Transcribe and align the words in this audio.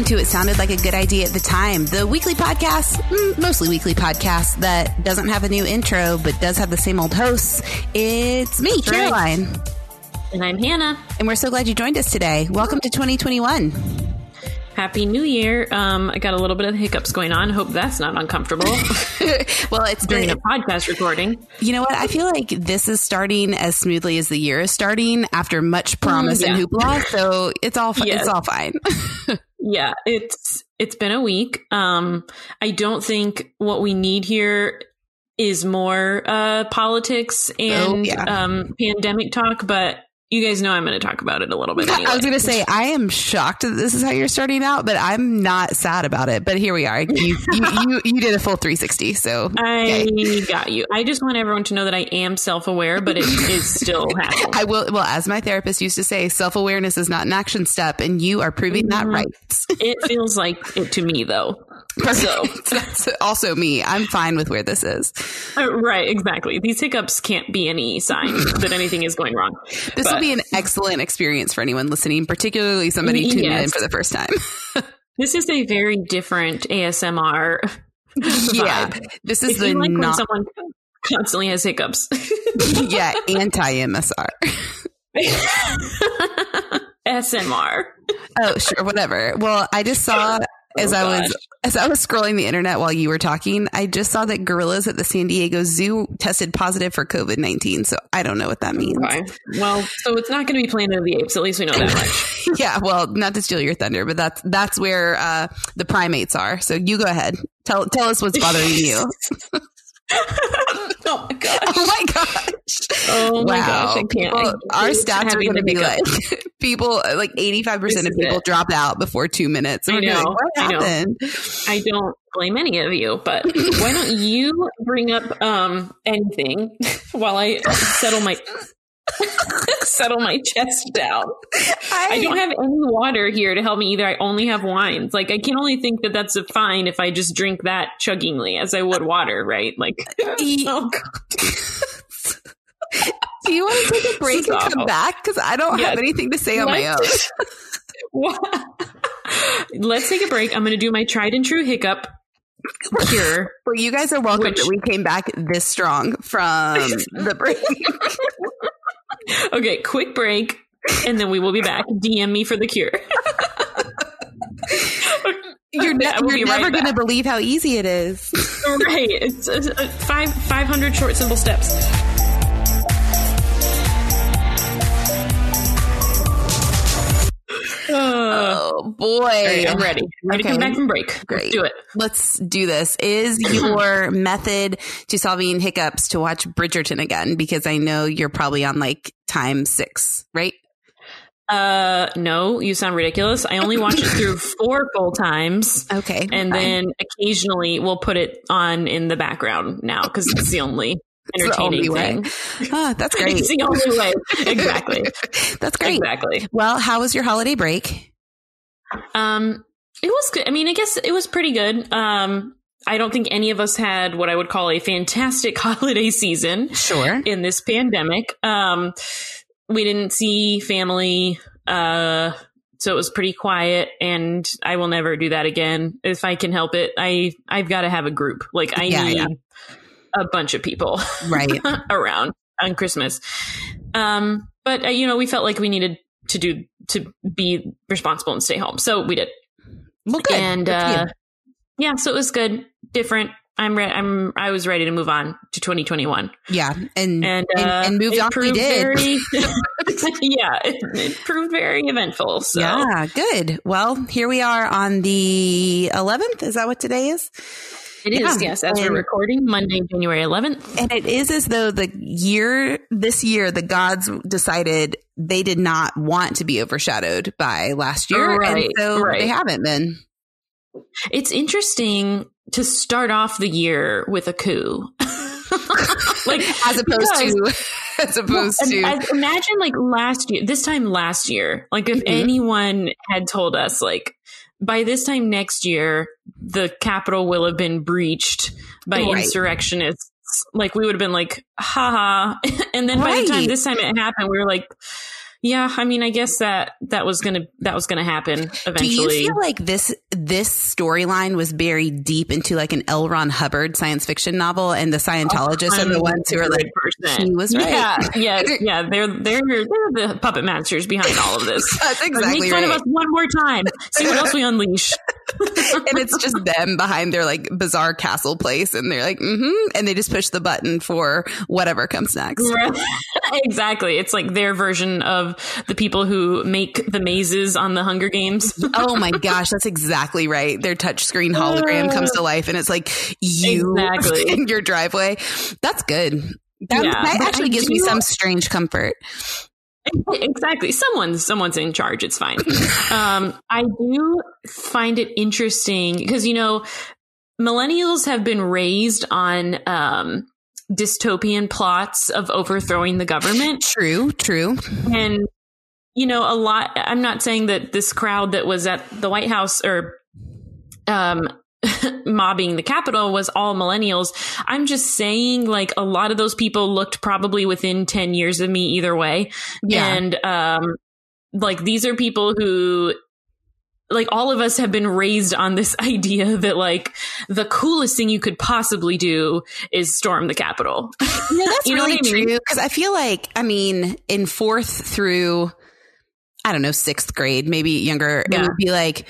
welcome 0.00 0.16
to 0.16 0.22
It 0.22 0.28
Sounded 0.28 0.56
Like 0.56 0.70
a 0.70 0.78
Good 0.78 0.94
Idea 0.94 1.26
at 1.26 1.34
the 1.34 1.40
Time, 1.40 1.84
the 1.84 2.06
weekly 2.06 2.32
podcast, 2.34 3.02
mm, 3.02 3.38
mostly 3.38 3.68
weekly 3.68 3.92
podcast 3.92 4.56
that 4.60 5.04
doesn't 5.04 5.28
have 5.28 5.44
a 5.44 5.48
new 5.50 5.66
intro 5.66 6.16
but 6.16 6.40
does 6.40 6.56
have 6.56 6.70
the 6.70 6.76
same 6.78 6.98
old 6.98 7.12
hosts. 7.12 7.60
It's 7.92 8.62
me, 8.62 8.70
That's 8.76 8.88
right. 8.88 8.96
Caroline. 8.96 9.62
And 10.32 10.42
I'm 10.42 10.56
Hannah. 10.56 10.98
And 11.18 11.28
we're 11.28 11.34
so 11.34 11.50
glad 11.50 11.68
you 11.68 11.74
joined 11.74 11.98
us 11.98 12.10
today. 12.10 12.48
Welcome 12.50 12.80
to 12.80 12.88
2021. 12.88 13.72
Happy 14.74 15.04
New 15.04 15.22
Year. 15.22 15.68
Um, 15.70 16.08
I 16.08 16.18
got 16.18 16.32
a 16.32 16.38
little 16.38 16.56
bit 16.56 16.66
of 16.66 16.74
hiccups 16.74 17.12
going 17.12 17.32
on. 17.32 17.50
Hope 17.50 17.68
that's 17.68 18.00
not 18.00 18.16
uncomfortable 18.16 18.64
well, 19.70 19.84
it's 19.84 20.06
during 20.06 20.28
been, 20.28 20.38
a 20.38 20.40
podcast 20.40 20.88
recording. 20.88 21.46
you 21.58 21.72
know 21.74 21.82
what? 21.82 21.92
I 21.92 22.06
feel 22.06 22.24
like 22.24 22.48
this 22.48 22.88
is 22.88 23.02
starting 23.02 23.52
as 23.52 23.76
smoothly 23.76 24.16
as 24.16 24.28
the 24.28 24.38
year 24.38 24.60
is 24.60 24.70
starting 24.70 25.26
after 25.30 25.60
much 25.60 26.00
promise 26.00 26.42
and 26.42 26.56
yeah. 26.56 26.64
hoopla. 26.64 27.04
So 27.04 27.52
it's 27.60 27.76
all, 27.76 27.92
fi- 27.92 28.06
Yes. 28.06 28.20
it's 28.20 28.28
all 28.30 28.42
fine. 28.42 28.72
Yeah, 29.60 29.92
it's 30.06 30.64
it's 30.78 30.96
been 30.96 31.12
a 31.12 31.20
week. 31.20 31.62
Um, 31.70 32.24
I 32.62 32.70
don't 32.70 33.04
think 33.04 33.52
what 33.58 33.82
we 33.82 33.94
need 33.94 34.24
here 34.24 34.80
is 35.36 35.64
more 35.64 36.22
uh, 36.26 36.64
politics 36.64 37.50
and 37.58 37.82
Oh, 37.82 38.02
yeah. 38.02 38.24
um, 38.24 38.74
pandemic 38.78 39.32
talk, 39.32 39.66
but 39.66 39.98
you 40.30 40.46
guys 40.46 40.62
know 40.62 40.70
I'm 40.70 40.84
going 40.84 40.98
to 40.98 41.04
talk 41.04 41.22
about 41.22 41.42
it 41.42 41.52
a 41.52 41.56
little 41.56 41.74
bit. 41.74 41.88
Anyway. 41.88 42.08
I 42.08 42.14
was 42.14 42.24
going 42.24 42.34
to 42.34 42.40
say, 42.40 42.64
I 42.66 42.84
am 42.84 43.08
shocked 43.08 43.62
that 43.62 43.70
this 43.70 43.94
is 43.94 44.02
how 44.02 44.10
you're 44.10 44.28
starting 44.28 44.62
out, 44.62 44.86
but 44.86 44.96
I'm 44.96 45.42
not 45.42 45.74
sad 45.74 46.04
about 46.04 46.28
it. 46.28 46.44
But 46.44 46.56
here 46.58 46.72
we 46.72 46.86
are. 46.86 47.00
You, 47.02 47.36
you, 47.52 47.64
you, 47.66 48.00
you 48.04 48.20
did 48.20 48.34
a 48.34 48.38
full 48.38 48.54
360. 48.56 49.14
So 49.14 49.50
I 49.58 50.06
okay. 50.08 50.44
got 50.46 50.70
you. 50.70 50.86
I 50.92 51.02
just 51.02 51.20
want 51.20 51.36
everyone 51.36 51.64
to 51.64 51.74
know 51.74 51.84
that 51.84 51.94
I 51.94 52.02
am 52.12 52.36
self 52.36 52.68
aware, 52.68 53.00
but 53.00 53.16
it 53.18 53.24
is 53.24 53.74
still 53.74 54.06
happening. 54.16 54.54
I 54.54 54.64
will, 54.64 54.86
well, 54.92 55.02
as 55.02 55.26
my 55.26 55.40
therapist 55.40 55.80
used 55.80 55.96
to 55.96 56.04
say, 56.04 56.28
self 56.28 56.54
awareness 56.54 56.96
is 56.96 57.08
not 57.08 57.26
an 57.26 57.32
action 57.32 57.66
step, 57.66 57.98
and 58.00 58.22
you 58.22 58.40
are 58.40 58.52
proving 58.52 58.88
that 58.88 59.06
Mhm. 59.06 59.12
right. 59.14 59.26
It 59.80 59.98
feels 60.06 60.36
like 60.36 60.76
it 60.76 60.92
to 60.92 61.02
me, 61.02 61.24
though. 61.24 61.64
So, 61.98 62.44
That's 62.70 63.08
also 63.20 63.54
me. 63.54 63.82
I'm 63.82 64.06
fine 64.06 64.36
with 64.36 64.48
where 64.48 64.62
this 64.62 64.84
is. 64.84 65.12
Uh, 65.56 65.72
right, 65.72 66.08
exactly. 66.08 66.58
These 66.58 66.80
hiccups 66.80 67.20
can't 67.20 67.52
be 67.52 67.68
any 67.68 68.00
sign 68.00 68.32
that 68.60 68.70
anything 68.72 69.02
is 69.02 69.14
going 69.14 69.34
wrong. 69.34 69.54
This 69.96 70.10
will 70.10 70.20
be 70.20 70.32
an 70.32 70.40
excellent 70.52 71.00
experience 71.00 71.52
for 71.52 71.60
anyone 71.60 71.88
listening, 71.88 72.26
particularly 72.26 72.90
somebody 72.90 73.28
tuning 73.28 73.50
in 73.50 73.68
for 73.68 73.80
the 73.80 73.90
first 73.90 74.12
time. 74.12 74.28
this 75.18 75.34
is 75.34 75.48
a 75.50 75.66
very 75.66 75.96
different 75.96 76.68
ASMR. 76.68 77.58
yeah. 78.52 78.88
vibe. 78.88 79.06
This 79.24 79.42
is 79.42 79.50
If 79.52 79.58
the 79.58 79.74
like 79.74 79.78
when 79.78 79.94
not, 79.94 80.16
someone 80.16 80.44
constantly 81.04 81.48
has 81.48 81.62
hiccups. 81.62 82.08
yeah, 82.88 83.12
anti 83.28 83.74
MSR. 83.74 84.28
SMR. 87.06 87.84
Oh, 88.40 88.58
sure, 88.58 88.84
whatever. 88.84 89.34
Well, 89.36 89.66
I 89.72 89.82
just 89.82 90.02
saw 90.02 90.38
as 90.78 90.92
Oh, 90.92 90.96
I 90.96 91.04
was 91.20 91.20
gosh. 91.32 91.42
as 91.64 91.76
I 91.76 91.88
was 91.88 92.04
scrolling 92.04 92.36
the 92.36 92.46
internet 92.46 92.78
while 92.78 92.92
you 92.92 93.08
were 93.08 93.18
talking, 93.18 93.68
I 93.72 93.86
just 93.86 94.10
saw 94.10 94.24
that 94.24 94.44
gorillas 94.44 94.86
at 94.86 94.96
the 94.96 95.04
San 95.04 95.26
Diego 95.26 95.62
Zoo 95.64 96.06
tested 96.18 96.52
positive 96.54 96.94
for 96.94 97.04
COVID 97.04 97.38
nineteen. 97.38 97.84
So 97.84 97.96
I 98.12 98.22
don't 98.22 98.38
know 98.38 98.48
what 98.48 98.60
that 98.60 98.74
means. 98.74 98.98
Okay. 99.04 99.22
Well, 99.58 99.82
so 99.82 100.14
it's 100.16 100.30
not 100.30 100.46
going 100.46 100.60
to 100.60 100.66
be 100.66 100.70
Planet 100.70 100.98
of 100.98 101.04
the 101.04 101.16
Apes. 101.16 101.36
At 101.36 101.42
least 101.42 101.60
we 101.60 101.66
know 101.66 101.72
that 101.72 101.94
much. 101.94 102.58
yeah, 102.60 102.78
well, 102.82 103.06
not 103.08 103.34
to 103.34 103.42
steal 103.42 103.60
your 103.60 103.74
thunder, 103.74 104.04
but 104.04 104.16
that's 104.16 104.40
that's 104.44 104.78
where 104.78 105.16
uh, 105.16 105.48
the 105.76 105.84
primates 105.84 106.34
are. 106.36 106.60
So 106.60 106.74
you 106.74 106.98
go 106.98 107.04
ahead. 107.04 107.36
Tell 107.64 107.86
tell 107.86 108.08
us 108.08 108.22
what's 108.22 108.38
bothering 108.38 108.70
you. 108.70 109.10
oh 110.12 111.26
my 111.28 111.36
gosh. 111.38 111.58
oh 111.66 111.86
my 111.86 112.04
gosh. 112.12 112.48
Oh 113.08 113.44
my 113.44 113.58
gosh. 113.58 113.96
I 113.96 114.02
can't. 114.02 114.12
People- 114.34 114.60
I 114.70 114.84
our 114.84 114.90
stats 114.90 115.34
are 115.34 115.40
going 115.42 115.56
to 115.56 115.62
be 115.62 115.76
like 115.78 116.00
people 116.60 117.02
like 117.16 117.32
eighty 117.36 117.62
five 117.62 117.80
percent 117.80 118.06
This 118.06 118.14
of 118.16 118.20
people 118.20 118.40
drop 118.44 118.70
out 118.72 118.98
before 118.98 119.28
two 119.28 119.48
minutes. 119.48 119.88
I 119.88 119.92
We're 119.92 120.00
gonna 120.02 120.14
be 120.18 120.22
know, 120.24 120.30
like, 120.30 120.36
what 120.36 120.52
I 120.58 120.68
know. 120.68 121.14
I 121.68 121.80
don't 121.84 122.14
blame 122.34 122.56
any 122.56 122.78
of 122.78 122.92
you, 122.92 123.20
but 123.24 123.44
why 123.44 123.92
don't 123.92 124.10
you 124.18 124.68
bring 124.84 125.10
up 125.12 125.40
um 125.42 125.92
anything 126.04 126.76
while 127.12 127.36
I 127.36 127.58
settle 127.58 128.20
my 128.20 128.36
settle 129.82 130.20
my 130.20 130.40
chest 130.44 130.90
down? 130.92 131.24
I 131.92 132.20
don't 132.22 132.36
have 132.36 132.50
any 132.50 132.58
water 132.60 133.28
here 133.28 133.54
to 133.54 133.62
help 133.62 133.78
me 133.78 133.92
either. 133.92 134.06
I 134.06 134.16
only 134.20 134.46
have 134.46 134.62
wines. 134.64 135.12
Like 135.14 135.30
I 135.30 135.38
can 135.38 135.56
only 135.58 135.80
think 135.80 136.02
that 136.02 136.12
that's 136.12 136.38
fine 136.52 136.86
if 136.86 137.00
I 137.00 137.10
just 137.10 137.34
drink 137.34 137.62
that 137.64 137.88
chuggingly 138.00 138.60
as 138.60 138.74
I 138.74 138.82
would 138.82 139.02
water, 139.02 139.44
right? 139.44 139.74
Like 139.78 139.96
E- 140.40 140.64
oh 140.68 140.88
god. 140.88 141.02
Do 143.46 143.54
you 143.54 143.64
want 143.64 143.86
to 143.86 143.92
take 143.92 144.16
a 144.16 144.18
break 144.18 144.48
and 144.48 144.58
come 144.60 144.86
back? 144.86 145.22
Because 145.22 145.38
I 145.42 145.56
don't 145.56 145.78
have 145.80 145.98
anything 145.98 146.30
to 146.32 146.38
say 146.38 146.58
on 146.58 146.66
my 146.66 146.86
own. 146.86 146.96
Let's-? 148.12 148.50
Let's 149.74 150.08
take 150.08 150.22
a 150.24 150.28
break. 150.28 150.54
I'm 150.54 150.62
going 150.62 150.72
to 150.72 150.76
do 150.76 150.90
my 150.90 151.04
tried 151.04 151.34
and 151.34 151.44
true 151.44 151.64
hiccup 151.64 152.06
cure. 153.08 153.52
Well, 153.64 153.74
you 153.76 153.90
guys 153.92 154.12
are 154.12 154.20
welcome 154.20 154.46
Which- 154.50 154.56
that 154.58 154.68
we 154.68 154.78
came 154.80 155.02
back 155.02 155.30
this 155.36 155.64
strong 155.64 156.16
from 156.16 156.78
the 157.12 157.34
break. 157.38 157.58
Okay, 159.52 159.82
quick 159.82 160.14
break, 160.14 160.58
and 161.06 161.18
then 161.18 161.30
we 161.30 161.38
will 161.38 161.52
be 161.52 161.62
back. 161.62 161.86
DM 161.88 162.30
me 162.30 162.44
for 162.44 162.56
the 162.56 162.66
cure. 162.66 162.90
You're, 165.72 165.94
ne- 165.94 166.12
you're 166.36 166.46
right 166.46 166.60
never 166.60 166.70
going 166.70 166.86
to 166.86 166.94
believe 166.94 167.26
how 167.26 167.38
easy 167.38 167.76
it 167.76 167.86
is. 167.86 168.32
right. 168.66 169.08
It's, 169.10 169.48
it's, 169.48 169.68
uh, 169.68 169.88
five 170.00 170.32
five 170.32 170.66
hundred 170.66 170.94
short 170.96 171.16
simple 171.16 171.36
steps. 171.36 172.09
Oh 177.92 178.94
boy! 178.98 179.06
alright, 179.24 179.68
I'm 179.68 179.78
ready. 179.78 180.02
Ready 180.24 180.42
to 180.42 180.48
come 180.48 180.58
back 180.58 180.74
from 180.74 180.86
break. 180.86 181.26
Great. 181.26 181.42
Let's 181.44 181.52
do 181.54 181.62
it. 181.64 181.72
Let's 181.94 182.38
do 182.38 182.66
this. 182.66 182.96
Is 182.96 183.38
your 183.40 184.10
method 184.12 184.78
to 185.08 185.18
solving 185.18 185.60
hiccups 185.60 186.08
to 186.08 186.20
watch 186.20 186.46
Bridgerton 186.48 187.00
again? 187.02 187.36
Because 187.36 187.66
I 187.66 187.78
know 187.78 188.04
you're 188.04 188.28
probably 188.28 188.64
on 188.64 188.78
like 188.78 189.12
time 189.28 189.64
six, 189.66 190.24
right? 190.34 190.54
Uh, 191.48 192.08
no, 192.14 192.60
you 192.60 192.74
sound 192.74 192.94
ridiculous. 192.94 193.44
I 193.44 193.58
only 193.58 193.76
watched 193.76 193.98
it 193.98 194.06
through 194.06 194.36
four 194.58 194.88
full 194.94 195.10
times. 195.10 195.84
Okay, 195.92 196.28
And 196.30 196.50
fine. 196.50 196.62
then 196.62 196.84
occasionally 197.00 197.80
we'll 197.80 197.96
put 197.98 198.16
it 198.16 198.38
on 198.48 198.86
in 198.86 199.08
the 199.08 199.16
background 199.16 199.80
now 199.82 200.02
because 200.02 200.28
it's 200.28 200.48
the 200.50 200.60
only 200.60 200.92
It's 200.92 201.00
the 201.00 201.00
only 201.00 201.00
entertaining 201.38 201.92
way. 201.92 202.22
thing. 202.22 202.68
Ah, 202.72 202.94
that's 202.96 203.14
great. 203.14 203.38
It's 203.38 203.48
the 203.48 203.62
only 203.62 203.98
way. 203.98 204.12
Exactly. 204.50 205.02
that's 205.60 205.76
great. 205.76 205.96
Exactly. 205.98 206.46
Well, 206.52 206.78
how 206.78 207.00
was 207.00 207.14
your 207.14 207.24
holiday 207.24 207.54
break? 207.54 208.12
Um, 209.14 209.64
it 210.02 210.08
was 210.08 210.30
good. 210.32 210.48
I 210.48 210.50
mean, 210.50 210.68
I 210.68 210.72
guess 210.72 210.96
it 210.96 211.12
was 211.12 211.26
pretty 211.26 211.52
good. 211.52 211.92
Um, 211.92 212.56
I 212.86 212.98
don't 212.98 213.12
think 213.12 213.28
any 213.30 213.50
of 213.50 213.60
us 213.60 213.76
had 213.76 214.14
what 214.14 214.28
I 214.30 214.36
would 214.36 214.48
call 214.48 214.70
a 214.70 214.78
fantastic 214.78 215.58
holiday 215.58 216.10
season 216.10 216.72
Sure. 216.74 217.20
in 217.24 217.42
this 217.42 217.60
pandemic. 217.60 218.34
Um, 218.42 218.94
we 219.68 219.84
didn't 219.84 220.12
see 220.12 220.60
family. 220.60 221.38
Uh, 221.66 222.32
so 222.78 222.92
it 222.92 222.96
was 222.96 223.10
pretty 223.10 223.34
quiet 223.34 223.90
and 224.00 224.50
I 224.62 224.76
will 224.76 224.88
never 224.88 225.14
do 225.16 225.28
that 225.28 225.44
again. 225.44 226.00
If 226.02 226.24
I 226.24 226.34
can 226.34 226.50
help 226.50 226.74
it, 226.74 226.92
I, 226.96 227.32
I've 227.46 227.68
got 227.68 227.82
to 227.82 227.90
have 227.90 228.06
a 228.06 228.10
group. 228.10 228.46
Like 228.54 228.78
I 228.78 228.84
Yeah, 228.84 229.04
need 229.04 229.16
yeah. 229.18 229.26
A 230.14 230.24
bunch 230.30 230.54
of 230.54 230.62
people 230.62 231.00
Right. 231.28 231.60
around 231.90 232.32
on 232.60 232.74
Christmas. 232.74 233.20
Um, 233.94 234.48
but 234.64 234.84
uh, 234.84 234.88
you 234.88 235.06
know, 235.06 235.16
we 235.16 235.26
felt 235.26 235.44
like 235.44 235.58
we 235.58 235.68
needed 235.68 235.98
to 236.28 236.38
do 236.38 236.64
to 236.88 237.12
be 237.34 237.72
responsible 237.88 238.32
and 238.32 238.42
stay 238.42 238.56
home, 238.56 238.78
so 238.78 239.02
we 239.04 239.14
did. 239.14 239.28
Well, 240.06 240.20
good. 240.20 240.36
And 240.36 240.66
Good 240.66 240.74
uh, 240.74 241.06
yeah, 241.78 241.94
so 241.96 242.10
it 242.10 242.14
was 242.14 242.30
good, 242.30 242.66
different. 242.92 243.30
I'm 243.56 243.76
re- 243.76 243.84
I'm 243.84 244.32
I 244.36 244.52
was 244.52 244.66
ready 244.66 244.84
to 244.86 244.90
move 244.90 245.08
on 245.08 245.36
to 245.52 245.60
2021, 245.60 246.30
yeah, 246.48 246.72
and 246.72 246.88
and 246.96 247.24
and, 247.24 247.46
uh, 247.58 247.82
and 247.86 247.98
moved 247.98 248.18
on. 248.18 248.30
We 248.36 248.52
did. 248.52 248.82
Very, 248.82 249.14
yeah, 250.22 250.58
it, 250.64 250.76
it 250.94 251.16
proved 251.24 251.50
very 251.50 251.82
eventful. 251.82 252.40
So 252.42 252.60
Yeah, 252.60 253.06
good. 253.06 253.60
Well, 253.64 253.96
here 254.06 254.28
we 254.28 254.40
are 254.40 254.66
on 254.66 255.02
the 255.02 255.90
11th. 255.92 256.42
Is 256.42 256.54
that 256.54 256.66
what 256.68 256.80
today 256.80 257.08
is? 257.08 257.30
It 258.04 258.12
is. 258.14 258.20
Yeah, 258.20 258.50
Yes, 258.50 258.64
as 258.64 258.78
and- 258.78 258.90
we're 258.90 258.96
recording 258.96 259.44
Monday, 259.44 259.80
January 259.90 260.22
11th. 260.22 260.78
And 260.80 260.92
it 260.92 261.06
is 261.06 261.30
as 261.30 261.46
though 261.46 261.70
the 261.70 261.90
year, 261.94 262.78
this 262.90 263.22
year, 263.24 263.50
the 263.50 263.62
gods 263.62 264.10
decided 264.26 264.96
they 265.16 265.42
did 265.42 265.58
not 265.58 265.96
want 265.96 266.36
to 266.36 266.44
be 266.44 266.62
overshadowed 266.62 267.34
by 267.38 267.72
last 267.72 268.10
year. 268.10 268.40
and 268.42 268.64
so 268.78 269.00
right. 269.00 269.20
they 269.20 269.28
haven't 269.28 269.62
been. 269.64 269.98
It's 271.10 271.30
interesting 271.32 272.26
to 272.52 272.64
start 272.64 273.10
off 273.10 273.38
the 273.38 273.48
year 273.48 274.04
with 274.08 274.28
a 274.28 274.32
coup. 274.32 274.88
like 276.26 276.40
As 276.66 276.78
opposed 276.78 277.14
to, 277.16 277.54
as 278.06 278.16
opposed 278.16 278.58
to, 278.60 278.82
and 278.84 279.04
imagine 279.10 279.58
like 279.58 279.74
last 279.76 280.30
year, 280.30 280.44
this 280.46 280.62
time 280.62 280.84
last 280.86 281.28
year, 281.28 281.66
like 281.72 281.88
if 281.88 281.98
Mhm. 281.98 282.02
anyone 282.06 282.88
had 283.10 283.26
told 283.26 283.56
us 283.56 283.82
like 283.82 284.14
by 284.60 284.82
this 284.82 285.04
time 285.04 285.30
next 285.30 285.64
year, 285.64 286.08
the 286.40 286.74
Capitol 286.80 287.26
will 287.26 287.46
have 287.46 287.56
been 287.56 287.80
breached 287.80 288.52
by 288.86 288.98
Right. 288.98 289.24
insurrectionists, 289.24 290.10
like 290.52 290.74
we 290.74 290.84
would 290.84 290.94
have 290.94 291.00
been 291.00 291.12
like, 291.12 291.44
haha. 291.58 292.34
and 292.74 292.88
then 292.88 293.00
by 293.00 293.22
the 293.22 293.26
time 293.26 293.46
this 293.46 293.64
time 293.64 293.78
it 293.78 293.96
happened, 293.98 294.28
we 294.28 294.38
were 294.38 294.46
like, 294.46 294.66
yeah, 295.42 295.72
I 295.74 295.84
mean, 295.84 296.02
I 296.02 296.10
guess 296.10 296.38
that 296.38 296.72
that 296.82 297.06
was 297.06 297.22
gonna 297.22 297.46
that 297.60 297.74
was 297.74 297.86
gonna 297.86 298.04
happen 298.04 298.50
eventually. 298.66 298.88
Do 298.88 299.14
you 299.14 299.26
feel 299.26 299.36
like 299.36 299.56
this 299.56 299.94
this 300.10 300.74
storyline 300.74 301.34
was 301.34 301.50
buried 301.50 302.04
deep 302.04 302.30
into 302.30 302.56
like 302.56 302.74
an 302.74 302.82
L. 302.88 303.08
Ron 303.08 303.30
Hubbard 303.30 303.74
science 303.74 304.04
fiction 304.04 304.36
novel, 304.36 304.72
and 304.72 304.92
the 304.92 304.98
Scientologists 304.98 305.78
oh, 305.78 305.82
are 305.82 305.88
the 305.88 306.00
ones 306.02 306.28
who 306.28 306.40
are 306.40 306.48
like, 306.48 306.66
he 307.16 307.34
was 307.34 307.56
right. 307.56 307.70
Yeah, 307.70 307.98
yeah, 308.14 308.42
yeah. 308.60 308.82
They're 308.90 309.06
they're 309.06 309.40
they're 309.40 310.08
the 310.08 310.18
puppet 310.20 310.44
masters 310.44 310.86
behind 310.86 311.16
all 311.18 311.36
of 311.36 311.46
this. 311.46 311.64
That's 311.80 312.06
exactly 312.06 312.40
Make 312.40 312.50
fun 312.50 312.62
right. 312.62 312.70
of 312.70 312.76
us 312.76 312.82
one 312.84 313.10
more 313.10 313.26
time. 313.26 313.64
See 313.96 314.06
what 314.06 314.18
else 314.18 314.34
we 314.34 314.42
unleash. 314.42 314.92
and 315.40 315.98
it's 315.98 316.18
just 316.18 316.36
them 316.44 316.76
behind 316.76 317.14
their 317.14 317.24
like 317.24 317.48
bizarre 317.50 317.94
castle 317.94 318.36
place, 318.36 318.74
and 318.74 318.92
they're 318.92 319.02
like, 319.02 319.20
mm-hmm, 319.20 319.70
and 319.74 319.88
they 319.88 319.94
just 319.94 320.10
push 320.10 320.28
the 320.28 320.40
button 320.40 320.80
for 320.80 321.24
whatever 321.46 321.86
comes 321.86 322.14
next. 322.14 322.44
exactly. 323.32 323.96
It's 323.96 324.12
like 324.12 324.34
their 324.34 324.52
version 324.52 325.00
of 325.00 325.29
the 325.66 325.74
people 325.74 326.04
who 326.04 326.44
make 326.44 326.84
the 326.90 327.00
mazes 327.00 327.56
on 327.56 327.74
the 327.74 327.82
Hunger 327.82 328.08
Games. 328.08 328.52
oh 328.74 328.96
my 328.96 329.10
gosh, 329.10 329.50
that's 329.50 329.66
exactly 329.66 330.28
right. 330.28 330.60
Their 330.60 330.74
touchscreen 330.74 331.34
hologram 331.34 331.92
comes 331.92 332.12
to 332.12 332.22
life, 332.22 332.48
and 332.48 332.56
it's 332.56 332.68
like 332.68 332.90
you 333.20 333.76
exactly. 333.76 334.22
in 334.28 334.48
your 334.48 334.60
driveway. 334.60 335.16
That's 335.62 335.82
good. 335.82 336.22
That, 336.68 336.84
yeah, 336.84 336.90
that 336.90 337.20
actually 337.22 337.48
gives 337.48 337.66
do, 337.66 337.74
me 337.74 337.78
some 337.78 338.00
strange 338.00 338.50
comfort. 338.50 338.94
Exactly. 340.12 340.72
Someone's 340.72 341.24
someone's 341.24 341.56
in 341.56 341.72
charge. 341.72 342.04
It's 342.04 342.18
fine. 342.18 342.38
um, 342.92 343.34
I 343.48 343.62
do 343.62 344.20
find 344.46 344.98
it 344.98 345.08
interesting 345.16 345.96
because 345.96 346.26
you 346.26 346.34
know 346.34 346.64
millennials 347.40 348.04
have 348.04 348.22
been 348.22 348.42
raised 348.42 349.06
on 349.10 349.58
um, 349.66 350.26
dystopian 350.70 351.50
plots 351.50 352.10
of 352.10 352.30
overthrowing 352.30 352.98
the 352.98 353.04
government. 353.04 353.62
True. 353.62 354.12
True. 354.12 354.56
And 354.92 355.20
you 355.94 356.06
know 356.06 356.22
a 356.22 356.34
lot. 356.34 356.70
I'm 356.76 357.02
not 357.02 357.22
saying 357.22 357.46
that 357.46 357.72
this 357.72 357.92
crowd 357.92 358.32
that 358.32 358.46
was 358.46 358.66
at 358.66 358.88
the 358.90 359.10
White 359.10 359.28
House 359.28 359.64
or 359.64 359.98
um, 360.86 361.28
mobbing 362.06 362.56
the 362.56 362.62
Capitol 362.62 363.12
was 363.12 363.28
all 363.30 363.54
millennials. 363.54 364.08
I'm 364.46 364.66
just 364.66 364.94
saying, 364.94 365.46
like, 365.46 365.72
a 365.76 365.84
lot 365.84 366.10
of 366.10 366.16
those 366.16 366.34
people 366.34 366.72
looked 366.72 367.00
probably 367.02 367.46
within 367.46 367.86
10 367.86 368.14
years 368.14 368.40
of 368.40 368.48
me 368.48 368.66
either 368.76 368.94
way. 368.96 369.30
Yeah. 369.62 369.86
And, 369.94 370.24
um, 370.24 370.76
like, 371.32 371.62
these 371.62 371.84
are 371.84 371.94
people 371.94 372.34
who, 372.36 372.94
like, 373.90 374.08
all 374.12 374.30
of 374.30 374.40
us 374.40 374.56
have 374.58 374.70
been 374.70 374.86
raised 374.86 375.34
on 375.34 375.54
this 375.54 375.74
idea 375.80 376.36
that, 376.36 376.56
like, 376.56 376.94
the 377.28 377.44
coolest 377.44 377.96
thing 377.96 378.08
you 378.08 378.20
could 378.20 378.38
possibly 378.38 378.96
do 378.96 379.42
is 379.72 379.96
storm 379.96 380.28
the 380.28 380.34
Capitol. 380.34 380.90
Yeah, 381.00 381.44
that's 381.46 381.66
you 381.66 381.76
know 381.76 381.84
really 381.86 381.98
I 381.98 382.12
mean? 382.12 382.26
true. 382.26 382.38
Because 382.38 382.58
I 382.58 382.68
feel 382.68 382.92
like, 382.92 383.28
I 383.34 383.42
mean, 383.42 383.96
in 384.08 384.26
fourth 384.26 384.86
through, 384.86 385.52
I 386.44 386.52
don't 386.52 386.62
know, 386.62 386.72
sixth 386.72 387.14
grade, 387.14 387.48
maybe 387.48 387.72
younger, 387.72 388.24
yeah. 388.30 388.40
it 388.40 388.42
would 388.42 388.56
be 388.56 388.70
like, 388.70 389.06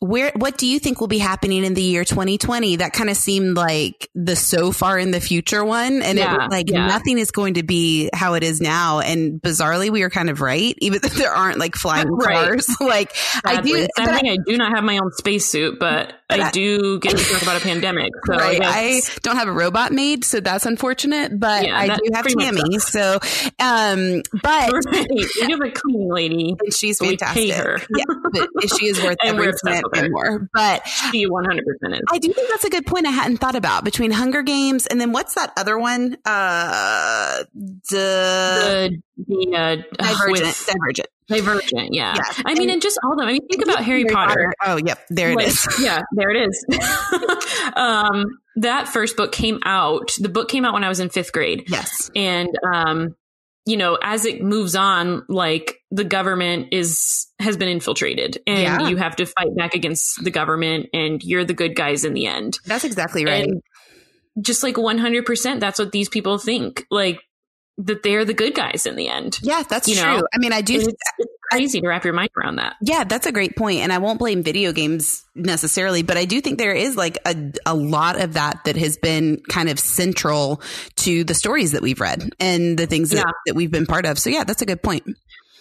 where 0.00 0.30
what 0.36 0.58
do 0.58 0.66
you 0.66 0.78
think 0.78 1.00
will 1.00 1.08
be 1.08 1.18
happening 1.18 1.64
in 1.64 1.72
the 1.72 1.82
year 1.82 2.04
2020 2.04 2.76
that 2.76 2.92
kind 2.92 3.08
of 3.08 3.16
seemed 3.16 3.56
like 3.56 4.10
the 4.14 4.36
so 4.36 4.70
far 4.70 4.98
in 4.98 5.10
the 5.10 5.20
future 5.20 5.64
one 5.64 6.02
and 6.02 6.18
yeah, 6.18 6.44
it 6.44 6.50
like 6.50 6.70
yeah. 6.70 6.86
nothing 6.86 7.18
is 7.18 7.30
going 7.30 7.54
to 7.54 7.62
be 7.62 8.10
how 8.12 8.34
it 8.34 8.42
is 8.42 8.60
now 8.60 9.00
and 9.00 9.40
bizarrely 9.40 9.90
we 9.90 10.02
are 10.02 10.10
kind 10.10 10.28
of 10.28 10.42
right 10.42 10.74
even 10.78 11.00
though 11.00 11.08
there 11.08 11.32
aren't 11.32 11.58
like 11.58 11.74
flying 11.74 12.08
right. 12.10 12.46
cars 12.46 12.68
like 12.80 13.14
Sadly. 13.14 13.50
i 13.56 13.60
do 13.62 13.88
I, 13.98 14.32
I, 14.32 14.36
do 14.46 14.56
not 14.58 14.74
have 14.74 14.84
my 14.84 14.98
own 14.98 15.10
spacesuit 15.12 15.78
but 15.78 16.12
I, 16.28 16.40
I, 16.40 16.50
do 16.50 16.98
get 16.98 17.16
to 17.16 17.24
talk 17.24 17.42
about 17.42 17.56
a 17.56 17.64
pandemic 17.64 18.12
so 18.26 18.34
right. 18.34 18.60
I, 18.62 19.00
don't 19.22 19.36
have 19.36 19.48
a 19.48 19.52
robot 19.52 19.92
maid 19.92 20.24
so 20.24 20.40
that's 20.40 20.66
unfortunate 20.66 21.38
but 21.38 21.64
yeah, 21.64 21.78
i 21.78 21.86
do 21.86 22.02
have 22.12 22.26
tammy 22.26 22.78
so 22.78 23.20
um 23.60 24.22
but 24.42 24.72
right. 24.86 25.06
we 25.10 25.50
have 25.50 25.60
a 25.60 25.70
cleaning 25.70 26.12
lady 26.12 26.56
and 26.58 26.74
she's 26.74 26.98
fantastic 26.98 27.48
yeah 27.48 28.04
but 28.32 28.48
she 28.78 28.86
is 28.86 29.02
worth 29.02 29.16
every 29.24 29.52
cent 29.52 29.84
anymore. 29.94 30.48
But 30.52 30.86
she 30.86 31.26
100% 31.26 31.58
is. 31.92 32.00
I 32.10 32.18
do 32.18 32.32
think 32.32 32.48
that's 32.50 32.64
a 32.64 32.70
good 32.70 32.86
point 32.86 33.06
I 33.06 33.10
hadn't 33.10 33.38
thought 33.38 33.56
about 33.56 33.84
between 33.84 34.10
Hunger 34.10 34.42
Games 34.42 34.86
and 34.86 35.00
then 35.00 35.12
what's 35.12 35.34
that 35.34 35.52
other 35.56 35.78
one? 35.78 36.16
Uh, 36.24 37.44
the, 37.90 39.00
the, 39.16 39.26
the 39.26 39.56
uh, 39.56 39.76
Divergent. 40.02 40.46
With, 40.46 40.70
Divergent. 40.72 41.08
Divergent, 41.28 41.92
yeah. 41.92 42.14
yeah. 42.16 42.42
I 42.44 42.54
mean, 42.54 42.62
and, 42.62 42.72
and 42.72 42.82
just 42.82 42.98
all 43.04 43.12
of 43.12 43.18
them. 43.18 43.28
I 43.28 43.32
mean, 43.32 43.46
think 43.48 43.64
about 43.64 43.84
Harry, 43.84 44.02
Harry 44.02 44.14
Potter. 44.14 44.52
Potter. 44.60 44.72
Oh, 44.72 44.76
yep, 44.84 45.00
there 45.10 45.30
it 45.30 45.36
like, 45.36 45.48
is. 45.48 45.66
yeah, 45.80 46.02
there 46.12 46.30
it 46.30 46.48
is. 46.48 46.64
um, 47.76 48.24
that 48.56 48.88
first 48.88 49.16
book 49.16 49.32
came 49.32 49.58
out. 49.64 50.12
The 50.18 50.28
book 50.28 50.48
came 50.48 50.64
out 50.64 50.72
when 50.72 50.84
I 50.84 50.88
was 50.88 51.00
in 51.00 51.08
fifth 51.08 51.32
grade. 51.32 51.64
Yes, 51.68 52.10
and 52.14 52.48
um, 52.72 53.16
you 53.66 53.76
know, 53.76 53.98
as 54.00 54.24
it 54.24 54.40
moves 54.40 54.76
on, 54.76 55.24
like 55.28 55.80
the 55.90 56.04
government 56.04 56.68
is 56.70 57.26
has 57.40 57.56
been 57.56 57.68
infiltrated 57.68 58.38
and 58.46 58.60
yeah. 58.60 58.88
you 58.88 58.96
have 58.96 59.16
to 59.16 59.26
fight 59.26 59.54
back 59.56 59.74
against 59.74 60.22
the 60.22 60.30
government 60.30 60.88
and 60.94 61.22
you're 61.22 61.44
the 61.44 61.52
good 61.52 61.74
guys 61.74 62.04
in 62.04 62.14
the 62.14 62.26
end. 62.26 62.58
That's 62.64 62.84
exactly 62.84 63.24
right. 63.24 63.44
And 63.44 63.62
just 64.40 64.62
like 64.62 64.76
100% 64.76 65.60
that's 65.60 65.78
what 65.78 65.92
these 65.92 66.08
people 66.08 66.38
think. 66.38 66.84
Like 66.90 67.20
that 67.78 68.02
they're 68.02 68.24
the 68.24 68.34
good 68.34 68.54
guys 68.54 68.86
in 68.86 68.96
the 68.96 69.08
end. 69.08 69.38
Yeah, 69.42 69.62
that's 69.68 69.88
you 69.88 69.96
true. 69.96 70.04
Know? 70.04 70.26
I 70.32 70.38
mean, 70.38 70.52
I 70.52 70.62
do. 70.62 70.76
It's, 70.76 70.86
it's, 70.86 71.32
crazy 71.50 71.80
to 71.80 71.86
wrap 71.86 72.04
your 72.04 72.12
mind 72.12 72.30
around 72.36 72.56
that. 72.56 72.74
Yeah, 72.80 73.04
that's 73.04 73.26
a 73.26 73.30
great 73.32 73.54
point, 73.54 73.78
and 73.80 73.92
I 73.92 73.98
won't 73.98 74.18
blame 74.18 74.42
video 74.42 74.72
games 74.72 75.24
necessarily, 75.36 76.02
but 76.02 76.16
I 76.16 76.24
do 76.24 76.40
think 76.40 76.58
there 76.58 76.72
is 76.72 76.96
like 76.96 77.18
a 77.24 77.36
a 77.64 77.74
lot 77.74 78.20
of 78.20 78.34
that 78.34 78.64
that 78.64 78.76
has 78.76 78.96
been 78.96 79.40
kind 79.48 79.68
of 79.68 79.78
central 79.78 80.60
to 80.96 81.22
the 81.22 81.34
stories 81.34 81.72
that 81.72 81.82
we've 81.82 82.00
read 82.00 82.30
and 82.40 82.76
the 82.76 82.86
things 82.86 83.12
yeah. 83.12 83.20
that, 83.20 83.34
that 83.46 83.54
we've 83.54 83.70
been 83.70 83.86
part 83.86 84.06
of. 84.06 84.18
So 84.18 84.28
yeah, 84.30 84.44
that's 84.44 84.62
a 84.62 84.66
good 84.66 84.82
point. 84.82 85.04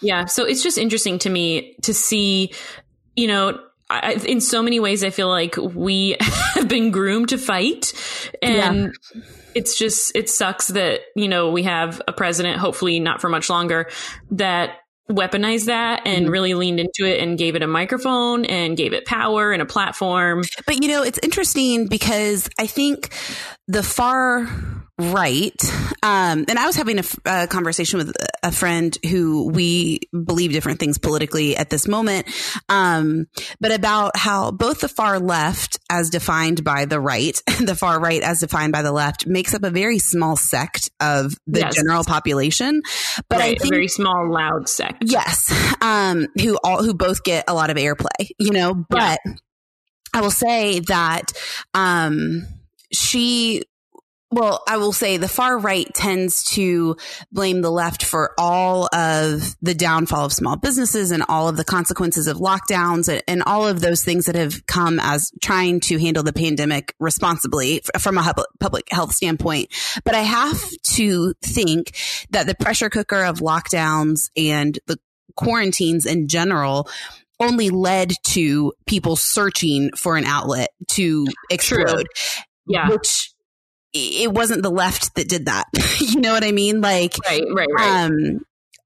Yeah, 0.02 0.26
so 0.26 0.44
it's 0.46 0.64
just 0.64 0.78
interesting 0.78 1.20
to 1.20 1.30
me 1.30 1.76
to 1.84 1.94
see, 1.94 2.54
you 3.16 3.28
know, 3.28 3.60
I, 4.04 4.12
in 4.14 4.42
so 4.42 4.62
many 4.62 4.80
ways, 4.80 5.04
I 5.04 5.10
feel 5.10 5.30
like 5.30 5.58
we 5.58 6.18
have 6.20 6.68
been 6.68 6.92
groomed 6.92 7.30
to 7.30 7.38
fight, 7.38 7.94
and 8.42 8.94
yeah. 9.14 9.22
it's 9.54 9.78
just 9.78 10.16
it 10.16 10.30
sucks 10.30 10.68
that 10.70 11.02
you 11.16 11.28
know 11.28 11.52
we 11.52 11.64
have 11.64 12.02
a 12.08 12.14
president, 12.14 12.58
hopefully 12.58 13.00
not 13.00 13.22
for 13.22 13.30
much 13.30 13.50
longer, 13.50 13.90
that 14.32 14.78
weaponized 15.10 15.66
that 15.66 16.02
and 16.06 16.24
mm-hmm. 16.24 16.32
really 16.32 16.54
leaned 16.56 16.80
into 16.80 17.06
it 17.06 17.20
and 17.22 17.38
gave 17.38 17.56
it 17.56 17.62
a 17.62 17.68
microphone 17.68 18.44
and 18.46 18.76
gave 18.76 18.92
it 18.92 19.06
power 19.06 19.52
and 19.52 19.62
a 19.62 19.66
platform. 19.66 20.44
But 20.66 20.82
you 20.82 20.88
know, 20.88 21.04
it's 21.04 21.20
interesting 21.22 21.88
because 21.88 22.50
I 22.58 22.68
think 22.68 23.14
the 23.68 23.84
far 23.84 24.50
right, 24.98 25.54
um, 26.04 26.46
and 26.48 26.58
I 26.58 26.66
was 26.66 26.76
having 26.76 27.00
a, 27.00 27.04
a, 27.26 27.48
conversation 27.48 27.98
with 27.98 28.16
a 28.44 28.52
friend 28.52 28.98
who 29.10 29.50
we 29.50 30.00
believe 30.12 30.52
different 30.52 30.80
things 30.80 30.98
politically 30.98 31.58
at 31.58 31.70
this 31.70 31.88
moment, 31.88 32.28
um, 32.70 33.28
but 33.60 33.72
about 33.72 34.16
how 34.16 34.52
both 34.52 34.82
the 34.82 34.88
far 34.88 35.20
left, 35.20 35.80
as 35.90 36.10
defined 36.10 36.64
by 36.64 36.86
the 36.86 37.00
right, 37.00 37.42
the 37.62 37.76
far 37.76 38.00
right, 38.00 38.22
as 38.22 38.40
defined 38.40 38.72
by 38.72 38.82
the 38.82 38.92
left, 38.92 39.28
makes 39.28 39.54
up 39.54 39.64
a 39.64 39.70
very 39.70 40.00
small 40.00 40.36
sect 40.36 40.90
of 41.00 41.34
the 41.48 41.62
yes. 41.62 41.76
general 41.76 42.04
population. 42.04 42.82
But 43.30 43.40
right, 43.40 43.56
I 43.58 43.60
think, 43.60 43.66
a 43.66 43.76
very 43.76 43.88
small, 43.88 44.32
loud 44.32 44.70
sect. 44.70 45.04
Yes, 45.06 45.52
um, 45.82 46.28
who 46.40 46.58
all 46.64 46.84
who 46.84 46.94
both 46.94 47.24
get 47.24 47.46
a 47.48 47.54
lot 47.54 47.70
of 47.70 47.78
airplay, 47.78 48.30
you 48.40 48.52
know. 48.52 48.74
But 48.74 49.20
yeah. 49.26 49.34
I 50.14 50.22
will 50.22 50.32
say 50.32 50.80
that 50.82 51.34
um, 51.74 52.48
she 52.94 53.64
well, 54.36 54.62
I 54.68 54.76
will 54.76 54.92
say 54.92 55.16
the 55.16 55.30
far 55.30 55.58
right 55.58 55.88
tends 55.94 56.44
to 56.56 56.98
blame 57.32 57.62
the 57.62 57.72
left 57.72 58.04
for 58.04 58.34
all 58.38 58.94
of 58.94 59.56
the 59.62 59.74
downfall 59.74 60.26
of 60.26 60.34
small 60.34 60.58
businesses 60.58 61.12
and 61.12 61.24
all 61.30 61.48
of 61.48 61.56
the 61.56 61.64
consequences 61.64 62.28
of 62.28 62.38
lockdowns 62.38 63.08
and, 63.08 63.24
and 63.30 63.44
all 63.44 63.66
of 63.66 63.80
those 63.80 64.04
things 64.04 64.26
that 64.26 64.36
have 64.36 64.66
come 64.66 65.00
as 65.00 65.32
trying 65.42 65.80
to 65.80 65.98
handle 65.98 66.22
the 66.22 66.34
pandemic 66.34 66.94
responsibly 67.00 67.82
from 67.98 68.18
a 68.18 68.34
public 68.60 68.92
health 68.92 69.14
standpoint. 69.14 69.74
But 70.04 70.16
I 70.16 70.24
have 70.24 70.62
to 70.96 71.34
think 71.42 71.96
that 72.32 72.46
the 72.46 72.56
pressure 72.56 72.90
cooker 72.90 73.24
of 73.24 73.40
lockdowns 73.40 74.30
and 74.36 74.78
the 74.86 75.00
quarantines 75.38 76.06
in 76.06 76.28
general 76.28 76.90
only 77.40 77.70
led 77.70 78.12
to 78.24 78.74
people 78.86 79.16
searching 79.16 79.92
for 79.96 80.18
an 80.18 80.26
outlet 80.26 80.72
to 80.90 81.26
explode. 81.50 81.86
True. 81.86 82.44
Yeah. 82.68 82.90
Which 82.90 83.32
it 83.96 84.32
wasn't 84.32 84.62
the 84.62 84.70
left 84.70 85.16
that 85.16 85.30
did 85.30 85.46
that. 85.46 85.66
you 86.00 86.20
know 86.20 86.34
what 86.34 86.44
I 86.44 86.52
mean? 86.52 86.82
Like, 86.82 87.14
right, 87.26 87.44
right, 87.54 87.68
right. 87.74 88.06
Um, 88.06 88.40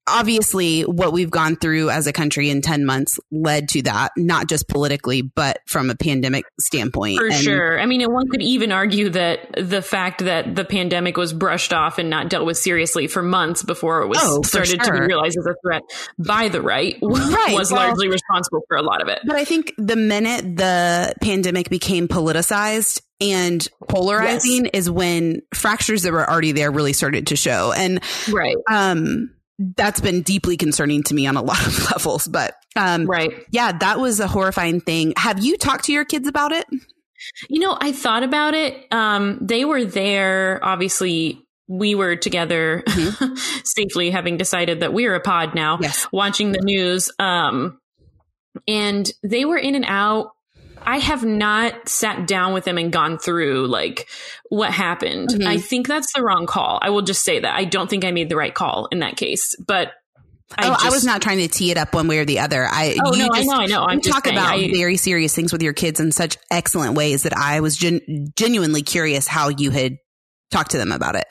obviously 0.10 0.82
what 0.82 1.14
we've 1.14 1.30
gone 1.30 1.56
through 1.56 1.90
as 1.90 2.08
a 2.08 2.14
country 2.14 2.50
in 2.50 2.62
10 2.62 2.86
months 2.86 3.20
led 3.32 3.70
to 3.70 3.82
that, 3.84 4.12
not 4.18 4.48
just 4.48 4.68
politically, 4.68 5.22
but 5.22 5.60
from 5.68 5.90
a 5.90 5.96
pandemic 5.96 6.46
standpoint. 6.60 7.20
For 7.20 7.28
and, 7.28 7.36
sure. 7.36 7.80
I 7.80 7.86
mean, 7.86 8.02
one 8.12 8.28
could 8.30 8.42
even 8.42 8.72
argue 8.72 9.10
that 9.10 9.40
the 9.58 9.82
fact 9.82 10.26
that 10.26 10.56
the 10.56 10.66
pandemic 10.66 11.18
was 11.18 11.32
brushed 11.32 11.74
off 11.74 12.00
and 12.00 12.10
not 12.10 12.30
dealt 12.30 12.46
with 12.46 12.58
seriously 12.58 13.08
for 13.08 13.22
months 13.22 13.64
before 13.64 14.02
it 14.02 14.08
was 14.08 14.20
oh, 14.22 14.42
started 14.42 14.84
sure. 14.84 14.94
to 14.94 15.00
be 15.00 15.00
realized 15.00 15.38
as 15.38 15.46
a 15.46 15.56
threat 15.64 15.84
by 16.18 16.50
the 16.50 16.62
right, 16.62 16.98
right. 17.02 17.54
was 17.54 17.72
well, 17.72 17.88
largely 17.88 18.10
responsible 18.10 18.62
for 18.68 18.78
a 18.78 18.82
lot 18.82 19.02
of 19.02 19.08
it. 19.08 19.20
But 19.26 19.36
I 19.36 19.46
think 19.46 19.74
the 19.78 19.96
minute 19.96 20.58
the 20.58 21.14
pandemic 21.22 21.70
became 21.70 22.08
politicized, 22.08 23.02
and 23.22 23.68
polarizing 23.88 24.66
yes. 24.66 24.74
is 24.74 24.90
when 24.90 25.42
fractures 25.54 26.04
that 26.04 26.12
were 26.12 26.30
already 26.30 26.52
there 26.52 26.72
really 26.72 26.94
started 26.94 27.28
to 27.28 27.36
show. 27.36 27.74
And 27.74 28.02
right. 28.32 28.56
Um, 28.70 29.32
that's 29.76 30.00
been 30.00 30.22
deeply 30.22 30.56
concerning 30.56 31.04
to 31.04 31.14
me 31.14 31.28
on 31.28 31.36
a 31.36 31.42
lot 31.44 31.66
of 31.66 31.92
levels. 31.92 32.28
But 32.28 32.56
um, 32.76 33.06
right, 33.06 33.32
yeah, 33.52 33.78
that 33.78 34.00
was 34.00 34.20
a 34.20 34.28
horrifying 34.28 34.82
thing. 34.82 35.14
Have 35.18 35.44
you 35.44 35.58
talked 35.58 35.86
to 35.86 35.94
your 35.94 36.06
kids 36.06 36.28
about 36.28 36.52
it? 36.52 36.66
You 37.50 37.60
know, 37.60 37.78
I 37.80 37.92
thought 37.92 38.24
about 38.24 38.54
it. 38.54 38.88
Um, 38.92 39.40
they 39.42 39.66
were 39.66 39.84
there, 39.84 40.60
obviously. 40.64 41.46
We 41.68 41.94
were 41.94 42.16
together 42.16 42.82
mm-hmm. 42.88 43.36
safely, 43.64 44.10
having 44.10 44.38
decided 44.38 44.80
that 44.80 44.94
we 44.94 45.06
are 45.06 45.14
a 45.14 45.20
pod 45.20 45.54
now, 45.54 45.78
yes. 45.80 46.08
watching 46.12 46.52
the 46.52 46.62
news. 46.62 47.12
Um, 47.20 47.80
and 48.68 49.08
they 49.22 49.46
were 49.46 49.58
in 49.58 49.76
and 49.76 49.86
out 49.88 50.32
I 50.86 50.98
have 50.98 51.24
not 51.24 51.90
sat 51.90 52.28
down 52.28 52.54
with 52.54 52.64
them 52.64 52.78
and 52.78 52.92
gone 52.92 53.18
through 53.18 53.68
like 53.68 54.08
what 54.50 54.72
happened. 54.72 55.30
Mm-hmm. 55.30 55.48
I 55.48 55.58
think 55.58 55.88
that's 55.88 56.14
the 56.14 56.24
wrong 56.24 56.46
call. 56.46 56.80
I 56.82 56.90
will 56.90 57.02
just 57.02 57.24
say 57.24 57.40
that. 57.40 57.56
I 57.56 57.66
don't 57.66 57.90
think 57.90 58.06
I 58.06 58.12
made 58.12 58.30
the 58.30 58.36
right 58.36 58.54
call 58.54 58.88
in 58.92 59.00
that 59.00 59.18
case. 59.18 59.56
But 59.66 59.92
I 60.58 60.68
oh, 60.68 60.72
just, 60.72 60.86
I 60.86 60.90
was 60.90 61.06
not 61.06 61.22
trying 61.22 61.38
to 61.40 61.48
tee 61.48 61.72
it 61.72 61.78
up 61.78 61.94
one 61.94 62.08
way 62.08 62.18
or 62.18 62.26
the 62.26 62.40
other. 62.40 62.66
I 62.66 62.98
oh 63.06 63.12
no, 63.12 63.28
just, 63.28 63.40
I 63.40 63.44
know, 63.44 63.56
I 63.56 63.66
know. 63.68 63.84
I'm 63.84 64.00
you 64.04 64.12
talk 64.12 64.26
saying, 64.26 64.36
about 64.36 64.54
I, 64.54 64.72
very 64.72 64.98
serious 64.98 65.36
things 65.36 65.52
with 65.52 65.62
your 65.62 65.74
kids 65.74 66.00
in 66.00 66.12
such 66.12 66.38
excellent 66.50 66.96
ways 66.96 67.24
that 67.24 67.38
I 67.38 67.60
was 67.60 67.78
gen- 67.78 68.32
genuinely 68.36 68.82
curious 68.82 69.28
how 69.28 69.50
you 69.50 69.70
had 69.70 69.98
talked 70.50 70.72
to 70.72 70.78
them 70.78 70.92
about 70.92 71.16
it. 71.16 71.26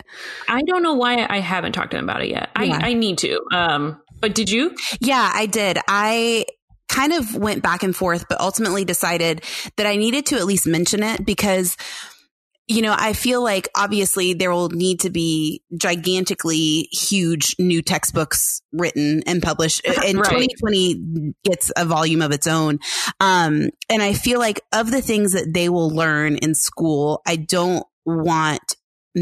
I 0.48 0.62
don't 0.62 0.82
know 0.82 0.94
why 0.94 1.26
I 1.28 1.40
haven't 1.40 1.72
talked 1.72 1.90
to 1.90 1.96
them 1.96 2.04
about 2.04 2.22
it 2.22 2.28
yet. 2.28 2.50
Yeah. 2.60 2.78
I, 2.80 2.90
I 2.90 2.92
need 2.92 3.18
to. 3.18 3.40
Um, 3.52 4.00
but 4.20 4.34
did 4.34 4.50
you? 4.50 4.76
Yeah, 5.00 5.30
I 5.32 5.46
did. 5.46 5.78
I 5.88 6.44
kind 6.88 7.12
of 7.12 7.35
went 7.35 7.62
back 7.62 7.83
and 7.83 7.95
forth, 7.95 8.26
but 8.28 8.40
ultimately 8.40 8.85
decided 8.85 9.42
that 9.76 9.87
I 9.87 9.97
needed 9.97 10.26
to 10.26 10.37
at 10.37 10.47
least 10.47 10.66
mention 10.66 11.02
it 11.02 11.25
because 11.25 11.76
you 12.68 12.83
know, 12.83 12.95
I 12.97 13.14
feel 13.14 13.42
like 13.42 13.68
obviously 13.75 14.35
there 14.35 14.52
will 14.52 14.68
need 14.68 15.00
to 15.00 15.11
be 15.11 15.62
gigantically 15.75 16.88
huge 16.92 17.57
new 17.59 17.80
textbooks 17.80 18.61
written 18.73 19.23
and 19.26 19.42
published 19.42 19.87
and 19.87 20.18
right. 20.18 20.50
2020 20.61 21.35
gets 21.45 21.73
a 21.76 21.87
volume 21.87 22.21
of 22.21 22.30
its 22.30 22.47
own. 22.47 22.78
Um, 23.21 23.71
and 23.88 24.02
I 24.02 24.12
feel 24.12 24.38
like 24.38 24.61
of 24.73 24.90
the 24.90 25.00
things 25.00 25.33
that 25.33 25.54
they 25.54 25.71
will 25.71 25.88
learn 25.88 26.37
in 26.37 26.54
school, 26.54 27.23
I 27.26 27.37
don't 27.37 27.87
want 28.04 28.76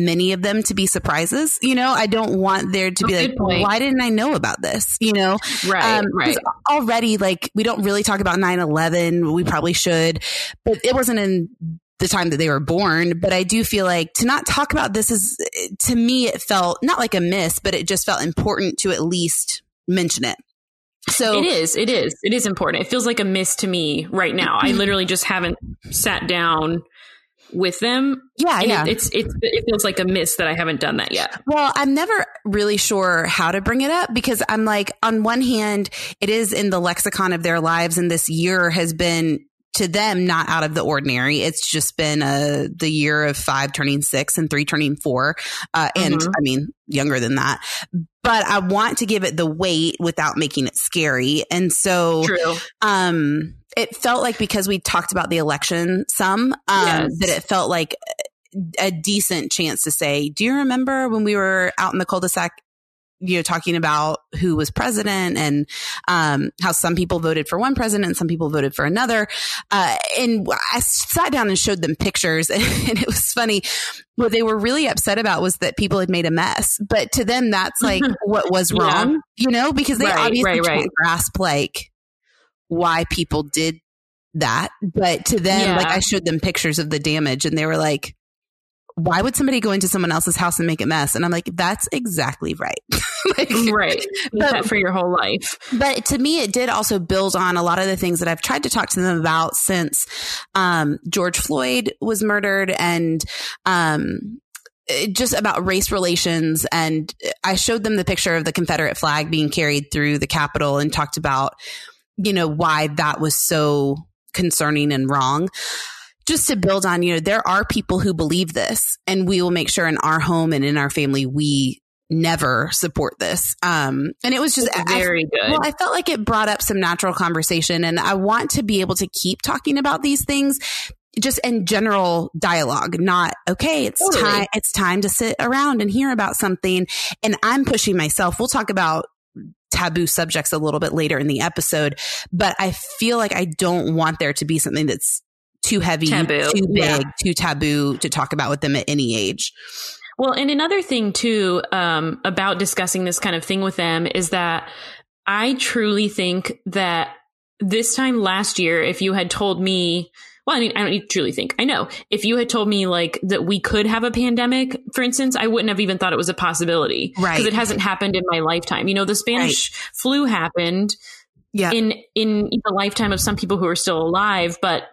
many 0.04 0.32
of 0.32 0.42
them 0.42 0.62
to 0.64 0.74
be 0.74 0.86
surprises. 0.86 1.58
You 1.62 1.74
know, 1.74 1.90
I 1.90 2.06
don't 2.06 2.38
want 2.38 2.72
there 2.72 2.90
to 2.90 3.06
be 3.06 3.14
like, 3.14 3.38
why 3.38 3.78
didn't 3.78 4.00
I 4.00 4.10
know 4.10 4.34
about 4.34 4.60
this? 4.60 4.96
You 5.00 5.12
know, 5.12 5.38
right, 5.66 5.98
um, 5.98 6.06
right. 6.12 6.36
Already, 6.70 7.16
like 7.16 7.50
we 7.54 7.62
don't 7.62 7.82
really 7.82 8.02
talk 8.02 8.20
about 8.20 8.38
9-11. 8.38 9.32
We 9.32 9.44
probably 9.44 9.72
should, 9.72 10.22
but 10.64 10.84
it 10.84 10.94
wasn't 10.94 11.18
in 11.18 11.48
the 11.98 12.08
time 12.08 12.30
that 12.30 12.36
they 12.36 12.48
were 12.48 12.60
born. 12.60 13.18
But 13.20 13.32
I 13.32 13.42
do 13.42 13.64
feel 13.64 13.86
like 13.86 14.12
to 14.14 14.26
not 14.26 14.46
talk 14.46 14.72
about 14.72 14.92
this 14.92 15.10
is, 15.10 15.36
to 15.80 15.94
me, 15.94 16.28
it 16.28 16.42
felt 16.42 16.78
not 16.82 16.98
like 16.98 17.14
a 17.14 17.20
miss, 17.20 17.58
but 17.58 17.74
it 17.74 17.88
just 17.88 18.04
felt 18.06 18.22
important 18.22 18.78
to 18.80 18.90
at 18.90 19.02
least 19.02 19.62
mention 19.88 20.24
it. 20.24 20.36
So 21.08 21.38
it 21.38 21.44
is, 21.44 21.76
it 21.76 21.88
is, 21.88 22.16
it 22.24 22.34
is 22.34 22.46
important. 22.46 22.82
It 22.82 22.90
feels 22.90 23.06
like 23.06 23.20
a 23.20 23.24
miss 23.24 23.54
to 23.56 23.68
me 23.68 24.06
right 24.10 24.34
now. 24.34 24.58
I 24.60 24.72
literally 24.72 25.04
just 25.04 25.22
haven't 25.22 25.56
sat 25.90 26.26
down 26.26 26.82
with 27.52 27.80
them. 27.80 28.30
Yeah, 28.38 28.60
yeah. 28.60 28.82
It, 28.84 28.88
it's 28.92 29.10
it's 29.12 29.34
it 29.40 29.64
feels 29.66 29.84
like 29.84 29.98
a 29.98 30.04
miss 30.04 30.36
that 30.36 30.46
I 30.46 30.54
haven't 30.54 30.80
done 30.80 30.98
that 30.98 31.12
yet. 31.12 31.40
Well, 31.46 31.72
I'm 31.74 31.94
never 31.94 32.24
really 32.44 32.76
sure 32.76 33.26
how 33.26 33.52
to 33.52 33.60
bring 33.60 33.80
it 33.80 33.90
up 33.90 34.12
because 34.12 34.42
I'm 34.48 34.64
like, 34.64 34.92
on 35.02 35.22
one 35.22 35.40
hand, 35.40 35.90
it 36.20 36.30
is 36.30 36.52
in 36.52 36.70
the 36.70 36.80
lexicon 36.80 37.32
of 37.32 37.42
their 37.42 37.60
lives, 37.60 37.98
and 37.98 38.10
this 38.10 38.28
year 38.28 38.70
has 38.70 38.92
been 38.94 39.40
to 39.76 39.88
them 39.88 40.26
not 40.26 40.48
out 40.48 40.64
of 40.64 40.74
the 40.74 40.80
ordinary. 40.80 41.42
It's 41.42 41.70
just 41.70 41.96
been 41.96 42.22
a 42.22 42.68
the 42.74 42.90
year 42.90 43.26
of 43.26 43.36
five 43.36 43.72
turning 43.72 44.02
six 44.02 44.38
and 44.38 44.48
three 44.48 44.64
turning 44.64 44.96
four, 44.96 45.36
uh, 45.74 45.90
and 45.94 46.14
mm-hmm. 46.14 46.28
I 46.28 46.40
mean 46.40 46.68
younger 46.86 47.20
than 47.20 47.34
that. 47.34 47.60
But 48.22 48.46
I 48.46 48.60
want 48.60 48.98
to 48.98 49.06
give 49.06 49.22
it 49.22 49.36
the 49.36 49.46
weight 49.46 49.96
without 50.00 50.36
making 50.36 50.66
it 50.66 50.76
scary, 50.76 51.44
and 51.50 51.72
so 51.72 52.24
True. 52.24 52.54
um 52.80 53.55
it 53.76 53.94
felt 53.94 54.22
like 54.22 54.38
because 54.38 54.66
we 54.66 54.78
talked 54.78 55.12
about 55.12 55.30
the 55.30 55.38
election 55.38 56.04
some, 56.08 56.52
um, 56.52 56.86
yes. 56.86 57.18
that 57.20 57.28
it 57.28 57.44
felt 57.44 57.70
like 57.70 57.94
a 58.78 58.90
decent 58.90 59.52
chance 59.52 59.82
to 59.82 59.90
say, 59.90 60.30
do 60.30 60.44
you 60.44 60.54
remember 60.54 61.08
when 61.08 61.24
we 61.24 61.36
were 61.36 61.72
out 61.78 61.92
in 61.92 61.98
the 61.98 62.06
cul-de-sac 62.06 62.52
you 63.20 63.36
know, 63.36 63.42
talking 63.42 63.76
about 63.76 64.20
who 64.40 64.56
was 64.56 64.70
president 64.70 65.38
and 65.38 65.68
um, 66.06 66.50
how 66.60 66.72
some 66.72 66.94
people 66.94 67.18
voted 67.18 67.48
for 67.48 67.58
one 67.58 67.74
president 67.74 68.06
and 68.06 68.16
some 68.16 68.28
people 68.28 68.50
voted 68.50 68.74
for 68.74 68.84
another. 68.84 69.26
Uh, 69.70 69.96
and 70.18 70.46
I 70.72 70.80
sat 70.80 71.32
down 71.32 71.48
and 71.48 71.58
showed 71.58 71.80
them 71.80 71.96
pictures, 71.96 72.50
and, 72.50 72.62
and, 72.88 72.98
it 72.98 73.06
was 73.06 73.32
funny. 73.32 73.62
What 74.16 74.32
they 74.32 74.42
were 74.42 74.58
really 74.58 74.86
upset 74.86 75.18
about 75.18 75.42
was 75.42 75.58
that 75.58 75.76
people 75.76 75.98
had 75.98 76.10
made 76.10 76.26
a 76.26 76.30
mess, 76.30 76.78
but 76.86 77.12
to 77.12 77.24
them, 77.24 77.50
that's 77.50 77.80
like 77.82 78.02
what 78.24 78.50
was 78.50 78.72
wrong, 78.72 79.14
yeah. 79.14 79.18
you 79.36 79.50
know, 79.50 79.72
because 79.72 79.98
they 79.98 80.06
right, 80.06 80.18
obviously 80.18 80.60
right, 80.60 80.62
can't 80.62 80.78
right. 80.78 80.88
grasp 81.02 81.38
like 81.38 81.90
why 82.68 83.04
people 83.10 83.42
did 83.42 83.78
that. 84.34 84.68
But 84.82 85.26
to 85.26 85.40
them, 85.40 85.60
yeah. 85.60 85.76
like 85.76 85.86
I 85.86 86.00
showed 86.00 86.24
them 86.24 86.40
pictures 86.40 86.78
of 86.78 86.90
the 86.90 86.98
damage 86.98 87.44
and 87.44 87.56
they 87.56 87.66
were 87.66 87.76
like, 87.76 88.14
why 88.96 89.20
would 89.20 89.36
somebody 89.36 89.60
go 89.60 89.72
into 89.72 89.88
someone 89.88 90.10
else's 90.10 90.36
house 90.36 90.58
and 90.58 90.66
make 90.66 90.80
a 90.80 90.86
mess? 90.86 91.14
And 91.14 91.24
I'm 91.24 91.30
like, 91.30 91.50
that's 91.52 91.86
exactly 91.92 92.54
right. 92.54 92.80
like, 93.38 93.50
right. 93.70 94.06
But, 94.32 94.64
for 94.64 94.74
your 94.74 94.90
whole 94.90 95.12
life. 95.12 95.58
But 95.78 96.06
to 96.06 96.18
me, 96.18 96.40
it 96.40 96.52
did 96.52 96.70
also 96.70 96.98
build 96.98 97.36
on 97.36 97.58
a 97.58 97.62
lot 97.62 97.78
of 97.78 97.86
the 97.86 97.96
things 97.96 98.20
that 98.20 98.28
I've 98.28 98.40
tried 98.40 98.62
to 98.62 98.70
talk 98.70 98.88
to 98.90 99.00
them 99.00 99.20
about 99.20 99.54
since 99.54 100.06
um, 100.54 100.98
George 101.10 101.38
Floyd 101.38 101.92
was 102.00 102.22
murdered 102.22 102.70
and 102.70 103.22
um, 103.66 104.40
just 105.12 105.34
about 105.34 105.66
race 105.66 105.92
relations. 105.92 106.64
And 106.72 107.14
I 107.44 107.56
showed 107.56 107.84
them 107.84 107.96
the 107.96 108.04
picture 108.04 108.34
of 108.34 108.46
the 108.46 108.52
Confederate 108.52 108.96
flag 108.96 109.30
being 109.30 109.50
carried 109.50 109.88
through 109.92 110.18
the 110.18 110.26
Capitol 110.26 110.78
and 110.78 110.90
talked 110.90 111.18
about, 111.18 111.52
you 112.16 112.32
know, 112.32 112.48
why 112.48 112.88
that 112.88 113.20
was 113.20 113.36
so 113.36 113.96
concerning 114.32 114.92
and 114.92 115.10
wrong. 115.10 115.48
Just 116.26 116.48
to 116.48 116.56
build 116.56 116.84
on, 116.84 117.02
you 117.02 117.14
know, 117.14 117.20
there 117.20 117.46
are 117.46 117.64
people 117.64 118.00
who 118.00 118.12
believe 118.12 118.52
this 118.52 118.98
and 119.06 119.28
we 119.28 119.40
will 119.42 119.52
make 119.52 119.68
sure 119.68 119.86
in 119.86 119.96
our 119.98 120.18
home 120.18 120.52
and 120.52 120.64
in 120.64 120.76
our 120.76 120.90
family, 120.90 121.24
we 121.24 121.80
never 122.10 122.68
support 122.72 123.14
this. 123.18 123.54
Um, 123.62 124.12
and 124.24 124.34
it 124.34 124.40
was 124.40 124.54
just 124.54 124.68
it's 124.68 124.92
very 124.92 125.24
I, 125.24 125.36
good. 125.36 125.50
Well, 125.52 125.60
I 125.62 125.72
felt 125.72 125.92
like 125.92 126.08
it 126.08 126.24
brought 126.24 126.48
up 126.48 126.62
some 126.62 126.80
natural 126.80 127.14
conversation 127.14 127.84
and 127.84 127.98
I 127.98 128.14
want 128.14 128.50
to 128.52 128.62
be 128.62 128.80
able 128.80 128.96
to 128.96 129.06
keep 129.06 129.40
talking 129.42 129.78
about 129.78 130.02
these 130.02 130.24
things 130.24 130.58
just 131.20 131.38
in 131.44 131.64
general 131.64 132.30
dialogue, 132.38 133.00
not 133.00 133.34
okay. 133.48 133.86
It's 133.86 134.00
totally. 134.00 134.22
time. 134.22 134.46
It's 134.54 134.72
time 134.72 135.00
to 135.00 135.08
sit 135.08 135.36
around 135.40 135.80
and 135.80 135.90
hear 135.90 136.10
about 136.10 136.36
something. 136.36 136.86
And 137.22 137.36
I'm 137.42 137.64
pushing 137.64 137.96
myself. 137.96 138.38
We'll 138.38 138.48
talk 138.48 138.70
about 138.70 139.06
taboo 139.70 140.06
subjects 140.06 140.52
a 140.52 140.58
little 140.58 140.80
bit 140.80 140.92
later 140.92 141.18
in 141.18 141.26
the 141.26 141.40
episode, 141.40 141.98
but 142.32 142.54
I 142.58 142.72
feel 142.72 143.18
like 143.18 143.34
I 143.34 143.44
don't 143.44 143.94
want 143.94 144.18
there 144.18 144.32
to 144.34 144.44
be 144.44 144.58
something 144.58 144.86
that's 144.86 145.22
too 145.62 145.80
heavy, 145.80 146.06
taboo. 146.06 146.50
too 146.52 146.66
big, 146.72 146.84
yeah. 146.84 147.02
too 147.22 147.34
taboo 147.34 147.98
to 147.98 148.08
talk 148.08 148.32
about 148.32 148.50
with 148.50 148.60
them 148.60 148.76
at 148.76 148.84
any 148.88 149.16
age. 149.16 149.52
Well, 150.18 150.32
and 150.32 150.50
another 150.50 150.80
thing 150.80 151.12
too 151.12 151.62
um, 151.72 152.20
about 152.24 152.58
discussing 152.58 153.04
this 153.04 153.18
kind 153.18 153.36
of 153.36 153.44
thing 153.44 153.60
with 153.60 153.76
them 153.76 154.06
is 154.06 154.30
that 154.30 154.68
I 155.26 155.54
truly 155.54 156.08
think 156.08 156.60
that 156.66 157.16
this 157.60 157.94
time 157.94 158.20
last 158.20 158.58
year, 158.58 158.82
if 158.82 159.02
you 159.02 159.12
had 159.12 159.30
told 159.30 159.60
me 159.60 160.10
well, 160.46 160.56
I 160.56 160.60
mean, 160.60 160.72
I 160.76 160.88
don't 160.88 161.10
truly 161.10 161.32
think. 161.32 161.54
I 161.58 161.64
know 161.64 161.88
if 162.08 162.24
you 162.24 162.36
had 162.36 162.48
told 162.48 162.68
me 162.68 162.86
like 162.86 163.18
that 163.24 163.44
we 163.44 163.58
could 163.58 163.86
have 163.86 164.04
a 164.04 164.10
pandemic, 164.12 164.80
for 164.92 165.02
instance, 165.02 165.34
I 165.34 165.48
wouldn't 165.48 165.68
have 165.70 165.80
even 165.80 165.98
thought 165.98 166.12
it 166.12 166.16
was 166.16 166.28
a 166.28 166.34
possibility. 166.34 167.14
Right. 167.18 167.36
Because 167.36 167.46
it 167.46 167.52
hasn't 167.52 167.80
happened 167.80 168.14
in 168.14 168.22
my 168.30 168.38
lifetime. 168.38 168.86
You 168.86 168.94
know, 168.94 169.04
the 169.04 169.16
Spanish 169.16 169.72
right. 169.72 169.90
flu 169.94 170.24
happened 170.24 170.96
yeah. 171.52 171.72
in 171.72 171.94
in 172.14 172.48
the 172.50 172.72
lifetime 172.72 173.12
of 173.12 173.20
some 173.20 173.36
people 173.36 173.56
who 173.56 173.66
are 173.66 173.76
still 173.76 174.00
alive, 174.00 174.58
but 174.62 174.84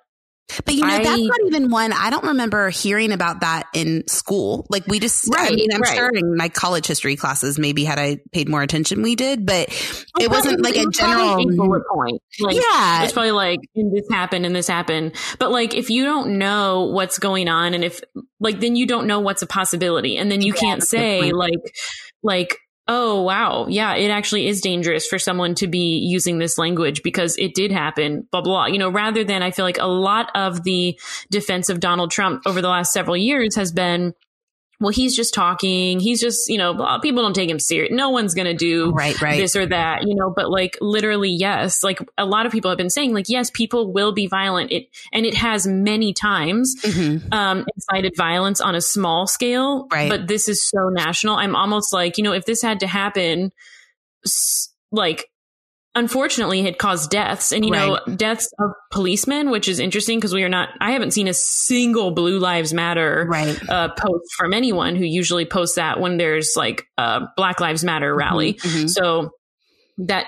but 0.66 0.76
you 0.76 0.82
know, 0.82 0.94
I, 0.94 1.04
that's 1.04 1.22
not 1.22 1.40
even 1.48 1.70
one. 1.70 1.94
I 1.94 2.10
don't 2.10 2.26
remember 2.26 2.70
hearing 2.70 3.12
about 3.12 3.42
that 3.42 3.68
in 3.74 4.04
school. 4.08 4.68
Like 4.70 4.86
we 4.88 5.00
just, 5.00 5.28
right, 5.34 5.52
I 5.52 5.56
mean, 5.56 5.70
I'm 5.74 5.82
right. 5.82 5.96
sure 5.96 6.10
in 6.10 6.36
my 6.38 6.50
college 6.50 6.86
history 6.86 7.16
classes, 7.16 7.58
maybe 7.58 7.84
had 7.84 7.98
I 7.98 8.20
paid 8.32 8.50
more 8.50 8.62
attention, 8.62 9.02
we 9.02 9.16
did, 9.16 9.46
but 9.46 9.70
well, 10.16 10.26
it 10.26 10.30
wasn't 10.30 10.62
like 10.62 10.76
a 10.76 10.86
general 10.92 11.44
bullet 11.56 11.84
point. 11.92 12.22
Like, 12.40 12.56
yeah. 12.56 13.04
It's 13.04 13.14
probably 13.14 13.32
like, 13.32 13.60
this 13.76 14.06
happened 14.12 14.46
and 14.46 14.56
this 14.56 14.68
happened. 14.68 15.14
But 15.40 15.52
like, 15.52 15.74
if 15.74 15.90
you 15.90 16.04
don't 16.04 16.38
know 16.38 16.84
what's 16.86 17.20
going 17.20 17.48
on 17.48 17.74
and 17.74 17.84
if 17.84 18.02
like, 18.40 18.60
then 18.60 18.76
you 18.76 18.86
don't 18.86 19.08
know 19.08 19.22
what's 19.22 19.42
a 19.42 19.48
possibility. 19.48 20.18
And 20.18 20.32
then 20.32 20.42
you 20.42 20.54
yeah, 20.54 20.60
can't 20.60 20.84
say 20.84 21.32
like, 21.32 21.76
like, 22.22 22.58
oh 22.88 23.22
wow. 23.22 23.68
Yeah 23.68 23.96
it 23.96 24.10
actually 24.10 24.48
is 24.48 24.62
dangerous 24.62 25.08
for 25.08 25.20
someone 25.20 25.56
to 25.56 25.68
be 25.68 26.00
using 26.00 26.38
this 26.38 26.58
language 26.58 27.02
because 27.04 27.38
it 27.38 27.54
did 27.54 27.72
happen 27.72 28.28
blah 28.32 28.42
blah 28.42 28.66
you 28.66 28.78
know 28.78 28.90
rather 28.90 29.24
than 29.24 29.42
i 29.42 29.52
feel 29.52 29.66
like 29.66 29.78
a 29.80 29.88
lot 29.88 30.30
of 30.36 30.64
the 30.64 30.98
defense 31.32 31.70
of 31.70 31.80
donald 31.80 32.12
trump 32.12 32.44
over 32.46 32.62
the 32.62 32.68
last 32.68 32.92
several 32.92 33.18
years 33.18 33.56
has 33.56 33.72
been 33.72 34.14
well, 34.80 34.92
he's 34.92 35.16
just 35.16 35.34
talking. 35.34 36.00
He's 36.00 36.20
just, 36.20 36.50
you 36.50 36.58
know, 36.58 37.00
people 37.02 37.22
don't 37.22 37.36
take 37.36 37.50
him 37.50 37.60
serious. 37.60 37.94
No 37.94 38.10
one's 38.10 38.34
going 38.34 38.48
to 38.48 38.54
do 38.54 38.92
right, 38.92 39.20
right. 39.22 39.38
this 39.38 39.56
or 39.56 39.66
that, 39.66 40.04
you 40.04 40.16
know, 40.16 40.34
but 40.36 40.50
like 40.50 40.78
literally, 40.82 41.30
yes. 41.30 41.84
Like 41.84 42.00
a 42.18 42.26
lot 42.26 42.46
of 42.46 42.52
people 42.52 42.70
have 42.70 42.78
been 42.78 42.90
saying, 42.90 43.14
like, 43.14 43.30
yes, 43.30 43.50
people 43.52 43.94
will 43.94 44.12
be 44.12 44.28
violent. 44.28 44.72
It, 44.72 44.88
and 45.14 45.26
it 45.26 45.36
has 45.36 45.66
many 45.66 46.12
times, 46.14 46.76
mm-hmm. 46.82 47.32
um, 47.32 47.66
incited 47.76 48.14
violence 48.18 48.60
on 48.60 48.76
a 48.76 48.82
small 48.82 49.26
scale. 49.26 49.88
Right. 49.92 50.10
But 50.10 50.28
this 50.28 50.50
is 50.50 50.68
so 50.68 50.90
national. 50.90 51.36
I'm 51.36 51.56
almost 51.56 51.94
like, 51.94 52.18
you 52.18 52.24
know, 52.24 52.34
if 52.34 52.46
this 52.46 52.62
had 52.62 52.82
to 52.82 52.88
happen, 52.88 53.52
like 54.92 55.30
unfortunately 55.96 56.64
had 56.64 56.78
caused 56.78 57.10
deaths 57.12 57.52
and 57.52 57.66
you 57.66 57.72
right. 57.72 57.88
know 58.08 58.16
deaths 58.16 58.52
of 58.60 58.72
policemen 58.92 59.52
which 59.52 59.68
is 59.68 59.80
interesting 59.80 60.18
because 60.18 60.34
we 60.34 60.44
are 60.44 60.50
not 60.50 60.70
i 60.82 60.92
haven't 60.92 61.12
seen 61.12 61.28
a 61.28 61.34
single 61.34 62.12
blue 62.12 62.40
lives 62.40 62.74
matter 62.74 63.28
right. 63.30 63.70
uh, 63.70 63.90
post 63.90 64.34
from 64.36 64.54
anyone 64.54 64.96
who 64.96 65.06
usually 65.06 65.46
posts 65.46 65.76
that 65.76 66.00
when 66.00 66.18
there's 66.18 66.54
like 66.56 66.88
a 66.98 67.22
black 67.38 67.60
lives 67.60 67.84
matter 67.84 68.12
mm-hmm, 68.12 68.20
rally 68.20 68.54
mm-hmm. 68.56 68.88
so 68.88 69.30
that 69.98 70.26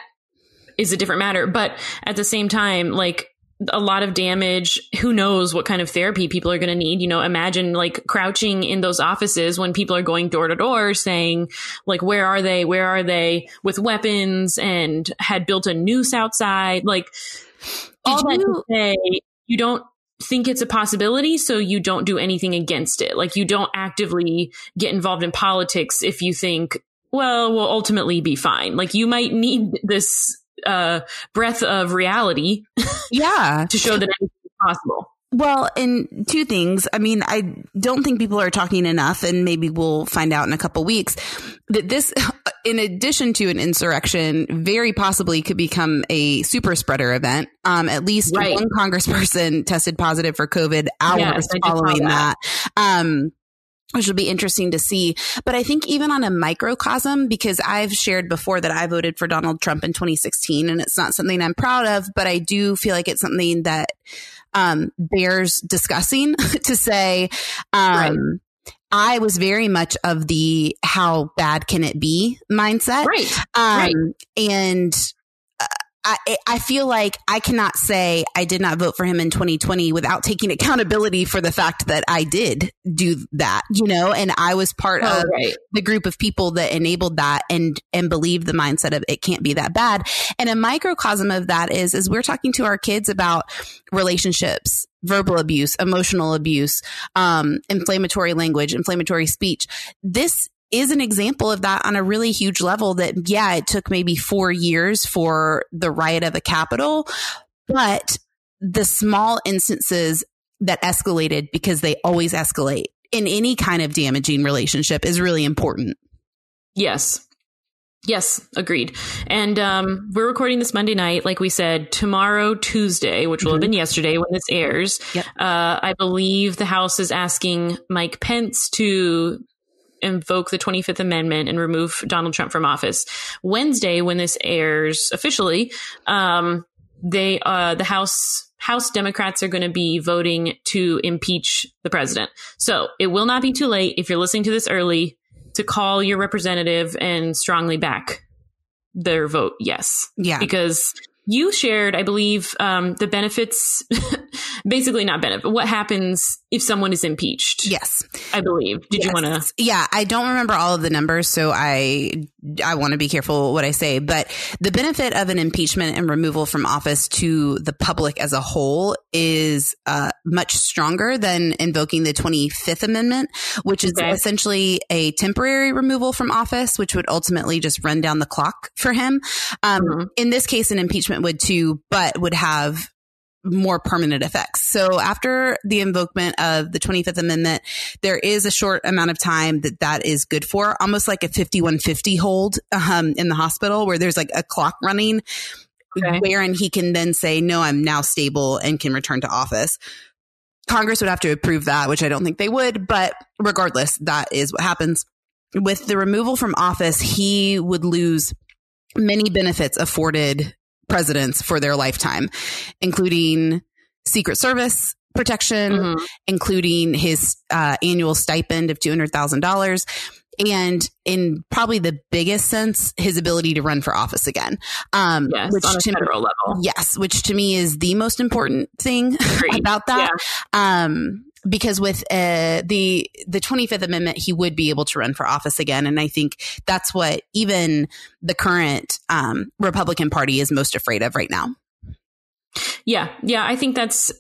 is 0.78 0.92
a 0.94 0.98
different 0.98 1.20
matter 1.20 1.48
but 1.48 1.72
at 2.04 2.16
the 2.16 2.24
same 2.24 2.48
time 2.48 2.92
like 2.92 3.28
a 3.70 3.80
lot 3.80 4.04
of 4.04 4.14
damage. 4.14 4.80
Who 5.00 5.14
knows 5.14 5.54
what 5.54 5.66
kind 5.66 5.82
of 5.82 5.90
therapy 5.90 6.28
people 6.28 6.52
are 6.52 6.58
going 6.58 6.70
to 6.70 6.76
need? 6.76 7.02
You 7.02 7.08
know, 7.08 7.22
imagine 7.22 7.74
like 7.74 8.06
crouching 8.06 8.64
in 8.64 8.82
those 8.82 9.00
offices 9.00 9.58
when 9.58 9.74
people 9.74 9.96
are 9.96 10.02
going 10.02 10.30
door 10.30 10.48
to 10.48 10.56
door 10.56 10.94
saying, 10.94 11.50
like, 11.86 12.02
where 12.02 12.26
are 12.26 12.42
they? 12.42 12.66
Where 12.66 12.88
are 12.88 13.04
they 13.04 13.48
with 13.64 13.80
weapons 13.80 14.58
and 14.58 15.10
had 15.20 15.46
built 15.46 15.68
a 15.68 15.74
noose 15.74 16.14
outside? 16.14 16.86
Like, 16.86 17.08
all 18.04 18.20
you- 18.20 18.38
that 18.38 18.44
to 18.44 18.64
say, 18.70 18.96
you 19.48 19.58
don't 19.58 19.84
think 20.24 20.48
it's 20.48 20.62
a 20.62 20.66
possibility, 20.66 21.38
so 21.38 21.58
you 21.58 21.80
don't 21.80 22.06
do 22.06 22.18
anything 22.18 22.56
against 22.56 23.02
it. 23.02 23.18
Like, 23.18 23.36
you 23.36 23.46
don't 23.46 23.70
actively 23.76 24.54
get 24.78 24.94
involved 24.94 25.24
in 25.24 25.32
politics 25.32 26.04
if 26.04 26.22
you 26.22 26.34
think, 26.34 26.82
well, 27.12 27.54
we'll 27.54 27.70
ultimately 27.70 28.22
be 28.22 28.36
fine. 28.36 28.76
Like, 28.76 28.94
you 28.94 29.08
might 29.08 29.34
need 29.34 29.80
this 29.84 30.38
uh, 30.66 31.02
breath 31.34 31.64
of 31.64 31.94
reality. 31.94 32.64
Yeah. 33.12 33.66
to 33.70 33.78
show 33.78 33.98
that 33.98 34.10
anything 34.22 34.52
possible. 34.62 35.12
Well, 35.36 35.70
and 35.76 36.26
two 36.30 36.46
things. 36.46 36.88
I 36.94 37.00
mean, 37.00 37.22
I 37.22 37.56
don't 37.78 38.04
think 38.04 38.20
people 38.20 38.40
are 38.40 38.50
talking 38.50 38.86
enough, 38.86 39.24
and 39.24 39.44
maybe 39.44 39.70
we'll 39.70 40.06
find 40.06 40.32
out 40.32 40.48
in 40.48 40.54
a 40.54 40.58
couple 40.58 40.86
weeks 40.86 41.18
that 41.68 41.90
this, 41.90 42.14
in 42.66 42.80
addition 42.80 43.34
to 43.34 43.50
an 43.50 43.60
insurrection, 43.60 44.48
very 44.64 44.94
possibly 44.94 45.42
could 45.42 45.58
become 45.58 46.06
a 46.10 46.42
super 46.44 46.74
spreader 46.76 47.14
event. 47.14 47.50
Um, 47.66 47.90
at 47.90 48.06
least 48.06 48.34
right. 48.34 48.54
one 48.54 48.70
congressperson 48.70 49.66
tested 49.66 49.98
positive 49.98 50.38
for 50.38 50.48
COVID 50.48 50.88
hours 51.02 51.20
yes, 51.20 51.60
following 51.66 52.04
that. 52.06 52.36
that. 52.42 52.72
Um, 52.78 53.34
which 53.96 54.08
will 54.08 54.16
be 54.16 54.30
interesting 54.30 54.72
to 54.72 54.80
see. 54.80 55.16
But 55.46 55.56
I 55.56 55.64
think 55.64 55.88
even 55.88 56.12
on 56.12 56.24
a 56.24 56.30
microcosm, 56.30 57.28
because 57.28 57.60
I've 57.60 57.94
shared 57.94 58.30
before 58.30 58.62
that 58.62 58.72
I 58.72 58.88
voted 58.88 59.18
for 59.18 59.28
Donald 59.28 59.62
Trump 59.62 59.84
in 59.84 59.94
2016, 59.94 60.70
and 60.70 60.82
it's 60.82 60.98
not 60.98 61.14
something 61.14 61.42
I'm 61.42 61.54
proud 61.54 61.88
of, 61.88 62.10
but 62.16 62.28
I 62.28 62.40
do 62.40 62.76
feel 62.76 62.94
like 62.94 63.08
it's 63.08 63.22
something 63.22 63.64
that 63.64 63.90
um, 64.54 64.92
bears 64.98 65.58
discussing 65.58 66.36
to 66.64 66.76
say. 66.76 67.30
Um, 67.74 68.08
right. 68.08 68.40
I 68.92 69.20
was 69.20 69.38
very 69.38 69.68
much 69.68 69.98
of 70.04 70.28
the 70.28 70.78
how 70.84 71.32
bad 71.36 71.68
can 71.68 71.84
it 71.84 72.00
be 72.00 72.40
mindset. 72.52 73.06
Right. 73.06 73.32
Um, 73.54 73.78
right. 73.78 73.94
And 74.38 75.14
I, 76.06 76.38
I 76.48 76.60
feel 76.60 76.86
like 76.86 77.18
I 77.28 77.40
cannot 77.40 77.76
say 77.78 78.26
I 78.36 78.46
did 78.46 78.62
not 78.62 78.78
vote 78.78 78.96
for 78.96 79.06
him 79.06 79.20
in 79.20 79.32
2020 79.32 79.92
without 79.92 80.22
taking 80.22 80.52
accountability 80.52 81.26
for 81.26 81.42
the 81.42 81.52
fact 81.52 81.88
that 81.88 82.04
I 82.08 82.24
did 82.24 82.72
do 82.92 83.18
that, 83.34 83.64
you 83.72 83.88
know, 83.88 84.14
and 84.14 84.32
I 84.38 84.54
was 84.54 84.72
part 84.72 85.02
oh, 85.04 85.22
of 85.22 85.24
right. 85.32 85.56
the 85.72 85.82
group 85.82 86.06
of 86.06 86.20
people 86.20 86.52
that 86.52 86.72
enabled 86.72 87.18
that 87.18 87.42
and, 87.50 87.82
and 87.92 88.08
believed 88.08 88.46
the 88.46 88.54
mindset 88.54 88.96
of 88.96 89.04
it 89.08 89.24
can't 89.24 89.42
be 89.42 89.56
that 89.56 89.74
bad. 89.74 90.04
And 90.38 90.48
a 90.48 90.56
microcosm 90.56 91.32
of 91.32 91.48
that 91.48 91.72
is, 91.72 91.96
is 91.96 92.08
we're 92.08 92.22
talking 92.22 92.54
to 92.54 92.66
our 92.66 92.78
kids 92.78 93.10
about 93.10 93.46
relationships, 93.92 94.86
verbal 95.04 95.40
abuse, 95.40 95.76
emotional 95.76 96.36
abuse, 96.36 96.84
um, 97.16 97.60
inflammatory 97.68 98.36
language, 98.36 98.76
inflammatory 98.76 99.26
speech. 99.26 99.66
This 100.04 100.50
is 100.72 100.92
an 100.92 101.02
example 101.02 101.52
of 101.52 101.62
that 101.62 101.86
on 101.86 101.96
a 101.96 102.04
really 102.04 102.32
huge 102.32 102.62
level 102.62 102.96
that, 102.96 103.30
yeah, 103.30 103.56
it 103.56 103.68
took 103.68 103.90
maybe 103.90 104.16
four 104.16 104.52
years 104.52 105.06
for 105.06 105.66
the 105.72 105.92
riot 105.92 106.24
of 106.24 106.34
the 106.34 106.42
Capitol, 106.42 107.08
but 107.68 108.18
the 108.60 108.86
small 108.86 109.40
instances 109.46 110.24
that 110.62 110.82
escalated 110.82 111.50
because 111.52 111.82
they 111.82 111.96
always 112.04 112.34
escalate 112.34 112.86
in 113.12 113.28
any 113.28 113.56
kind 113.56 113.82
of 113.82 113.94
damaging 113.94 114.44
relationship 114.44 115.06
is 115.06 115.20
really 115.20 115.46
important. 115.46 115.98
Yes. 116.76 117.26
Yes, 118.08 118.48
agreed. 118.56 118.96
And 119.28 119.58
um, 119.58 120.12
we're 120.14 120.28
recording 120.28 120.60
this 120.60 120.74
Monday 120.76 120.94
night, 120.94 121.26
like 121.26 121.40
we 121.40 121.50
said. 121.50 121.92
Tomorrow, 121.92 122.56
Tuesday, 122.56 123.26
which 123.26 123.44
will 123.44 123.54
mm-hmm. 123.54 123.56
have 123.56 123.62
been 123.62 123.74
yesterday 123.74 124.18
when 124.18 124.28
this 124.32 124.44
airs, 124.50 125.00
yep. 125.16 125.26
uh, 125.40 125.80
I 125.82 125.96
believe 125.98 126.58
the 126.58 126.66
House 126.66 127.00
is 127.00 127.12
asking 127.12 127.78
Mike 127.90 128.20
Pence 128.20 128.70
to 128.72 129.40
invoke 130.06 130.52
the 130.52 130.60
25th 130.60 131.00
Amendment 131.00 131.50
and 131.50 131.60
remove 131.60 132.04
Donald 132.08 132.34
Trump 132.34 132.52
from 132.52 132.66
office. 132.66 133.06
Wednesday, 133.44 134.02
when 134.02 134.18
this 134.18 134.38
airs 134.44 135.10
officially, 135.12 135.72
um, 136.08 136.66
they 137.04 137.40
uh, 137.42 137.76
the 137.76 137.84
House 137.84 138.52
House 138.58 138.90
Democrats 138.90 139.44
are 139.44 139.48
going 139.48 139.64
to 139.64 139.70
be 139.70 140.00
voting 140.00 140.54
to 140.66 141.00
impeach 141.04 141.68
the 141.84 141.90
president. 141.90 142.32
So 142.58 142.88
it 143.00 143.08
will 143.08 143.26
not 143.26 143.42
be 143.42 143.54
too 143.54 143.68
late 143.68 143.96
if 143.98 144.10
you're 144.10 144.18
listening 144.18 144.44
to 144.44 144.52
this 144.52 144.68
early 144.68 145.18
to 145.56 145.64
call 145.64 146.02
your 146.02 146.18
representative 146.18 146.96
and 147.00 147.36
strongly 147.36 147.78
back 147.78 148.24
their 148.94 149.28
vote 149.28 149.54
yes. 149.60 150.10
Yeah. 150.18 150.40
Because 150.40 150.94
you 151.26 151.52
shared, 151.52 151.96
I 151.96 152.04
believe, 152.04 152.56
um, 152.60 152.94
the 152.96 153.08
benefits, 153.08 153.84
basically 154.68 155.06
not 155.06 155.22
benefit. 155.22 155.50
What 155.50 155.68
happens 155.68 156.40
if 156.52 156.62
someone 156.62 156.94
is 156.94 157.04
impeached? 157.04 157.66
Yes, 157.66 158.04
I 158.34 158.42
believe. 158.42 158.88
Did 158.90 159.04
yes. 159.04 159.06
you 159.06 159.12
want 159.14 159.26
to? 159.26 159.54
Yeah, 159.58 159.86
I 159.92 160.04
don't 160.04 160.30
remember 160.30 160.54
all 160.54 160.76
of 160.76 160.82
the 160.82 160.90
numbers, 160.90 161.28
so 161.28 161.52
I 161.54 162.24
I 162.64 162.76
want 162.76 162.92
to 162.92 162.98
be 162.98 163.10
careful 163.10 163.54
what 163.54 163.66
I 163.66 163.72
say. 163.72 164.00
But 164.00 164.32
the 164.60 164.72
benefit 164.72 165.16
of 165.16 165.30
an 165.30 165.40
impeachment 165.40 165.98
and 165.98 166.10
removal 166.10 166.46
from 166.46 166.66
office 166.66 167.08
to 167.10 167.60
the 167.60 167.74
public 167.74 168.20
as 168.20 168.34
a 168.34 168.42
whole 168.42 168.96
is 169.14 169.76
uh, 169.86 170.12
much 170.26 170.54
stronger 170.54 171.18
than 171.18 171.54
invoking 171.60 172.04
the 172.04 172.14
Twenty 172.14 172.50
Fifth 172.50 172.84
Amendment, 172.84 173.30
which 173.64 173.84
is 173.84 173.94
okay. 173.98 174.12
essentially 174.12 174.82
a 174.90 175.12
temporary 175.14 175.74
removal 175.74 176.14
from 176.14 176.32
office, 176.32 176.80
which 176.80 176.96
would 176.96 177.08
ultimately 177.08 177.60
just 177.60 177.84
run 177.84 178.02
down 178.02 178.20
the 178.20 178.26
clock 178.26 178.72
for 178.76 178.94
him. 178.94 179.22
Um, 179.64 179.82
mm-hmm. 179.82 180.04
In 180.18 180.30
this 180.30 180.48
case, 180.48 180.72
an 180.72 180.80
impeachment 180.80 181.24
would 181.24 181.40
too, 181.40 181.82
but 181.90 182.20
would 182.20 182.34
have 182.34 182.90
more 183.46 183.80
permanent 183.80 184.24
effects. 184.24 184.62
So 184.62 185.00
after 185.00 185.58
the 185.64 185.80
invokement 185.80 186.40
of 186.40 186.72
the 186.72 186.80
25th 186.80 187.18
Amendment, 187.18 187.62
there 188.02 188.18
is 188.18 188.46
a 188.46 188.52
short 188.52 188.82
amount 188.84 189.12
of 189.12 189.20
time 189.20 189.62
that 189.62 189.80
that 189.80 190.06
is 190.06 190.26
good 190.26 190.44
for, 190.44 190.76
almost 190.82 191.08
like 191.08 191.24
a 191.24 191.28
5150 191.28 192.16
hold 192.16 192.58
um, 192.72 193.14
in 193.16 193.30
the 193.30 193.36
hospital 193.36 193.86
where 193.86 193.98
there's 193.98 194.18
like 194.18 194.32
a 194.34 194.44
clock 194.44 194.78
running 194.82 195.22
okay. 195.98 196.20
wherein 196.20 196.54
he 196.54 196.70
can 196.70 196.94
then 196.94 197.14
say, 197.14 197.42
no, 197.42 197.62
I'm 197.62 197.84
now 197.84 198.02
stable 198.02 198.58
and 198.58 198.80
can 198.80 198.94
return 198.94 199.22
to 199.22 199.28
office. 199.28 199.78
Congress 200.68 201.02
would 201.02 201.10
have 201.10 201.20
to 201.22 201.32
approve 201.32 201.66
that, 201.66 201.90
which 201.90 202.04
I 202.04 202.10
don't 202.10 202.24
think 202.24 202.38
they 202.38 202.50
would, 202.50 202.88
but 202.88 203.14
regardless, 203.40 203.98
that 204.00 204.30
is 204.32 204.52
what 204.52 204.62
happens. 204.62 205.06
With 205.54 205.86
the 205.86 205.98
removal 205.98 206.36
from 206.36 206.56
office, 206.58 207.00
he 207.00 207.60
would 207.60 207.86
lose 207.86 208.34
many 208.98 209.30
benefits 209.30 209.78
afforded 209.78 210.56
presidents 210.88 211.42
for 211.42 211.60
their 211.60 211.76
lifetime, 211.76 212.30
including 212.82 213.62
Secret 214.06 214.38
Service 214.38 214.96
protection, 215.16 215.72
mm-hmm. 215.72 216.04
including 216.28 216.94
his 216.94 217.38
uh, 217.50 217.78
annual 217.82 218.14
stipend 218.14 218.70
of 218.70 218.80
$200,000. 218.80 219.86
And 220.48 220.90
in 221.06 221.46
probably 221.50 221.80
the 221.80 222.00
biggest 222.12 222.48
sense, 222.48 222.94
his 222.98 223.18
ability 223.18 223.54
to 223.54 223.62
run 223.62 223.82
for 223.82 223.96
office 223.96 224.28
again. 224.28 224.58
Um, 224.92 225.30
yes, 225.34 225.54
which 225.54 225.64
on 225.64 225.78
a 225.78 225.80
to, 225.80 225.94
federal 225.94 226.20
level. 226.20 226.62
Yes, 226.62 226.98
which 226.98 227.24
to 227.24 227.34
me 227.34 227.56
is 227.56 227.78
the 227.78 227.96
most 227.96 228.20
important 228.20 228.70
thing 228.78 229.18
about 229.58 229.88
that. 229.88 230.12
Yeah. 230.54 230.84
Um, 230.84 231.26
because 231.48 231.80
with 231.80 232.04
uh, 232.12 232.62
the 232.66 233.10
the 233.28 233.40
25th 233.40 233.82
amendment 233.82 234.18
he 234.18 234.34
would 234.34 234.56
be 234.56 234.70
able 234.70 234.86
to 234.86 235.00
run 235.00 235.14
for 235.14 235.28
office 235.28 235.60
again. 235.60 235.88
And 235.88 236.00
i 236.00 236.08
think 236.08 236.38
that's 236.66 236.94
what 236.94 237.22
even 237.34 237.88
the 238.22 238.36
current 238.36 239.00
um, 239.10 239.52
republican 239.60 240.10
party 240.10 240.40
is 240.40 240.52
most 240.52 240.76
afraid 240.76 241.04
of 241.04 241.16
right 241.16 241.30
now. 241.30 241.56
Yeah. 242.86 243.10
Yeah. 243.22 243.46
I 243.46 243.56
think 243.56 243.76
that's 243.76 244.14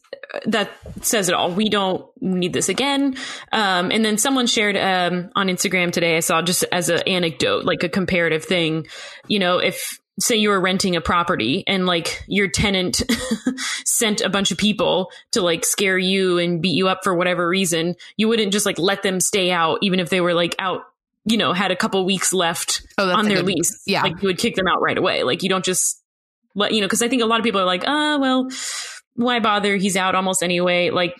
that 0.45 0.71
says 1.01 1.29
it 1.29 1.35
all. 1.35 1.51
We 1.51 1.69
don't 1.69 2.05
need 2.19 2.51
this 2.51 2.67
again. 2.67 3.15
Um, 3.53 3.91
and 3.91 4.03
then 4.03 4.17
someone 4.17 4.47
shared 4.47 4.75
um, 4.75 5.31
on 5.35 5.47
instagram 5.47 5.91
today 5.91 6.17
i 6.17 6.19
saw 6.19 6.41
just 6.41 6.65
as 6.71 6.89
an 6.89 7.01
anecdote 7.07 7.63
like 7.63 7.83
a 7.83 7.89
comparative 7.89 8.43
thing. 8.43 8.87
You 9.27 9.39
know 9.39 9.59
if 9.59 9.99
say 10.19 10.35
you 10.35 10.49
were 10.49 10.61
renting 10.61 10.95
a 10.95 11.01
property 11.01 11.63
and 11.67 11.85
like 11.85 12.23
your 12.27 12.47
tenant 12.47 13.03
sent 13.85 14.21
a 14.21 14.29
bunch 14.29 14.51
of 14.51 14.57
people 14.57 15.11
to 15.33 15.41
like 15.41 15.65
scare 15.65 15.97
you 15.97 16.37
and 16.37 16.61
beat 16.61 16.75
you 16.75 16.87
up 16.87 16.99
for 17.03 17.13
whatever 17.13 17.47
reason, 17.47 17.95
you 18.15 18.27
wouldn't 18.27 18.53
just 18.53 18.65
like 18.65 18.79
let 18.79 19.03
them 19.03 19.19
stay 19.19 19.51
out 19.51 19.79
even 19.81 19.99
if 19.99 20.09
they 20.09 20.21
were 20.21 20.33
like 20.33 20.55
out, 20.59 20.81
you 21.25 21.37
know, 21.37 21.53
had 21.53 21.71
a 21.71 21.75
couple 21.75 22.05
weeks 22.05 22.31
left 22.31 22.85
oh, 22.97 23.09
on 23.09 23.25
their 23.25 23.37
good, 23.37 23.47
lease. 23.47 23.81
Yeah. 23.85 24.03
Like 24.03 24.21
you 24.21 24.27
would 24.27 24.37
kick 24.37 24.55
them 24.55 24.67
out 24.67 24.81
right 24.81 24.97
away. 24.97 25.23
Like 25.23 25.43
you 25.43 25.49
don't 25.49 25.65
just 25.65 26.01
let, 26.53 26.71
you 26.71 26.79
know, 26.79 26.87
cause 26.87 27.01
I 27.01 27.09
think 27.09 27.21
a 27.21 27.25
lot 27.25 27.39
of 27.39 27.43
people 27.43 27.59
are 27.59 27.65
like, 27.65 27.83
ah, 27.85 28.15
oh, 28.15 28.19
well, 28.19 28.49
why 29.15 29.39
bother? 29.39 29.77
He's 29.77 29.95
out 29.95 30.13
almost 30.13 30.43
anyway. 30.43 30.89
Like, 30.89 31.17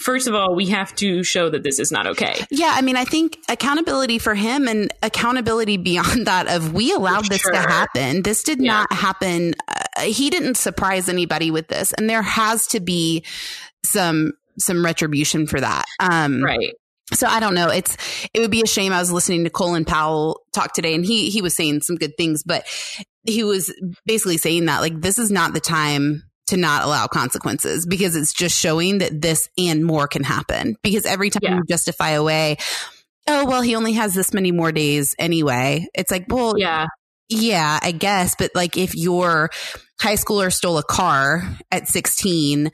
first 0.00 0.26
of 0.26 0.34
all, 0.34 0.54
we 0.54 0.66
have 0.66 0.94
to 0.96 1.22
show 1.22 1.50
that 1.50 1.62
this 1.62 1.78
is 1.78 1.92
not 1.92 2.06
okay. 2.06 2.42
Yeah, 2.50 2.72
I 2.74 2.80
mean, 2.80 2.96
I 2.96 3.04
think 3.04 3.38
accountability 3.50 4.18
for 4.18 4.34
him 4.34 4.66
and 4.66 4.92
accountability 5.02 5.76
beyond 5.76 6.26
that 6.26 6.48
of 6.48 6.72
we 6.72 6.92
allowed 6.92 7.26
this 7.26 7.42
sure. 7.42 7.52
to 7.52 7.58
happen. 7.58 8.22
This 8.22 8.42
did 8.42 8.60
yeah. 8.60 8.72
not 8.72 8.92
happen. 8.92 9.54
Uh, 9.68 10.02
he 10.02 10.30
didn't 10.30 10.56
surprise 10.56 11.08
anybody 11.08 11.50
with 11.50 11.68
this, 11.68 11.92
and 11.92 12.08
there 12.08 12.22
has 12.22 12.66
to 12.68 12.80
be 12.80 13.24
some 13.84 14.32
some 14.58 14.84
retribution 14.84 15.46
for 15.46 15.60
that. 15.60 15.84
Um, 16.00 16.42
right. 16.42 16.74
So 17.12 17.26
I 17.26 17.40
don't 17.40 17.54
know. 17.54 17.68
It's 17.68 17.96
it 18.32 18.40
would 18.40 18.50
be 18.50 18.62
a 18.62 18.66
shame. 18.66 18.92
I 18.92 19.00
was 19.00 19.12
listening 19.12 19.44
to 19.44 19.50
Colin 19.50 19.84
Powell 19.84 20.40
talk 20.54 20.72
today, 20.72 20.94
and 20.94 21.04
he 21.04 21.28
he 21.28 21.42
was 21.42 21.54
saying 21.54 21.82
some 21.82 21.96
good 21.96 22.16
things, 22.16 22.42
but 22.42 22.64
he 23.24 23.44
was 23.44 23.74
basically 24.06 24.38
saying 24.38 24.66
that 24.66 24.80
like 24.80 24.98
this 24.98 25.18
is 25.18 25.30
not 25.30 25.52
the 25.52 25.60
time 25.60 26.22
to 26.48 26.56
not 26.56 26.84
allow 26.84 27.06
consequences 27.06 27.86
because 27.86 28.16
it's 28.16 28.32
just 28.32 28.56
showing 28.56 28.98
that 28.98 29.20
this 29.20 29.48
and 29.56 29.84
more 29.84 30.06
can 30.06 30.22
happen. 30.22 30.76
Because 30.82 31.06
every 31.06 31.30
time 31.30 31.40
yeah. 31.42 31.56
you 31.56 31.62
justify 31.68 32.10
away, 32.10 32.56
oh, 33.26 33.46
well, 33.46 33.62
he 33.62 33.76
only 33.76 33.92
has 33.94 34.14
this 34.14 34.34
many 34.34 34.52
more 34.52 34.72
days 34.72 35.14
anyway. 35.18 35.86
It's 35.94 36.10
like, 36.10 36.26
well, 36.28 36.58
yeah. 36.58 36.86
Yeah, 37.30 37.78
I 37.82 37.92
guess. 37.92 38.34
But 38.38 38.50
like 38.54 38.76
if 38.76 38.94
your 38.94 39.50
high 40.00 40.14
schooler 40.14 40.52
stole 40.52 40.78
a 40.78 40.82
car 40.82 41.42
at 41.70 41.88
16 41.88 42.70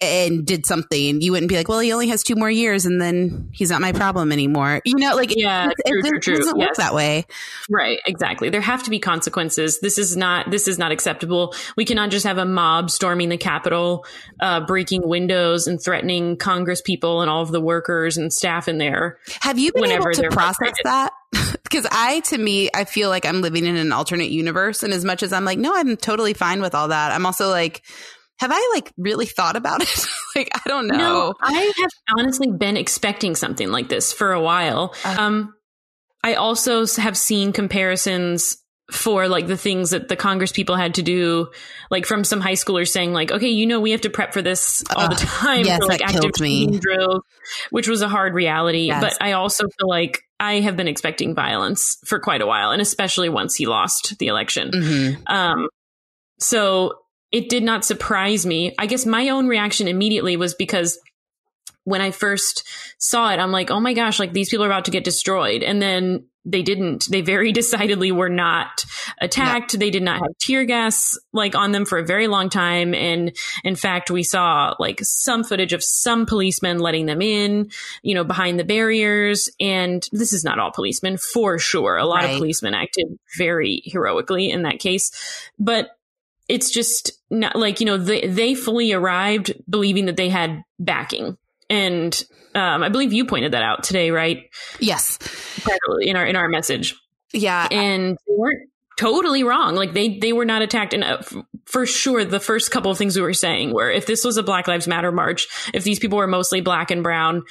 and 0.00 0.46
did 0.46 0.64
something, 0.64 1.20
you 1.20 1.32
wouldn't 1.32 1.48
be 1.48 1.56
like, 1.56 1.68
well, 1.68 1.80
he 1.80 1.92
only 1.92 2.08
has 2.08 2.22
two 2.22 2.36
more 2.36 2.50
years 2.50 2.86
and 2.86 3.00
then 3.00 3.50
he's 3.52 3.70
not 3.70 3.80
my 3.80 3.92
problem 3.92 4.30
anymore. 4.30 4.80
You 4.84 4.96
know, 4.96 5.16
like, 5.16 5.34
yeah, 5.36 5.70
it, 5.70 5.76
true, 5.86 5.98
it, 5.98 6.02
true, 6.02 6.20
true. 6.20 6.36
doesn't 6.36 6.58
yes. 6.58 6.68
work 6.68 6.76
that 6.76 6.94
way. 6.94 7.26
Right. 7.68 7.98
Exactly. 8.06 8.48
There 8.48 8.60
have 8.60 8.84
to 8.84 8.90
be 8.90 9.00
consequences. 9.00 9.80
This 9.80 9.98
is 9.98 10.16
not, 10.16 10.50
this 10.50 10.68
is 10.68 10.78
not 10.78 10.92
acceptable. 10.92 11.54
We 11.76 11.84
cannot 11.84 12.10
just 12.10 12.26
have 12.26 12.38
a 12.38 12.44
mob 12.44 12.90
storming 12.90 13.28
the 13.28 13.36
Capitol, 13.36 14.06
uh, 14.40 14.60
breaking 14.66 15.06
windows 15.06 15.66
and 15.66 15.82
threatening 15.82 16.36
Congress 16.36 16.80
people 16.80 17.20
and 17.20 17.28
all 17.28 17.42
of 17.42 17.50
the 17.50 17.60
workers 17.60 18.16
and 18.16 18.32
staff 18.32 18.68
in 18.68 18.78
there. 18.78 19.18
Have 19.40 19.58
you 19.58 19.72
been 19.72 19.90
able 19.90 20.12
to 20.12 20.28
process 20.30 20.74
that? 20.84 21.12
because 21.64 21.86
I, 21.90 22.20
to 22.20 22.38
me, 22.38 22.70
I 22.72 22.84
feel 22.84 23.08
like 23.08 23.26
I'm 23.26 23.42
living 23.42 23.66
in 23.66 23.76
an 23.76 23.92
alternate 23.92 24.30
universe. 24.30 24.82
And 24.82 24.92
as 24.92 25.04
much 25.04 25.22
as 25.22 25.32
I'm 25.32 25.44
like, 25.44 25.58
no, 25.58 25.74
I'm 25.74 25.96
totally 25.96 26.34
fine 26.34 26.62
with 26.62 26.74
all 26.74 26.88
that. 26.88 27.12
I'm 27.12 27.26
also 27.26 27.50
like, 27.50 27.82
have 28.38 28.50
I 28.52 28.70
like 28.74 28.92
really 28.96 29.26
thought 29.26 29.56
about 29.56 29.82
it? 29.82 30.06
like, 30.36 30.50
I 30.54 30.60
don't 30.66 30.86
know. 30.86 30.96
No, 30.96 31.34
I 31.40 31.72
have 31.78 31.90
honestly 32.16 32.50
been 32.50 32.76
expecting 32.76 33.34
something 33.34 33.70
like 33.70 33.88
this 33.88 34.12
for 34.12 34.32
a 34.32 34.40
while. 34.40 34.94
Uh, 35.04 35.16
um, 35.18 35.54
I 36.22 36.34
also 36.34 36.86
have 36.86 37.16
seen 37.16 37.52
comparisons 37.52 38.58
for 38.90 39.28
like 39.28 39.46
the 39.46 39.56
things 39.56 39.90
that 39.90 40.08
the 40.08 40.16
Congress 40.16 40.50
people 40.50 40.74
had 40.74 40.94
to 40.94 41.02
do, 41.02 41.48
like 41.90 42.06
from 42.06 42.24
some 42.24 42.40
high 42.40 42.52
schoolers 42.52 42.88
saying 42.88 43.12
like, 43.12 43.30
okay, 43.30 43.48
you 43.48 43.66
know, 43.66 43.80
we 43.80 43.90
have 43.90 44.00
to 44.00 44.10
prep 44.10 44.32
for 44.32 44.40
this 44.40 44.82
all 44.96 45.04
uh, 45.04 45.08
the 45.08 45.14
time. 45.16 45.64
Yes, 45.64 45.78
for, 45.78 45.86
like 45.86 46.00
active 46.00 46.40
me. 46.40 46.78
drills, 46.78 47.22
which 47.70 47.88
was 47.88 48.02
a 48.02 48.08
hard 48.08 48.34
reality. 48.34 48.86
Yes. 48.86 49.02
But 49.02 49.18
I 49.20 49.32
also 49.32 49.64
feel 49.64 49.88
like 49.88 50.22
I 50.40 50.60
have 50.60 50.76
been 50.76 50.88
expecting 50.88 51.34
violence 51.34 51.98
for 52.04 52.18
quite 52.18 52.40
a 52.40 52.46
while, 52.46 52.70
and 52.70 52.80
especially 52.80 53.28
once 53.28 53.56
he 53.56 53.66
lost 53.66 54.18
the 54.18 54.28
election. 54.28 54.70
Mm-hmm. 54.70 55.22
Um, 55.26 55.68
so 56.38 56.94
it 57.32 57.48
did 57.48 57.62
not 57.62 57.84
surprise 57.84 58.46
me. 58.46 58.74
I 58.78 58.86
guess 58.86 59.04
my 59.04 59.28
own 59.28 59.48
reaction 59.48 59.88
immediately 59.88 60.36
was 60.36 60.54
because 60.54 60.98
when 61.84 62.00
I 62.00 62.10
first 62.10 62.66
saw 62.98 63.32
it, 63.32 63.38
I'm 63.38 63.52
like, 63.52 63.70
oh 63.70 63.80
my 63.80 63.94
gosh, 63.94 64.18
like 64.18 64.32
these 64.32 64.50
people 64.50 64.64
are 64.64 64.68
about 64.68 64.86
to 64.86 64.90
get 64.90 65.04
destroyed. 65.04 65.62
And 65.62 65.80
then 65.80 66.26
they 66.44 66.62
didn't. 66.62 67.06
They 67.10 67.20
very 67.20 67.52
decidedly 67.52 68.12
were 68.12 68.28
not 68.28 68.84
attacked. 69.20 69.74
No. 69.74 69.78
They 69.78 69.90
did 69.90 70.02
not 70.02 70.20
have 70.20 70.38
tear 70.38 70.64
gas 70.64 71.18
like 71.32 71.54
on 71.54 71.72
them 71.72 71.84
for 71.84 71.98
a 71.98 72.04
very 72.04 72.28
long 72.28 72.48
time. 72.48 72.94
And 72.94 73.34
in 73.64 73.76
fact, 73.76 74.10
we 74.10 74.22
saw 74.22 74.74
like 74.78 75.00
some 75.02 75.44
footage 75.44 75.72
of 75.72 75.82
some 75.82 76.26
policemen 76.26 76.78
letting 76.78 77.06
them 77.06 77.22
in, 77.22 77.70
you 78.02 78.14
know, 78.14 78.24
behind 78.24 78.58
the 78.58 78.64
barriers. 78.64 79.50
And 79.60 80.06
this 80.12 80.32
is 80.32 80.44
not 80.44 80.58
all 80.58 80.70
policemen 80.70 81.16
for 81.16 81.58
sure. 81.58 81.96
A 81.96 82.06
lot 82.06 82.22
right. 82.22 82.32
of 82.32 82.38
policemen 82.38 82.74
acted 82.74 83.18
very 83.36 83.82
heroically 83.84 84.50
in 84.50 84.62
that 84.62 84.78
case. 84.78 85.10
But 85.58 85.90
it's 86.48 86.70
just 86.70 87.12
not 87.30 87.56
like, 87.56 87.80
you 87.80 87.86
know, 87.86 87.98
they, 87.98 88.26
they 88.26 88.54
fully 88.54 88.92
arrived 88.92 89.52
believing 89.68 90.06
that 90.06 90.16
they 90.16 90.28
had 90.28 90.62
backing. 90.78 91.36
And 91.70 92.24
um, 92.54 92.82
I 92.82 92.88
believe 92.88 93.12
you 93.12 93.26
pointed 93.26 93.52
that 93.52 93.62
out 93.62 93.84
today, 93.84 94.10
right? 94.10 94.44
Yes. 94.80 95.18
In 96.00 96.16
our 96.16 96.26
in 96.26 96.36
our 96.36 96.48
message. 96.48 96.94
Yeah. 97.32 97.68
And 97.70 98.16
they 98.26 98.34
weren't 98.34 98.70
totally 98.98 99.44
wrong. 99.44 99.74
Like 99.74 99.92
they 99.92 100.18
they 100.18 100.32
were 100.32 100.46
not 100.46 100.62
attacked. 100.62 100.94
And 100.94 101.04
uh, 101.04 101.22
for 101.66 101.86
sure, 101.86 102.24
the 102.24 102.40
first 102.40 102.70
couple 102.70 102.90
of 102.90 102.98
things 102.98 103.16
we 103.16 103.22
were 103.22 103.34
saying 103.34 103.74
were 103.74 103.90
if 103.90 104.06
this 104.06 104.24
was 104.24 104.38
a 104.38 104.42
Black 104.42 104.66
Lives 104.66 104.88
Matter 104.88 105.12
march, 105.12 105.46
if 105.74 105.84
these 105.84 105.98
people 105.98 106.18
were 106.18 106.26
mostly 106.26 106.60
black 106.60 106.90
and 106.90 107.02
brown, 107.02 107.42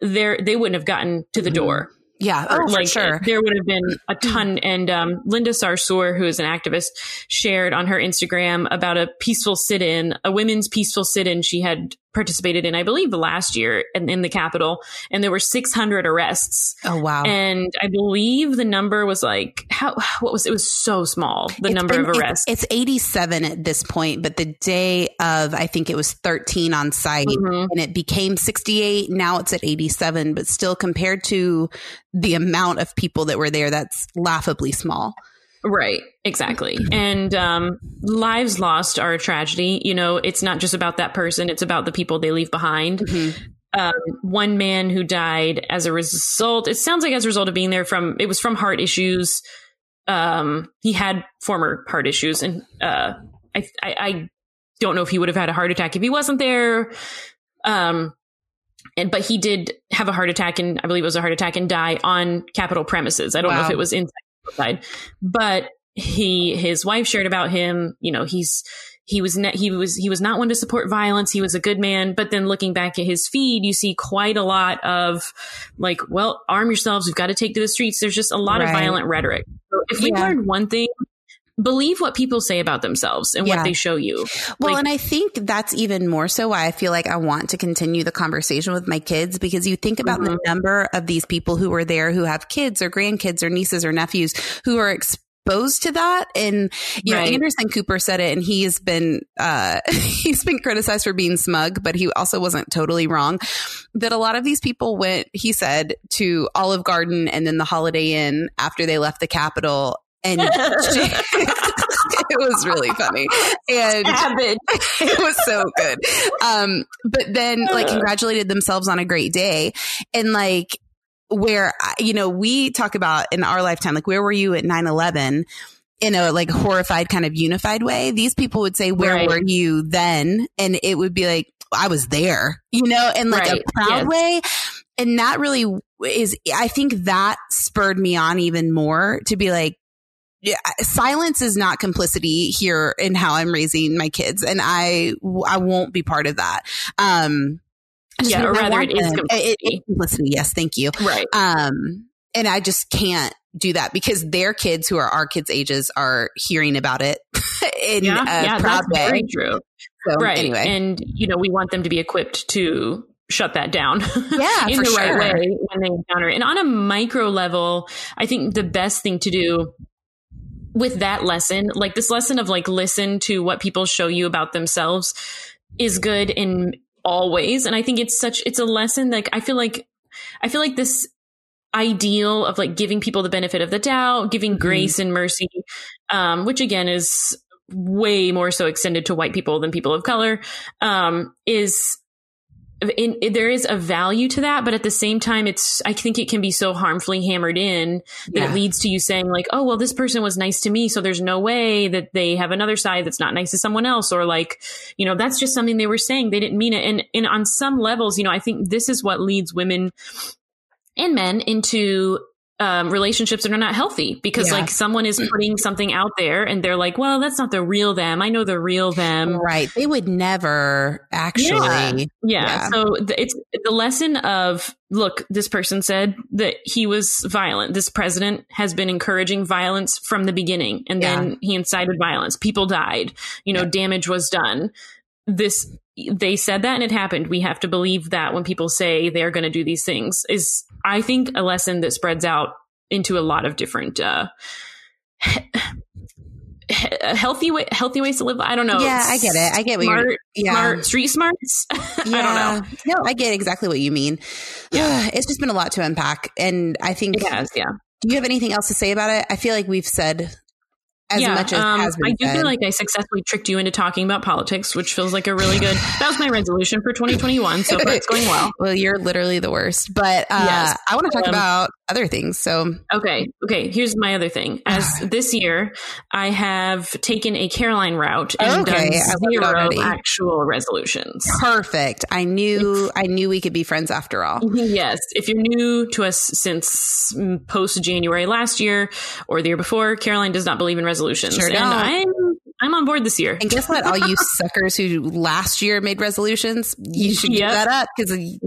there 0.00 0.38
they 0.40 0.56
wouldn't 0.56 0.74
have 0.74 0.86
gotten 0.86 1.24
to 1.32 1.42
the 1.42 1.50
mm-hmm. 1.50 1.56
door. 1.56 1.90
Yeah, 2.20 2.46
oh, 2.48 2.64
like 2.70 2.88
sure. 2.88 3.20
There 3.24 3.42
would 3.42 3.56
have 3.56 3.66
been 3.66 3.96
a 4.08 4.14
ton. 4.14 4.58
And 4.58 4.88
um, 4.88 5.22
Linda 5.24 5.50
Sarsour, 5.50 6.16
who 6.16 6.24
is 6.24 6.38
an 6.38 6.46
activist, 6.46 6.90
shared 7.28 7.72
on 7.72 7.88
her 7.88 7.98
Instagram 7.98 8.68
about 8.70 8.96
a 8.96 9.08
peaceful 9.20 9.56
sit-in, 9.56 10.14
a 10.24 10.30
women's 10.30 10.68
peaceful 10.68 11.04
sit-in 11.04 11.42
she 11.42 11.60
had 11.60 11.96
participated 12.14 12.64
in, 12.64 12.74
I 12.74 12.82
believe, 12.82 13.12
last 13.12 13.56
year 13.56 13.84
in, 13.94 14.08
in 14.08 14.22
the 14.22 14.28
Capitol, 14.28 14.82
and 15.10 15.22
there 15.22 15.30
were 15.30 15.40
600 15.40 16.06
arrests. 16.06 16.76
Oh 16.84 16.98
wow! 16.98 17.24
And 17.24 17.72
I 17.80 17.88
believe 17.88 18.56
the 18.56 18.64
number 18.64 19.04
was 19.06 19.22
like 19.22 19.66
how 19.70 19.94
what 20.20 20.32
was 20.32 20.46
it 20.46 20.52
was 20.52 20.70
so 20.70 21.04
small 21.04 21.48
the 21.60 21.68
it's 21.68 21.74
number 21.74 21.94
been, 21.94 22.08
of 22.08 22.16
arrests. 22.16 22.44
It's, 22.48 22.64
it's, 22.64 22.74
87 22.74 23.44
at 23.44 23.64
this 23.64 23.82
point, 23.82 24.22
but 24.22 24.36
the 24.36 24.54
day 24.60 25.08
of 25.20 25.54
I 25.54 25.66
think 25.66 25.90
it 25.90 25.96
was 25.96 26.12
13 26.12 26.72
on 26.72 26.92
site, 26.92 27.26
mm-hmm. 27.26 27.66
and 27.70 27.80
it 27.80 27.94
became 27.94 28.36
68. 28.36 29.10
Now 29.10 29.38
it's 29.38 29.52
at 29.52 29.62
87, 29.62 30.34
but 30.34 30.46
still 30.46 30.76
compared 30.76 31.24
to 31.24 31.70
the 32.12 32.34
amount 32.34 32.78
of 32.78 32.94
people 32.94 33.26
that 33.26 33.38
were 33.38 33.50
there, 33.50 33.70
that's 33.70 34.06
laughably 34.14 34.72
small. 34.72 35.14
Right, 35.64 36.02
exactly. 36.24 36.78
And 36.92 37.34
um, 37.34 37.78
lives 38.02 38.60
lost 38.60 38.98
are 38.98 39.14
a 39.14 39.18
tragedy. 39.18 39.80
You 39.84 39.94
know, 39.94 40.18
it's 40.18 40.42
not 40.42 40.60
just 40.60 40.74
about 40.74 40.98
that 40.98 41.14
person, 41.14 41.48
it's 41.48 41.62
about 41.62 41.84
the 41.84 41.92
people 41.92 42.18
they 42.18 42.30
leave 42.30 42.50
behind. 42.50 43.00
Mm-hmm. 43.00 43.42
Um, 43.76 43.92
one 44.22 44.56
man 44.56 44.88
who 44.88 45.02
died 45.02 45.66
as 45.68 45.86
a 45.86 45.92
result, 45.92 46.68
it 46.68 46.76
sounds 46.76 47.02
like 47.02 47.12
as 47.12 47.24
a 47.24 47.28
result 47.28 47.48
of 47.48 47.54
being 47.54 47.70
there 47.70 47.84
from, 47.84 48.16
it 48.20 48.26
was 48.26 48.38
from 48.38 48.54
heart 48.54 48.80
issues. 48.80 49.42
Um, 50.06 50.70
he 50.80 50.92
had 50.92 51.24
former 51.40 51.84
heart 51.88 52.06
issues, 52.06 52.44
and 52.44 52.62
uh, 52.80 53.14
I, 53.52 53.68
I, 53.82 53.94
I 53.98 54.28
don't 54.78 54.94
know 54.94 55.02
if 55.02 55.08
he 55.08 55.18
would 55.18 55.28
have 55.28 55.36
had 55.36 55.48
a 55.48 55.52
heart 55.52 55.72
attack 55.72 55.96
if 55.96 56.02
he 56.02 56.10
wasn't 56.10 56.38
there. 56.38 56.92
Um, 57.64 58.12
and 58.96 59.10
but 59.10 59.22
he 59.22 59.38
did 59.38 59.72
have 59.90 60.08
a 60.08 60.12
heart 60.12 60.30
attack 60.30 60.58
and 60.58 60.80
I 60.84 60.86
believe 60.86 61.02
it 61.02 61.06
was 61.06 61.16
a 61.16 61.20
heart 61.20 61.32
attack 61.32 61.56
and 61.56 61.68
die 61.68 61.98
on 62.04 62.44
Capitol 62.54 62.84
premises. 62.84 63.34
I 63.34 63.40
don't 63.40 63.50
wow. 63.50 63.60
know 63.60 63.64
if 63.64 63.70
it 63.70 63.78
was 63.78 63.92
inside 63.92 64.12
side. 64.52 64.84
But 65.22 65.70
he 65.94 66.56
his 66.56 66.84
wife 66.84 67.06
shared 67.06 67.26
about 67.26 67.50
him. 67.50 67.96
You 68.00 68.12
know, 68.12 68.24
he's 68.24 68.64
he 69.06 69.20
was 69.20 69.36
ne- 69.36 69.56
he 69.56 69.70
was 69.70 69.96
he 69.96 70.08
was 70.08 70.20
not 70.20 70.38
one 70.38 70.48
to 70.48 70.54
support 70.54 70.88
violence. 70.88 71.30
He 71.30 71.40
was 71.40 71.54
a 71.54 71.60
good 71.60 71.78
man. 71.78 72.14
But 72.14 72.30
then 72.30 72.48
looking 72.48 72.72
back 72.72 72.98
at 72.98 73.04
his 73.04 73.28
feed, 73.28 73.64
you 73.64 73.72
see 73.72 73.94
quite 73.94 74.36
a 74.36 74.42
lot 74.42 74.82
of 74.82 75.32
like, 75.78 76.00
well, 76.08 76.42
arm 76.48 76.68
yourselves. 76.68 77.06
We've 77.06 77.14
got 77.14 77.26
to 77.26 77.34
take 77.34 77.54
to 77.54 77.60
the 77.60 77.68
streets. 77.68 78.00
There's 78.00 78.14
just 78.14 78.32
a 78.32 78.36
lot 78.36 78.60
right. 78.60 78.68
of 78.68 78.72
violent 78.72 79.06
rhetoric. 79.06 79.44
So 79.70 79.80
if 79.88 80.00
we 80.00 80.10
yeah. 80.12 80.20
learned 80.20 80.46
one 80.46 80.68
thing 80.68 80.88
believe 81.62 82.00
what 82.00 82.14
people 82.14 82.40
say 82.40 82.60
about 82.60 82.82
themselves 82.82 83.34
and 83.34 83.46
yeah. 83.46 83.56
what 83.56 83.64
they 83.64 83.72
show 83.72 83.96
you. 83.96 84.26
Well, 84.58 84.72
like, 84.72 84.80
and 84.80 84.88
I 84.88 84.96
think 84.96 85.34
that's 85.34 85.74
even 85.74 86.08
more 86.08 86.28
so 86.28 86.48
why 86.48 86.66
I 86.66 86.72
feel 86.72 86.90
like 86.90 87.06
I 87.06 87.16
want 87.16 87.50
to 87.50 87.56
continue 87.56 88.04
the 88.04 88.12
conversation 88.12 88.72
with 88.72 88.88
my 88.88 88.98
kids 88.98 89.38
because 89.38 89.66
you 89.66 89.76
think 89.76 90.00
about 90.00 90.20
mm-hmm. 90.20 90.32
the 90.32 90.38
number 90.46 90.88
of 90.92 91.06
these 91.06 91.24
people 91.24 91.56
who 91.56 91.72
are 91.74 91.84
there 91.84 92.12
who 92.12 92.24
have 92.24 92.48
kids 92.48 92.82
or 92.82 92.90
grandkids 92.90 93.42
or 93.42 93.50
nieces 93.50 93.84
or 93.84 93.92
nephews 93.92 94.34
who 94.64 94.78
are 94.78 94.90
exposed 94.90 95.82
to 95.82 95.92
that 95.92 96.24
and 96.34 96.72
you 97.02 97.14
right. 97.14 97.26
know 97.26 97.34
anderson 97.34 97.68
cooper 97.68 97.98
said 97.98 98.18
it 98.18 98.34
and 98.34 98.42
he's 98.42 98.80
been 98.80 99.20
uh 99.38 99.78
he's 99.90 100.42
been 100.42 100.58
criticized 100.58 101.04
for 101.04 101.12
being 101.12 101.36
smug 101.36 101.82
but 101.82 101.94
he 101.94 102.10
also 102.12 102.40
wasn't 102.40 102.70
totally 102.70 103.06
wrong 103.06 103.38
that 103.92 104.10
a 104.10 104.16
lot 104.16 104.36
of 104.36 104.44
these 104.44 104.58
people 104.58 104.96
went 104.96 105.28
he 105.34 105.52
said 105.52 105.96
to 106.08 106.48
olive 106.54 106.82
garden 106.82 107.28
and 107.28 107.46
then 107.46 107.58
the 107.58 107.64
holiday 107.64 108.12
inn 108.12 108.48
after 108.56 108.86
they 108.86 108.98
left 108.98 109.20
the 109.20 109.26
capitol 109.26 109.98
and 110.24 110.40
she, 110.92 111.00
it 112.30 112.38
was 112.38 112.66
really 112.66 112.90
funny. 112.90 113.26
And 113.68 114.06
it 115.00 115.18
was 115.18 115.36
so 115.44 115.64
good. 115.76 115.98
Um 116.42 116.84
but 117.04 117.32
then 117.32 117.66
like 117.66 117.88
congratulated 117.88 118.48
themselves 118.48 118.88
on 118.88 118.98
a 118.98 119.04
great 119.04 119.32
day. 119.32 119.72
And 120.12 120.32
like 120.32 120.78
where 121.28 121.72
you 121.98 122.14
know 122.14 122.28
we 122.28 122.70
talk 122.70 122.94
about 122.94 123.26
in 123.32 123.44
our 123.44 123.62
lifetime 123.62 123.94
like 123.94 124.06
where 124.06 124.22
were 124.22 124.32
you 124.32 124.54
at 124.54 124.64
9-11 124.64 125.44
in 126.00 126.14
a 126.14 126.32
like 126.32 126.50
horrified 126.50 127.08
kind 127.08 127.24
of 127.24 127.34
unified 127.34 127.82
way? 127.82 128.10
These 128.10 128.34
people 128.34 128.62
would 128.62 128.76
say 128.76 128.92
where 128.92 129.14
right. 129.14 129.28
were 129.28 129.40
you 129.42 129.82
then? 129.82 130.46
And 130.58 130.78
it 130.82 130.96
would 130.96 131.14
be 131.14 131.26
like 131.26 131.48
i 131.76 131.88
was 131.88 132.06
there 132.06 132.62
you 132.70 132.82
know 132.84 133.10
in 133.16 133.30
like 133.30 133.42
right. 133.44 133.60
a 133.60 133.72
proud 133.72 133.98
yes. 134.02 134.06
way. 134.06 134.40
And 134.96 135.18
that 135.18 135.40
really 135.40 135.64
is 136.06 136.36
i 136.54 136.68
think 136.68 136.92
that 137.04 137.36
spurred 137.50 137.98
me 137.98 138.16
on 138.16 138.38
even 138.38 138.72
more 138.72 139.20
to 139.26 139.36
be 139.36 139.50
like 139.50 139.76
yeah, 140.44 140.56
silence 140.80 141.40
is 141.40 141.56
not 141.56 141.78
complicity 141.78 142.50
here 142.50 142.94
in 142.98 143.14
how 143.14 143.34
I'm 143.34 143.50
raising 143.50 143.96
my 143.96 144.10
kids, 144.10 144.42
and 144.42 144.60
I 144.62 145.14
I 145.46 145.56
won't 145.56 145.94
be 145.94 146.02
part 146.02 146.26
of 146.26 146.36
that. 146.36 146.60
Um, 146.98 147.60
yeah, 148.22 148.44
or 148.44 148.52
rather, 148.52 148.82
it 148.82 148.92
is 148.92 149.10
complicity. 149.10 149.50
It, 149.50 149.56
it, 149.60 149.84
complicity. 149.86 150.24
Yes, 150.26 150.52
thank 150.52 150.76
you. 150.76 150.90
Right. 151.00 151.26
Um, 151.32 152.08
and 152.34 152.46
I 152.46 152.60
just 152.60 152.90
can't 152.90 153.34
do 153.56 153.72
that 153.72 153.94
because 153.94 154.28
their 154.28 154.52
kids, 154.52 154.86
who 154.86 154.98
are 154.98 155.08
our 155.08 155.26
kids' 155.26 155.48
ages, 155.48 155.90
are 155.96 156.30
hearing 156.36 156.76
about 156.76 157.00
it 157.00 157.18
in 157.82 158.04
yeah, 158.04 158.20
a 158.22 158.44
yeah, 158.44 158.58
proud 158.58 158.84
that's 158.90 159.00
way. 159.00 159.06
Very 159.06 159.22
true. 159.22 159.60
So, 160.06 160.16
right. 160.20 160.36
Anyway, 160.36 160.62
and 160.66 161.00
you 161.06 161.26
know, 161.26 161.36
we 161.38 161.48
want 161.48 161.70
them 161.70 161.84
to 161.84 161.88
be 161.88 161.98
equipped 161.98 162.48
to 162.48 163.06
shut 163.30 163.54
that 163.54 163.72
down 163.72 164.00
yeah, 164.30 164.68
in 164.68 164.78
the 164.78 164.84
sure. 164.84 164.96
right 164.98 165.18
way 165.18 165.48
when 165.48 165.80
they 165.80 165.86
encounter 165.86 166.28
it. 166.28 166.34
And 166.34 166.44
on 166.44 166.58
a 166.58 166.64
micro 166.64 167.30
level, 167.30 167.88
I 168.18 168.26
think 168.26 168.52
the 168.52 168.62
best 168.62 169.02
thing 169.02 169.18
to 169.20 169.30
do 169.30 169.72
with 170.74 170.98
that 170.98 171.24
lesson, 171.24 171.70
like 171.74 171.94
this 171.94 172.10
lesson 172.10 172.38
of 172.38 172.48
like 172.48 172.68
listen 172.68 173.20
to 173.20 173.42
what 173.42 173.60
people 173.60 173.86
show 173.86 174.08
you 174.08 174.26
about 174.26 174.52
themselves 174.52 175.14
is 175.78 175.98
good 175.98 176.30
in 176.30 176.74
all 177.04 177.32
ways. 177.32 177.64
And 177.64 177.74
I 177.74 177.82
think 177.82 177.98
it's 177.98 178.18
such 178.18 178.42
it's 178.44 178.58
a 178.58 178.64
lesson 178.64 179.10
like 179.10 179.28
I 179.32 179.40
feel 179.40 179.56
like 179.56 179.86
I 180.42 180.48
feel 180.48 180.60
like 180.60 180.76
this 180.76 181.08
ideal 181.74 182.44
of 182.46 182.58
like 182.58 182.76
giving 182.76 183.00
people 183.00 183.22
the 183.22 183.28
benefit 183.28 183.62
of 183.62 183.70
the 183.70 183.78
doubt, 183.78 184.30
giving 184.30 184.52
mm-hmm. 184.52 184.60
grace 184.60 184.98
and 184.98 185.12
mercy, 185.12 185.48
um, 186.10 186.44
which 186.44 186.60
again 186.60 186.88
is 186.88 187.36
way 187.72 188.30
more 188.30 188.50
so 188.50 188.66
extended 188.66 189.06
to 189.06 189.14
white 189.14 189.32
people 189.32 189.60
than 189.60 189.70
people 189.70 189.94
of 189.94 190.02
color, 190.02 190.40
um, 190.80 191.34
is 191.46 191.98
in, 192.90 193.14
in, 193.14 193.32
there 193.32 193.50
is 193.50 193.66
a 193.68 193.76
value 193.76 194.28
to 194.28 194.40
that, 194.42 194.64
but 194.64 194.74
at 194.74 194.82
the 194.82 194.90
same 194.90 195.20
time, 195.20 195.46
it's, 195.46 195.82
I 195.84 195.92
think 195.92 196.18
it 196.18 196.28
can 196.28 196.40
be 196.40 196.50
so 196.50 196.72
harmfully 196.72 197.26
hammered 197.26 197.58
in 197.58 198.02
that 198.28 198.40
yeah. 198.40 198.50
it 198.50 198.54
leads 198.54 198.80
to 198.80 198.88
you 198.88 198.98
saying 198.98 199.28
like, 199.28 199.46
oh, 199.52 199.64
well, 199.64 199.76
this 199.76 199.92
person 199.92 200.22
was 200.22 200.36
nice 200.36 200.60
to 200.60 200.70
me. 200.70 200.88
So 200.88 201.00
there's 201.00 201.20
no 201.20 201.40
way 201.40 201.88
that 201.88 202.12
they 202.12 202.36
have 202.36 202.50
another 202.50 202.76
side 202.76 203.04
that's 203.04 203.20
not 203.20 203.34
nice 203.34 203.50
to 203.52 203.58
someone 203.58 203.86
else. 203.86 204.12
Or 204.12 204.24
like, 204.24 204.62
you 204.96 205.06
know, 205.06 205.14
that's 205.14 205.38
just 205.38 205.54
something 205.54 205.76
they 205.76 205.86
were 205.86 205.98
saying. 205.98 206.30
They 206.30 206.40
didn't 206.40 206.58
mean 206.58 206.72
it. 206.72 206.84
And, 206.84 207.04
and 207.14 207.26
on 207.26 207.46
some 207.46 207.78
levels, 207.78 208.18
you 208.18 208.24
know, 208.24 208.30
I 208.30 208.38
think 208.38 208.70
this 208.70 208.88
is 208.88 209.02
what 209.02 209.20
leads 209.20 209.54
women 209.54 209.90
and 210.96 211.14
men 211.14 211.40
into 211.40 212.18
um, 212.60 212.90
relationships 212.90 213.42
that 213.42 213.52
are 213.52 213.58
not 213.58 213.74
healthy 213.74 214.20
because 214.22 214.48
yeah. 214.48 214.58
like 214.58 214.70
someone 214.70 215.06
is 215.06 215.20
putting 215.32 215.56
something 215.56 215.92
out 215.92 216.12
there 216.16 216.44
and 216.44 216.62
they're 216.62 216.76
like, 216.76 216.96
well, 216.96 217.18
that's 217.18 217.36
not 217.36 217.50
the 217.50 217.62
real 217.62 217.94
them. 217.94 218.22
I 218.22 218.28
know 218.28 218.44
the 218.44 218.60
real 218.60 218.92
them. 218.92 219.36
Right. 219.36 219.68
They 219.74 219.86
would 219.86 220.06
never 220.06 221.08
actually. 221.10 221.48
Yeah. 221.68 221.92
yeah. 221.96 222.06
yeah. 222.22 222.68
So 222.68 222.94
it's 223.18 223.34
the 223.64 223.70
lesson 223.72 224.16
of 224.16 224.74
look, 224.90 225.26
this 225.28 225.48
person 225.48 225.82
said 225.82 226.14
that 226.32 226.54
he 226.64 226.86
was 226.86 227.26
violent. 227.28 227.74
This 227.74 227.88
president 227.88 228.44
has 228.50 228.72
been 228.72 228.88
encouraging 228.88 229.44
violence 229.44 229.98
from 229.98 230.22
the 230.24 230.32
beginning 230.32 230.84
and 230.88 231.02
then 231.02 231.38
he 231.40 231.56
incited 231.56 231.96
violence. 231.98 232.36
People 232.36 232.66
died, 232.66 233.14
you 233.44 233.52
know, 233.52 233.64
damage 233.64 234.08
was 234.08 234.28
done. 234.30 234.70
This 235.26 235.66
they 236.12 236.36
said 236.36 236.62
that 236.62 236.74
and 236.74 236.82
it 236.82 236.90
happened. 236.92 237.28
We 237.28 237.40
have 237.40 237.60
to 237.60 237.68
believe 237.68 238.10
that 238.10 238.34
when 238.34 238.44
people 238.44 238.68
say 238.68 239.10
they're 239.10 239.30
going 239.30 239.44
to 239.44 239.50
do 239.50 239.64
these 239.64 239.84
things 239.84 240.24
is, 240.28 240.64
I 240.84 241.02
think, 241.02 241.30
a 241.34 241.42
lesson 241.42 241.80
that 241.80 241.92
spreads 241.92 242.24
out 242.24 242.50
into 242.90 243.18
a 243.18 243.20
lot 243.20 243.46
of 243.46 243.56
different, 243.56 244.00
uh, 244.00 244.28
healthy 246.70 247.50
way, 247.50 247.66
healthy 247.70 248.00
ways 248.00 248.18
to 248.18 248.24
live. 248.24 248.40
I 248.40 248.54
don't 248.54 248.66
know. 248.66 248.80
Yeah, 248.80 249.02
I 249.04 249.18
get 249.18 249.34
it. 249.34 249.52
I 249.54 249.62
get 249.62 249.78
what 249.78 249.84
smart, 249.84 250.06
you're, 250.06 250.16
yeah. 250.34 250.52
smart 250.52 250.84
street 250.84 251.06
smarts. 251.08 251.66
yeah. 251.72 251.80
I 251.98 252.22
don't 252.22 252.34
know. 252.34 252.62
No, 252.86 253.02
I 253.04 253.14
get 253.14 253.32
exactly 253.32 253.68
what 253.68 253.80
you 253.80 253.90
mean. 253.90 254.18
Yeah. 254.72 255.10
it's 255.12 255.26
just 255.26 255.40
been 255.40 255.50
a 255.50 255.54
lot 255.54 255.72
to 255.72 255.82
unpack. 255.82 256.30
And 256.38 256.76
I 256.82 256.94
think 256.94 257.16
it 257.16 257.26
has, 257.26 257.50
yeah. 257.54 257.64
Do 258.00 258.08
you 258.08 258.16
have 258.16 258.24
anything 258.24 258.52
else 258.52 258.68
to 258.68 258.74
say 258.74 258.92
about 258.92 259.10
it? 259.10 259.26
I 259.30 259.36
feel 259.36 259.54
like 259.54 259.66
we've 259.66 259.86
said 259.86 260.34
as 261.14 261.20
yeah, 261.20 261.34
much 261.34 261.52
as 261.52 261.60
um, 261.60 261.80
has 261.80 261.96
been 261.96 262.12
I 262.12 262.14
do 262.14 262.26
said. 262.26 262.36
feel 262.36 262.44
like 262.44 262.58
I 262.64 262.70
successfully 262.70 263.22
tricked 263.22 263.48
you 263.48 263.58
into 263.58 263.70
talking 263.70 264.04
about 264.04 264.22
politics, 264.22 264.74
which 264.74 264.94
feels 264.94 265.12
like 265.12 265.26
a 265.26 265.34
really 265.34 265.58
good. 265.58 265.76
that 265.76 266.08
was 266.08 266.18
my 266.18 266.28
resolution 266.28 266.82
for 266.82 266.92
2021, 266.92 267.64
so 267.64 267.76
it's 267.80 268.06
going 268.06 268.24
well. 268.24 268.50
Well, 268.58 268.74
you're 268.74 268.98
literally 268.98 269.38
the 269.38 269.50
worst, 269.50 269.94
but 269.94 270.26
uh, 270.30 270.44
yes. 270.46 270.78
I 270.88 270.96
want 270.96 271.10
to 271.10 271.16
talk 271.16 271.28
um, 271.28 271.34
about 271.34 271.70
other 271.88 272.06
things. 272.06 272.38
So 272.38 272.74
okay, 272.92 273.28
okay. 273.44 273.70
Here's 273.70 273.96
my 273.96 274.14
other 274.14 274.28
thing. 274.28 274.62
As 274.66 275.00
this 275.02 275.34
year, 275.34 275.74
I 276.10 276.30
have 276.30 276.90
taken 277.00 277.36
a 277.36 277.48
Caroline 277.48 277.94
route 277.94 278.34
and 278.40 278.66
okay, 278.66 278.90
done 278.90 279.30
zero 279.30 279.68
actual 279.82 280.44
resolutions. 280.44 281.26
Perfect. 281.40 282.04
I 282.10 282.24
knew 282.24 282.90
I 282.94 283.02
knew 283.02 283.28
we 283.28 283.40
could 283.40 283.52
be 283.52 283.64
friends 283.64 283.90
after 283.90 284.24
all. 284.24 284.40
yes. 284.54 284.98
If 285.12 285.28
you're 285.28 285.42
new 285.42 285.90
to 285.90 286.04
us 286.04 286.30
since 286.34 287.14
post 287.46 287.82
January 287.82 288.26
last 288.26 288.60
year 288.60 288.90
or 289.28 289.42
the 289.42 289.48
year 289.48 289.56
before, 289.56 289.96
Caroline 289.96 290.32
does 290.32 290.46
not 290.46 290.58
believe 290.58 290.78
in 290.78 290.84
resolutions. 290.84 291.34
Sure 291.34 291.48
and 291.48 291.56
I'm 291.58 292.33
I'm 292.60 292.74
on 292.74 292.84
board 292.84 293.04
this 293.04 293.18
year. 293.18 293.36
And 293.40 293.50
guess 293.50 293.68
what? 293.68 293.84
All 293.84 293.96
you 293.96 294.16
suckers 294.36 294.76
who 294.76 295.00
last 295.00 295.60
year 295.60 295.80
made 295.80 296.00
resolutions, 296.00 296.74
you 296.78 297.14
should 297.14 297.32
yep. 297.32 297.50
that 297.50 297.68
up 297.68 297.88
because 297.96 298.10
the 298.10 298.38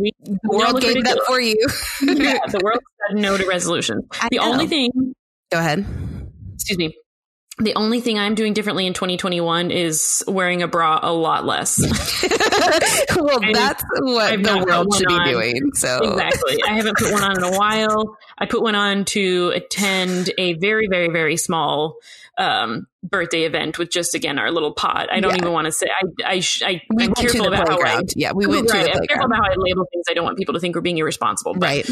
world 0.44 0.82
gave 0.82 1.04
that 1.04 1.22
for 1.28 1.40
you. 1.40 1.56
yeah, 2.02 2.40
the 2.52 2.62
world 2.64 2.80
said 3.08 3.18
no 3.18 3.38
to 3.38 3.46
resolutions. 3.46 4.06
The 4.32 4.40
only 4.40 4.68
thing. 4.68 4.92
Go 5.52 5.60
ahead. 5.60 5.86
Excuse 6.54 6.78
me. 6.78 6.96
The 7.60 7.74
only 7.74 8.02
thing 8.02 8.20
I'm 8.20 8.36
doing 8.36 8.54
differently 8.54 8.86
in 8.86 8.94
2021 8.94 9.72
is 9.72 10.24
wearing 10.28 10.62
a 10.62 10.68
bra 10.68 11.00
a 11.02 11.12
lot 11.12 11.44
less. 11.44 11.80
well, 11.80 13.44
and 13.44 13.56
that's 13.56 13.84
what 14.00 14.32
I've 14.32 14.44
the 14.44 14.64
world 14.64 14.94
should 14.96 15.12
on. 15.12 15.24
be 15.24 15.32
doing. 15.32 15.72
So 15.74 15.98
exactly, 15.98 16.62
I 16.68 16.76
haven't 16.76 16.98
put 16.98 17.12
one 17.12 17.24
on 17.24 17.36
in 17.36 17.44
a 17.44 17.58
while. 17.58 18.16
I 18.38 18.46
put 18.46 18.62
one 18.62 18.76
on 18.76 19.06
to 19.06 19.54
attend 19.56 20.32
a 20.38 20.54
very, 20.54 20.88
very, 20.88 21.10
very 21.10 21.36
small 21.36 21.98
um, 22.38 22.88
birthday 23.04 23.44
event 23.44 23.78
with 23.78 23.92
just 23.92 24.16
again 24.16 24.38
our 24.38 24.52
little 24.52 24.74
pot. 24.74 25.12
I 25.12 25.20
don't 25.20 25.32
yeah. 25.32 25.38
even 25.38 25.54
want 25.54 25.66
to 25.66 25.72
say. 25.72 25.88
I, 25.88 26.34
I, 26.36 26.42
I 26.64 26.82
we 26.94 27.06
am 27.06 27.14
careful 27.14 27.48
about 27.48 27.68
playground. 27.68 27.90
how 27.90 28.00
I. 28.00 28.04
Yeah, 28.16 28.32
we 28.34 28.46
went 28.46 28.70
right, 28.72 28.86
to 28.86 28.92
the 28.92 28.98
I'm 28.98 29.08
careful 29.08 29.26
about 29.26 29.38
how 29.38 29.52
I 29.52 29.56
label 29.58 29.86
things. 29.92 30.06
I 30.10 30.14
don't 30.14 30.26
want 30.26 30.38
people 30.38 30.54
to 30.54 30.60
think 30.60 30.76
we're 30.76 30.82
being 30.82 30.98
irresponsible. 30.98 31.54
But, 31.54 31.62
right. 31.64 31.90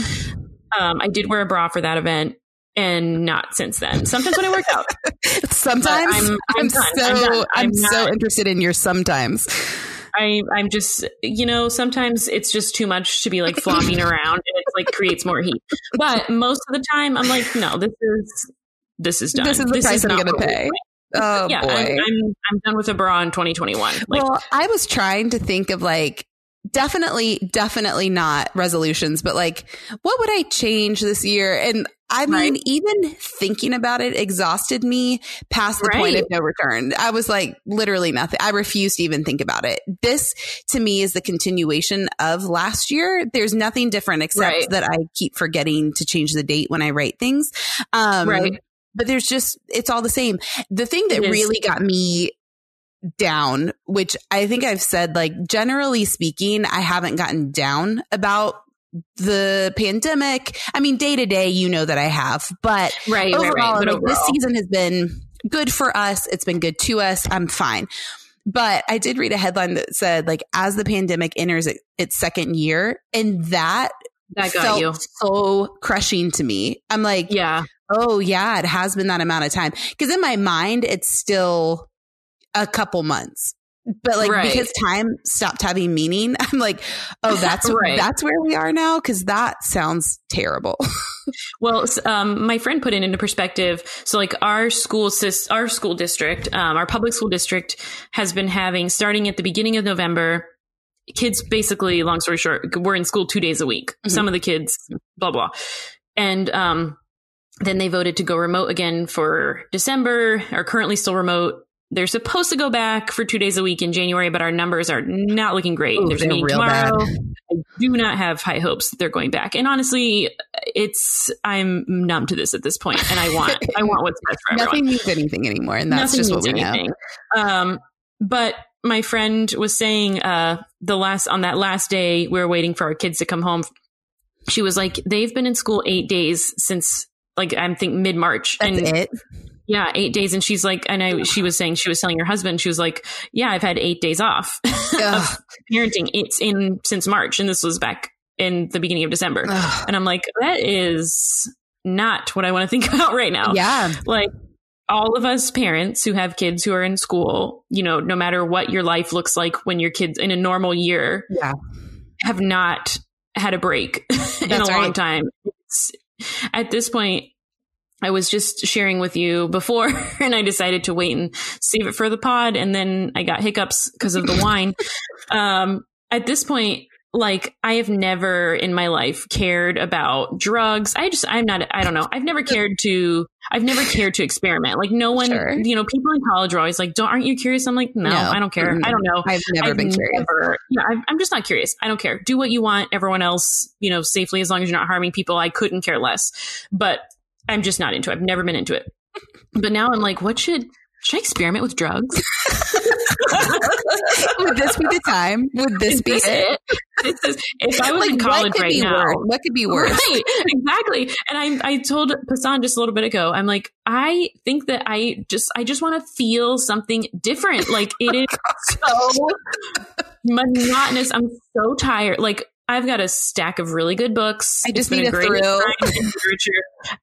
Um, 0.80 1.00
I 1.02 1.08
did 1.08 1.30
wear 1.30 1.42
a 1.42 1.46
bra 1.46 1.70
for 1.70 1.82
that 1.82 1.98
event 1.98 2.36
and 2.76 3.26
not 3.26 3.56
since 3.56 3.80
then. 3.80 4.06
Sometimes 4.06 4.36
when 4.38 4.46
I 4.46 4.52
work 4.52 4.66
out. 4.74 4.86
sometimes 5.52 6.14
I'm, 6.16 6.32
I'm, 6.32 6.38
I'm 6.58 6.70
so 6.70 6.86
I'm, 6.96 7.46
I'm 7.56 7.74
so 7.74 8.08
interested 8.08 8.48
in 8.48 8.62
your 8.62 8.74
sometimes. 8.74 9.48
I, 10.18 10.44
I'm 10.54 10.70
just, 10.70 11.06
you 11.22 11.46
know, 11.46 11.68
sometimes 11.68 12.28
it's 12.28 12.52
just 12.52 12.76
too 12.76 12.88
much 12.88 13.24
to 13.24 13.30
be 13.30 13.42
like 13.42 13.58
flopping 13.58 14.00
around 14.02 14.36
and 14.36 14.44
it 14.46 14.66
like 14.78 14.88
creates 14.92 15.26
more 15.26 15.42
heat. 15.42 15.62
But 15.98 16.30
most 16.30 16.62
of 16.70 16.74
the 16.74 16.84
time, 16.92 17.18
I'm 17.18 17.28
like, 17.28 17.56
no, 17.56 17.78
this 17.78 17.92
is 18.02 18.52
this 19.00 19.22
is 19.22 19.34
done. 19.34 19.46
This 19.46 19.60
is 19.60 19.66
the 19.66 19.74
this 19.74 19.86
price 19.86 19.98
is 19.98 20.06
I'm 20.06 20.18
going 20.18 20.28
to 20.28 20.34
pay. 20.34 20.70
Oh 21.14 21.48
yeah, 21.50 21.62
boy. 21.62 21.70
I'm, 21.70 21.88
I'm, 21.88 22.36
I'm 22.52 22.60
done 22.66 22.76
with 22.76 22.90
a 22.90 22.94
bra 22.94 23.22
in 23.22 23.32
2021. 23.32 23.94
Like, 24.08 24.24
well, 24.24 24.42
I 24.52 24.68
was 24.68 24.86
trying 24.86 25.32
to 25.32 25.40
think 25.40 25.70
of 25.70 25.82
like 25.82 26.26
definitely, 26.72 27.50
definitely 27.52 28.10
not 28.10 28.50
resolutions, 28.56 29.22
but 29.22 29.36
like 29.36 29.66
what 30.02 30.20
would 30.20 30.30
I 30.30 30.44
change 30.44 31.02
this 31.02 31.24
year? 31.24 31.58
And 31.58 31.88
I 32.10 32.28
mean, 32.28 32.54
right. 32.54 32.64
even 32.66 33.16
thinking 33.16 33.74
about 33.74 34.02
it 34.02 34.16
exhausted 34.16 34.84
me 34.84 35.22
past 35.50 35.82
the 35.82 35.90
right. 35.92 35.98
point 35.98 36.18
of 36.18 36.28
no 36.30 36.40
return. 36.40 36.94
I 37.00 37.12
was 37.12 37.28
like, 37.28 37.58
literally 37.66 38.12
nothing. 38.12 38.38
I 38.42 38.52
refuse 38.52 38.98
to 38.98 39.04
even 39.04 39.24
think 39.24 39.42
about 39.42 39.66
it. 39.66 39.80
This 40.02 40.36
to 40.70 40.80
me 40.80 41.02
is 41.02 41.14
the 41.14 41.22
continuation 41.22 42.08
of 42.20 42.44
last 42.44 42.92
year. 42.92 43.26
There's 43.32 43.56
nothing 43.56 43.90
different 43.90 44.22
except 44.22 44.54
right. 44.54 44.70
that 44.70 44.84
I 44.84 44.98
keep 45.16 45.36
forgetting 45.36 45.94
to 45.94 46.06
change 46.06 46.34
the 46.34 46.44
date 46.44 46.70
when 46.70 46.84
I 46.84 46.92
write 46.92 47.18
things. 47.20 47.52
Um, 47.92 48.30
right 48.30 48.60
but 48.96 49.08
there's 49.08 49.28
just, 49.28 49.60
it's 49.68 49.90
all 49.90 50.02
the 50.02 50.10
same. 50.10 50.40
The 50.70 50.86
thing 50.86 51.08
that 51.10 51.22
really 51.22 51.60
got 51.60 51.82
me 51.82 52.32
down, 53.18 53.72
which 53.86 54.18
I 54.32 54.48
think 54.48 54.64
I've 54.64 54.82
said, 54.82 55.16
like, 55.16 55.34
generally 55.48 56.06
speaking, 56.06 56.66
I 56.66 56.80
haven't 56.80 57.18
gotten 57.18 57.52
down 57.52 58.02
about 58.12 58.56
the 59.18 59.74
pandemic. 59.78 60.58
I 60.74 60.80
mean, 60.80 60.98
day 60.98 61.16
to 61.16 61.26
day, 61.26 61.50
you 61.50 61.70
know 61.70 61.86
that 61.86 61.98
I 61.98 62.06
have, 62.06 62.48
but 62.62 62.98
right, 63.08 63.34
overall, 63.34 63.52
right, 63.52 63.56
right. 63.56 63.74
But 63.74 63.88
like, 63.88 63.96
overall. 63.98 64.08
this 64.08 64.26
season 64.26 64.56
has 64.56 64.68
been 64.68 65.22
good 65.50 65.72
for 65.72 65.96
us. 65.96 66.28
It's 66.28 66.46
been 66.46 66.60
good 66.60 66.80
to 66.80 67.02
us. 67.02 67.28
I'm 67.30 67.48
fine. 67.48 67.88
But 68.46 68.84
I 68.88 69.00
did 69.00 69.18
read 69.18 69.32
a 69.32 69.38
headline 69.38 69.74
that 69.74 69.96
said, 69.96 70.28
like, 70.28 70.44
as 70.54 70.76
the 70.76 70.86
pandemic 70.86 71.34
enters 71.36 71.68
its 71.98 72.16
second 72.16 72.56
year, 72.56 73.02
and 73.12 73.44
that 73.46 73.90
that 74.36 74.54
got 74.54 74.64
felt 74.64 74.80
you 74.80 74.94
so 75.20 75.68
crushing 75.82 76.32
to 76.32 76.44
me. 76.44 76.84
I'm 76.90 77.02
like, 77.02 77.32
yeah, 77.32 77.64
oh 77.90 78.20
yeah, 78.20 78.60
it 78.60 78.66
has 78.66 78.96
been 78.96 79.08
that 79.08 79.22
amount 79.22 79.46
of 79.46 79.52
time. 79.52 79.74
Because 79.90 80.14
in 80.14 80.22
my 80.22 80.36
mind, 80.36 80.84
it's 80.84 81.10
still 81.10 81.90
a 82.54 82.66
couple 82.66 83.04
months. 83.04 83.54
But 84.04 84.18
like 84.18 84.32
right. 84.32 84.52
because 84.52 84.72
time 84.84 85.18
stopped 85.26 85.62
having 85.62 85.94
meaning, 85.94 86.36
I'm 86.40 86.58
like, 86.58 86.82
oh, 87.22 87.36
that's 87.36 87.70
right. 87.82 87.98
that's 87.98 88.24
where 88.24 88.42
we 88.42 88.56
are 88.56 88.74
now. 88.74 88.98
Because 89.00 89.26
that 89.26 89.64
sounds 89.64 90.20
terrible. 90.30 90.78
well, 91.62 91.86
um, 92.06 92.48
my 92.48 92.58
friend 92.58 92.82
put 92.82 92.94
it 92.94 93.04
into 93.04 93.18
perspective. 93.18 93.84
So, 94.06 94.18
like 94.18 94.34
our 94.42 94.72
school, 94.72 95.12
our 95.52 95.68
school 95.68 95.94
district, 95.94 96.54
um, 96.54 96.78
our 96.78 96.88
public 96.88 97.14
school 97.14 97.30
district 97.30 97.80
has 98.12 98.34
been 98.34 98.48
having 98.48 98.90
starting 98.90 99.28
at 99.28 99.38
the 99.38 99.44
beginning 99.44 99.78
of 99.78 99.86
November 99.86 100.48
kids 101.14 101.44
basically 101.44 102.02
long 102.02 102.20
story 102.20 102.36
short 102.36 102.76
we're 102.78 102.96
in 102.96 103.06
school 103.06 103.28
two 103.28 103.40
days 103.40 103.62
a 103.62 103.66
week 103.68 103.92
mm-hmm. 103.92 104.10
some 104.10 104.26
of 104.26 104.34
the 104.34 104.40
kids 104.40 104.90
blah 105.18 105.30
blah 105.30 105.50
and 106.18 106.50
um 106.50 106.98
then 107.62 107.78
they 107.78 107.88
voted 107.88 108.18
to 108.18 108.24
go 108.24 108.36
remote 108.36 108.70
again 108.70 109.08
for 109.08 109.64
December, 109.72 110.44
are 110.52 110.64
currently 110.64 110.96
still 110.96 111.16
remote. 111.16 111.62
They're 111.92 112.08
supposed 112.08 112.50
to 112.50 112.58
go 112.58 112.70
back 112.70 113.12
for 113.12 113.24
two 113.24 113.38
days 113.40 113.58
a 113.58 113.64
week 113.64 113.82
in 113.82 113.94
January, 113.94 114.30
but 114.30 114.42
our 114.42 114.52
numbers 114.52 114.90
are 114.90 115.02
not 115.02 115.54
looking 115.54 115.76
great. 115.76 116.00
Ooh, 116.00 116.08
There's 116.10 116.24
a 116.24 116.28
meeting 116.28 116.48
tomorrow. 116.48 116.98
bad. 116.98 117.08
I 117.52 117.56
do 117.80 117.90
not 117.90 118.18
have 118.18 118.42
high 118.42 118.60
hopes 118.60 118.90
that 118.90 118.98
they're 118.98 119.08
going 119.10 119.30
back. 119.30 119.56
And 119.56 119.68
honestly, 119.68 120.32
it's 120.76 121.30
I'm 121.44 121.86
numb 121.88 122.26
to 122.28 122.36
this 122.36 122.54
at 122.54 122.64
this 122.64 122.78
point. 122.78 123.00
and 123.12 123.20
I 123.20 123.30
want 123.34 123.58
I 123.78 123.84
want 123.84 124.02
what's 124.02 124.20
best 124.28 124.40
for 124.48 124.54
everyone. 124.54 124.66
Nothing 124.66 124.86
means 124.86 125.08
anything 125.08 125.48
anymore, 125.48 125.78
and 125.78 125.92
that's 125.92 126.14
Nothing 126.14 126.18
just 126.18 126.32
what 126.32 126.44
we 126.44 126.54
means 126.54 126.90
know. 127.36 127.42
Um, 127.42 127.80
but 128.20 128.56
my 128.84 129.02
friend 129.02 129.54
was 129.58 129.78
saying 129.78 130.22
uh, 130.24 130.64
the 130.82 130.98
last 130.98 131.28
on 131.28 131.42
that 131.42 131.58
last 131.58 131.90
day 131.92 132.28
we 132.28 132.40
were 132.40 132.48
waiting 132.48 132.74
for 132.74 132.86
our 132.86 132.96
kids 132.96 133.20
to 133.20 133.26
come 133.26 133.44
home. 133.44 133.64
She 134.50 134.62
was 134.62 134.76
like, 134.76 135.00
they've 135.06 135.34
been 135.34 135.46
in 135.46 135.56
school 135.56 135.84
eight 135.86 136.10
days 136.10 136.54
since 136.58 137.08
like 137.38 137.54
I'm 137.56 137.76
think 137.76 137.94
mid 137.94 138.16
March, 138.16 138.58
and 138.62 138.76
it. 138.78 139.10
yeah, 139.68 139.92
eight 139.96 140.14
days. 140.14 140.34
And 140.34 140.44
she's 140.44 140.64
like, 140.64 140.86
and 140.90 141.02
I 141.04 141.24
she 141.24 141.42
was 141.42 141.58
saying 141.58 141.76
she 141.76 141.90
was 141.90 142.00
telling 142.00 142.20
her 142.20 142.26
husband, 142.26 142.62
she 142.62 142.70
was 142.70 142.80
like, 142.80 143.06
yeah, 143.34 143.50
I've 143.50 143.62
had 143.62 143.78
eight 143.78 144.02
days 144.02 144.20
off 144.22 144.60
of 144.66 145.38
parenting. 145.72 146.10
It's 146.14 146.40
in 146.42 146.80
since 146.86 147.08
March, 147.08 147.40
and 147.40 147.48
this 147.50 147.64
was 147.64 147.80
back 147.80 148.12
in 148.38 148.70
the 148.72 148.80
beginning 148.80 149.04
of 149.06 149.12
December. 149.12 149.46
Ugh. 149.48 149.86
And 149.88 149.96
I'm 149.96 150.04
like, 150.04 150.24
that 150.42 150.60
is 150.60 151.50
not 151.86 152.36
what 152.36 152.46
I 152.46 152.52
want 152.52 152.64
to 152.64 152.68
think 152.68 152.88
about 152.94 153.14
right 153.14 153.32
now 153.32 153.54
Yeah. 153.54 153.94
like 154.06 154.30
all 154.90 155.16
of 155.16 155.24
us 155.26 155.52
parents 155.52 156.04
who 156.04 156.14
have 156.14 156.36
kids 156.36 156.64
who 156.64 156.74
are 156.74 156.84
in 156.84 156.98
school, 156.98 157.64
you 157.70 157.82
know, 157.84 158.00
no 158.00 158.16
matter 158.16 158.44
what 158.46 158.70
your 158.72 158.84
life 158.84 159.14
looks 159.14 159.38
like 159.38 159.66
when 159.66 159.80
your 159.80 159.90
kids 159.92 160.18
in 160.20 160.32
a 160.32 160.36
normal 160.36 160.74
year 160.74 161.26
Yeah. 161.30 161.54
have 162.24 162.40
not 162.42 162.98
had 163.36 163.54
a 163.54 163.58
break 163.60 164.04
in 164.10 164.16
a 164.52 164.58
That's 164.58 164.70
long 164.70 164.94
time. 164.94 165.24
It's, 165.46 165.92
at 166.54 166.72
this 166.72 166.90
point, 166.90 167.26
I 168.02 168.12
was 168.12 168.30
just 168.30 168.60
sharing 168.60 169.00
with 169.00 169.16
you 169.16 169.48
before, 169.48 169.88
and 170.20 170.36
I 170.36 170.42
decided 170.42 170.86
to 170.86 170.94
wait 170.94 171.16
and 171.16 171.36
save 171.62 171.88
it 171.88 171.96
for 171.96 172.10
the 172.10 172.18
pod, 172.18 172.56
and 172.56 172.74
then 172.74 173.12
I 173.16 173.24
got 173.24 173.42
hiccups 173.42 173.90
because 173.92 174.16
of 174.16 174.28
the 174.28 174.40
wine. 174.42 174.74
Um, 175.32 175.86
at 176.12 176.28
this 176.28 176.44
point, 176.44 176.84
like 177.16 177.56
I 177.64 177.76
have 177.76 177.88
never 177.90 178.54
in 178.54 178.74
my 178.74 178.88
life 178.88 179.26
cared 179.30 179.78
about 179.78 180.38
drugs. 180.40 180.94
I 180.96 181.10
just 181.10 181.26
I'm 181.28 181.46
not 181.46 181.66
I 181.72 181.84
don't 181.84 181.94
know. 181.94 182.08
I've 182.12 182.24
never 182.24 182.44
cared 182.44 182.74
to 182.82 183.26
I've 183.52 183.64
never 183.64 183.84
cared 183.86 184.16
to 184.16 184.24
experiment. 184.24 184.78
Like 184.78 184.92
no 184.92 185.12
one, 185.14 185.28
Sure. 185.28 185.52
you 185.58 185.76
know, 185.76 185.86
people 185.86 186.12
in 186.14 186.20
college 186.30 186.54
are 186.54 186.60
always 186.60 186.78
like, 186.80 186.94
"Don't 186.94 187.08
aren't 187.08 187.26
you 187.26 187.36
curious?" 187.36 187.68
I'm 187.68 187.76
like, 187.76 187.92
"No, 187.96 188.10
No. 188.10 188.16
I 188.16 188.40
don't 188.40 188.52
care. 188.52 188.68
Mm-mm. 188.74 188.82
I 188.84 188.92
don't 188.92 189.04
know." 189.04 189.24
I've 189.26 189.42
never 189.54 189.70
I've 189.70 189.78
been 189.78 189.92
curious. 189.92 190.20
never- 190.20 190.58
yeah, 190.72 190.82
I've, 190.90 190.98
I'm 191.08 191.20
just 191.20 191.32
not 191.32 191.46
curious. 191.46 191.76
I 191.82 191.88
don't 191.88 192.00
care. 192.00 192.20
Do 192.26 192.38
what 192.38 192.50
you 192.52 192.62
want. 192.62 192.90
Everyone 192.92 193.22
else, 193.22 193.74
you 193.80 193.90
know, 193.92 194.02
safely 194.02 194.42
as 194.42 194.50
long 194.50 194.62
as 194.64 194.70
you're 194.70 194.78
not 194.78 194.88
harming 194.88 195.12
people. 195.12 195.38
I 195.38 195.50
couldn't 195.50 195.84
care 195.86 196.00
less. 196.00 196.32
But 196.72 197.00
I'm 197.48 197.62
just 197.62 197.80
not 197.80 197.94
into 197.94 198.10
it. 198.12 198.14
I've 198.14 198.22
never 198.22 198.44
been 198.44 198.56
into 198.56 198.74
it. 198.76 198.92
But 199.54 199.72
now 199.72 199.90
I'm 199.92 200.02
like, 200.02 200.22
what 200.22 200.38
should 200.40 200.66
should 201.04 201.18
I 201.18 201.20
experiment 201.20 201.62
with 201.64 201.76
drugs? 201.76 202.22
Would 204.40 204.58
this 204.58 204.78
be 204.78 204.86
the 204.86 205.02
time? 205.06 205.50
Would 205.54 205.80
this 205.80 205.96
Is 205.96 206.02
be 206.02 206.12
it? 206.14 206.24
it? 206.24 206.60
This 207.04 207.24
is- 207.36 207.44
if 207.60 207.82
I 207.82 207.92
was 207.94 208.02
Like, 208.02 208.10
in 208.12 208.20
college 208.20 208.54
right 208.60 208.74
now, 208.78 209.04
worse? 209.06 209.16
What 209.26 209.42
could 209.42 209.54
be 209.54 209.66
worse? 209.68 209.92
Right, 209.92 210.22
exactly. 210.48 211.10
And 211.30 211.62
I 211.64 211.70
I 211.74 211.78
told 211.82 212.14
Pasan 212.30 212.62
just 212.62 212.78
a 212.78 212.80
little 212.80 212.96
bit 212.96 213.04
ago, 213.04 213.32
I'm 213.32 213.46
like, 213.46 213.72
I 213.86 214.30
think 214.46 214.68
that 214.68 214.84
I 214.86 215.26
just 215.30 215.52
I 215.56 215.64
just 215.64 215.82
want 215.82 216.02
to 216.02 216.08
feel 216.16 216.58
something 216.58 217.06
different. 217.20 217.70
Like 217.70 217.94
it 218.00 218.16
is 218.16 218.28
oh, 218.84 219.12
so 219.14 220.04
monotonous. 220.26 221.12
I'm 221.14 221.30
so 221.56 221.76
tired. 221.76 222.20
Like 222.20 222.46
I've 222.68 222.86
got 222.88 223.00
a 223.00 223.08
stack 223.08 223.60
of 223.60 223.72
really 223.74 223.96
good 223.96 224.16
books. 224.16 224.64
I 224.68 224.72
just 224.72 224.90
need 224.90 225.08
a 225.08 225.12
great 225.12 225.28
thrill. 225.28 225.62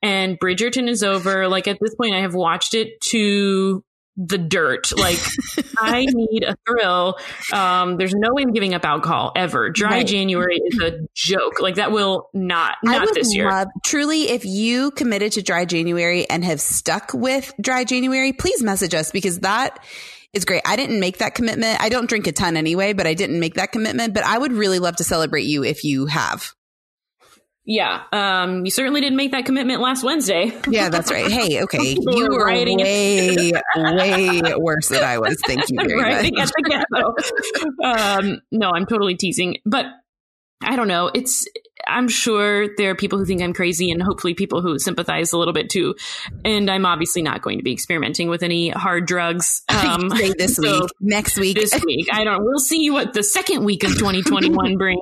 And 0.03 0.39
Bridgerton 0.41 0.89
is 0.89 1.03
over. 1.05 1.49
Like 1.49 1.69
at 1.69 1.79
this 1.81 1.95
point 1.95 2.15
I 2.15 2.21
have 2.21 2.35
watched 2.35 2.75
it 2.75 3.01
to 3.11 3.85
the 4.17 4.39
dirt. 4.39 4.97
Like 4.97 5.19
I 5.79 6.07
need 6.09 6.45
a 6.45 6.57
thrill. 6.67 7.19
Um, 7.53 7.97
there's 7.97 8.15
no 8.15 8.33
way 8.33 8.43
I'm 8.43 8.53
giving 8.53 8.75
up 8.75 8.85
alcohol 8.85 9.33
ever. 9.37 9.71
Dry 9.71 9.91
Right. 9.91 10.07
January 10.07 10.57
is 10.57 10.81
a 10.81 11.01
joke. 11.15 11.61
Like 11.61 11.77
that 11.77 11.93
will 11.93 12.29
not 12.35 12.77
not 12.83 13.09
this 13.15 13.35
year. 13.35 13.49
love 13.51 13.69
truly 13.85 14.31
if 14.31 14.45
you 14.45 14.91
committed 14.93 15.33
to 15.33 15.43
dry 15.43 15.65
January 15.65 16.29
and 16.29 16.45
have 16.45 16.61
stuck 16.61 17.13
with 17.15 17.53
dry 17.61 17.85
January, 17.85 18.33
please 18.33 18.63
message 18.63 18.95
us 18.95 19.11
because 19.11 19.41
that 19.41 19.79
is 20.33 20.45
great. 20.45 20.63
I 20.65 20.77
didn't 20.77 21.01
make 21.01 21.19
that 21.19 21.35
commitment. 21.35 21.81
I 21.81 21.89
don't 21.89 22.09
drink 22.09 22.27
a 22.27 22.33
ton 22.33 22.57
anyway, 22.57 22.95
but 22.95 23.07
I 23.07 23.15
didn't 23.15 23.39
make 23.39 23.55
that 23.55 23.73
commitment. 23.73 24.15
But 24.15 24.25
I 24.25 24.39
would 24.39 24.53
really 24.53 24.79
love 24.79 24.97
to 24.97 25.05
celebrate 25.05 25.45
you 25.45 25.65
if 25.65 25.85
you 25.85 26.07
have. 26.07 26.55
Yeah. 27.65 28.03
Um, 28.13 28.65
you 28.65 28.71
certainly 28.71 29.01
didn't 29.01 29.17
make 29.17 29.31
that 29.33 29.45
commitment 29.45 29.81
last 29.81 30.03
Wednesday. 30.03 30.53
Yeah, 30.69 30.89
that's 30.89 31.11
right. 31.13 31.31
Hey, 31.31 31.63
okay. 31.63 31.95
You 31.99 32.29
were 32.31 32.39
were 32.39 32.47
way, 32.47 33.53
way 33.77 34.55
worse 34.57 34.89
than 34.89 35.05
I 35.05 35.19
was. 35.19 35.41
Thank 35.47 35.71
you 35.71 35.77
very 35.81 36.01
right 36.01 36.33
much. 36.33 36.49
at 36.49 36.53
the 36.57 37.15
ghetto. 37.85 38.29
um, 38.29 38.41
no, 38.51 38.71
I'm 38.71 38.87
totally 38.87 39.15
teasing, 39.15 39.59
but 39.65 39.87
I 40.65 40.77
don't 40.77 40.89
know. 40.89 41.11
It's 41.15 41.47
I'm 41.87 42.09
sure 42.09 42.69
there 42.77 42.91
are 42.91 42.95
people 42.95 43.19
who 43.19 43.25
think 43.25 43.43
I'm 43.43 43.53
crazy, 43.53 43.91
and 43.91 44.03
hopefully 44.03 44.35
people 44.35 44.63
who 44.63 44.79
sympathize 44.79 45.33
a 45.33 45.39
little 45.39 45.55
bit 45.55 45.71
too. 45.71 45.95
And 46.45 46.71
I'm 46.71 46.87
obviously 46.87 47.23
not 47.23 47.43
going 47.43 47.59
to 47.59 47.65
be 47.65 47.73
experimenting 47.73 48.29
with 48.29 48.43
any 48.43 48.71
hard 48.71 49.07
drugs. 49.07 49.63
Um, 49.83 50.11
this 50.11 50.57
so 50.57 50.63
week, 50.83 50.91
next 51.01 51.39
week. 51.39 51.57
this 51.57 51.83
week. 51.85 52.07
I 52.13 52.23
don't. 52.25 52.45
We'll 52.45 52.61
see 52.61 52.89
what 52.91 53.15
the 53.15 53.23
second 53.25 53.65
week 53.65 53.83
of 53.83 53.91
2021 53.91 54.77
brings. 54.77 55.01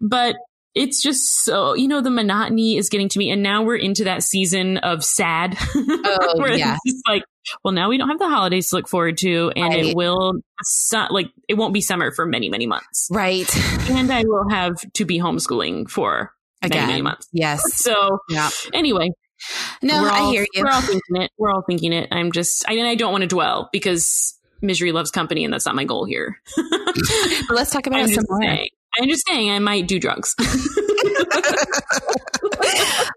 But 0.00 0.36
it's 0.74 1.02
just 1.02 1.44
so 1.44 1.74
you 1.74 1.88
know 1.88 2.00
the 2.00 2.10
monotony 2.10 2.76
is 2.76 2.88
getting 2.88 3.08
to 3.10 3.18
me, 3.18 3.30
and 3.30 3.42
now 3.42 3.62
we're 3.62 3.76
into 3.76 4.04
that 4.04 4.22
season 4.22 4.76
of 4.78 5.04
sad. 5.04 5.56
Oh, 5.74 6.34
where 6.36 6.52
yeah. 6.56 6.76
it's 6.84 7.02
like, 7.08 7.22
well, 7.64 7.72
now 7.72 7.88
we 7.88 7.98
don't 7.98 8.08
have 8.08 8.18
the 8.18 8.28
holidays 8.28 8.68
to 8.68 8.76
look 8.76 8.88
forward 8.88 9.18
to, 9.18 9.52
and 9.56 9.74
Right. 9.74 9.86
it 9.86 9.96
will 9.96 10.34
su- 10.62 11.06
like 11.10 11.30
it 11.48 11.54
won't 11.54 11.74
be 11.74 11.80
summer 11.80 12.12
for 12.12 12.24
many 12.26 12.48
many 12.48 12.66
months, 12.66 13.08
right. 13.10 13.48
and 13.90 14.10
I 14.12 14.22
will 14.24 14.48
have 14.50 14.76
to 14.94 15.04
be 15.04 15.18
homeschooling 15.18 15.90
for 15.90 16.32
many 16.62 16.74
many 16.76 16.92
Again. 16.92 17.04
months. 17.04 17.28
Yes. 17.32 17.62
So 17.82 18.18
Yeah. 18.28 18.50
anyway, 18.72 19.10
No, 19.82 20.02
we're 20.02 20.10
I 20.10 20.30
hear 20.30 20.46
you. 20.52 20.62
We're 20.62 20.70
all 20.70 20.82
thinking 20.82 21.16
it. 21.22 21.30
We're 21.38 21.50
all 21.50 21.62
thinking 21.66 21.92
it. 21.92 22.08
I'm 22.12 22.30
just, 22.30 22.64
I, 22.68 22.74
and 22.74 22.86
I 22.86 22.94
don't 22.94 23.10
want 23.12 23.22
to 23.22 23.28
dwell 23.28 23.70
because 23.72 24.36
misery 24.60 24.92
loves 24.92 25.10
company, 25.10 25.44
and 25.44 25.52
that's 25.52 25.64
not 25.66 25.74
my 25.74 25.84
goal 25.84 26.04
here. 26.04 26.36
But 27.48 27.56
let's 27.56 27.70
talk 27.72 27.86
about 27.86 28.00
I'm 28.00 28.08
it 28.10 28.14
some 28.14 28.24
more. 28.28 28.40
I'm 29.00 29.08
just 29.08 29.26
saying 29.26 29.50
I 29.50 29.58
might 29.58 29.88
do 29.88 29.98
drugs. 29.98 30.34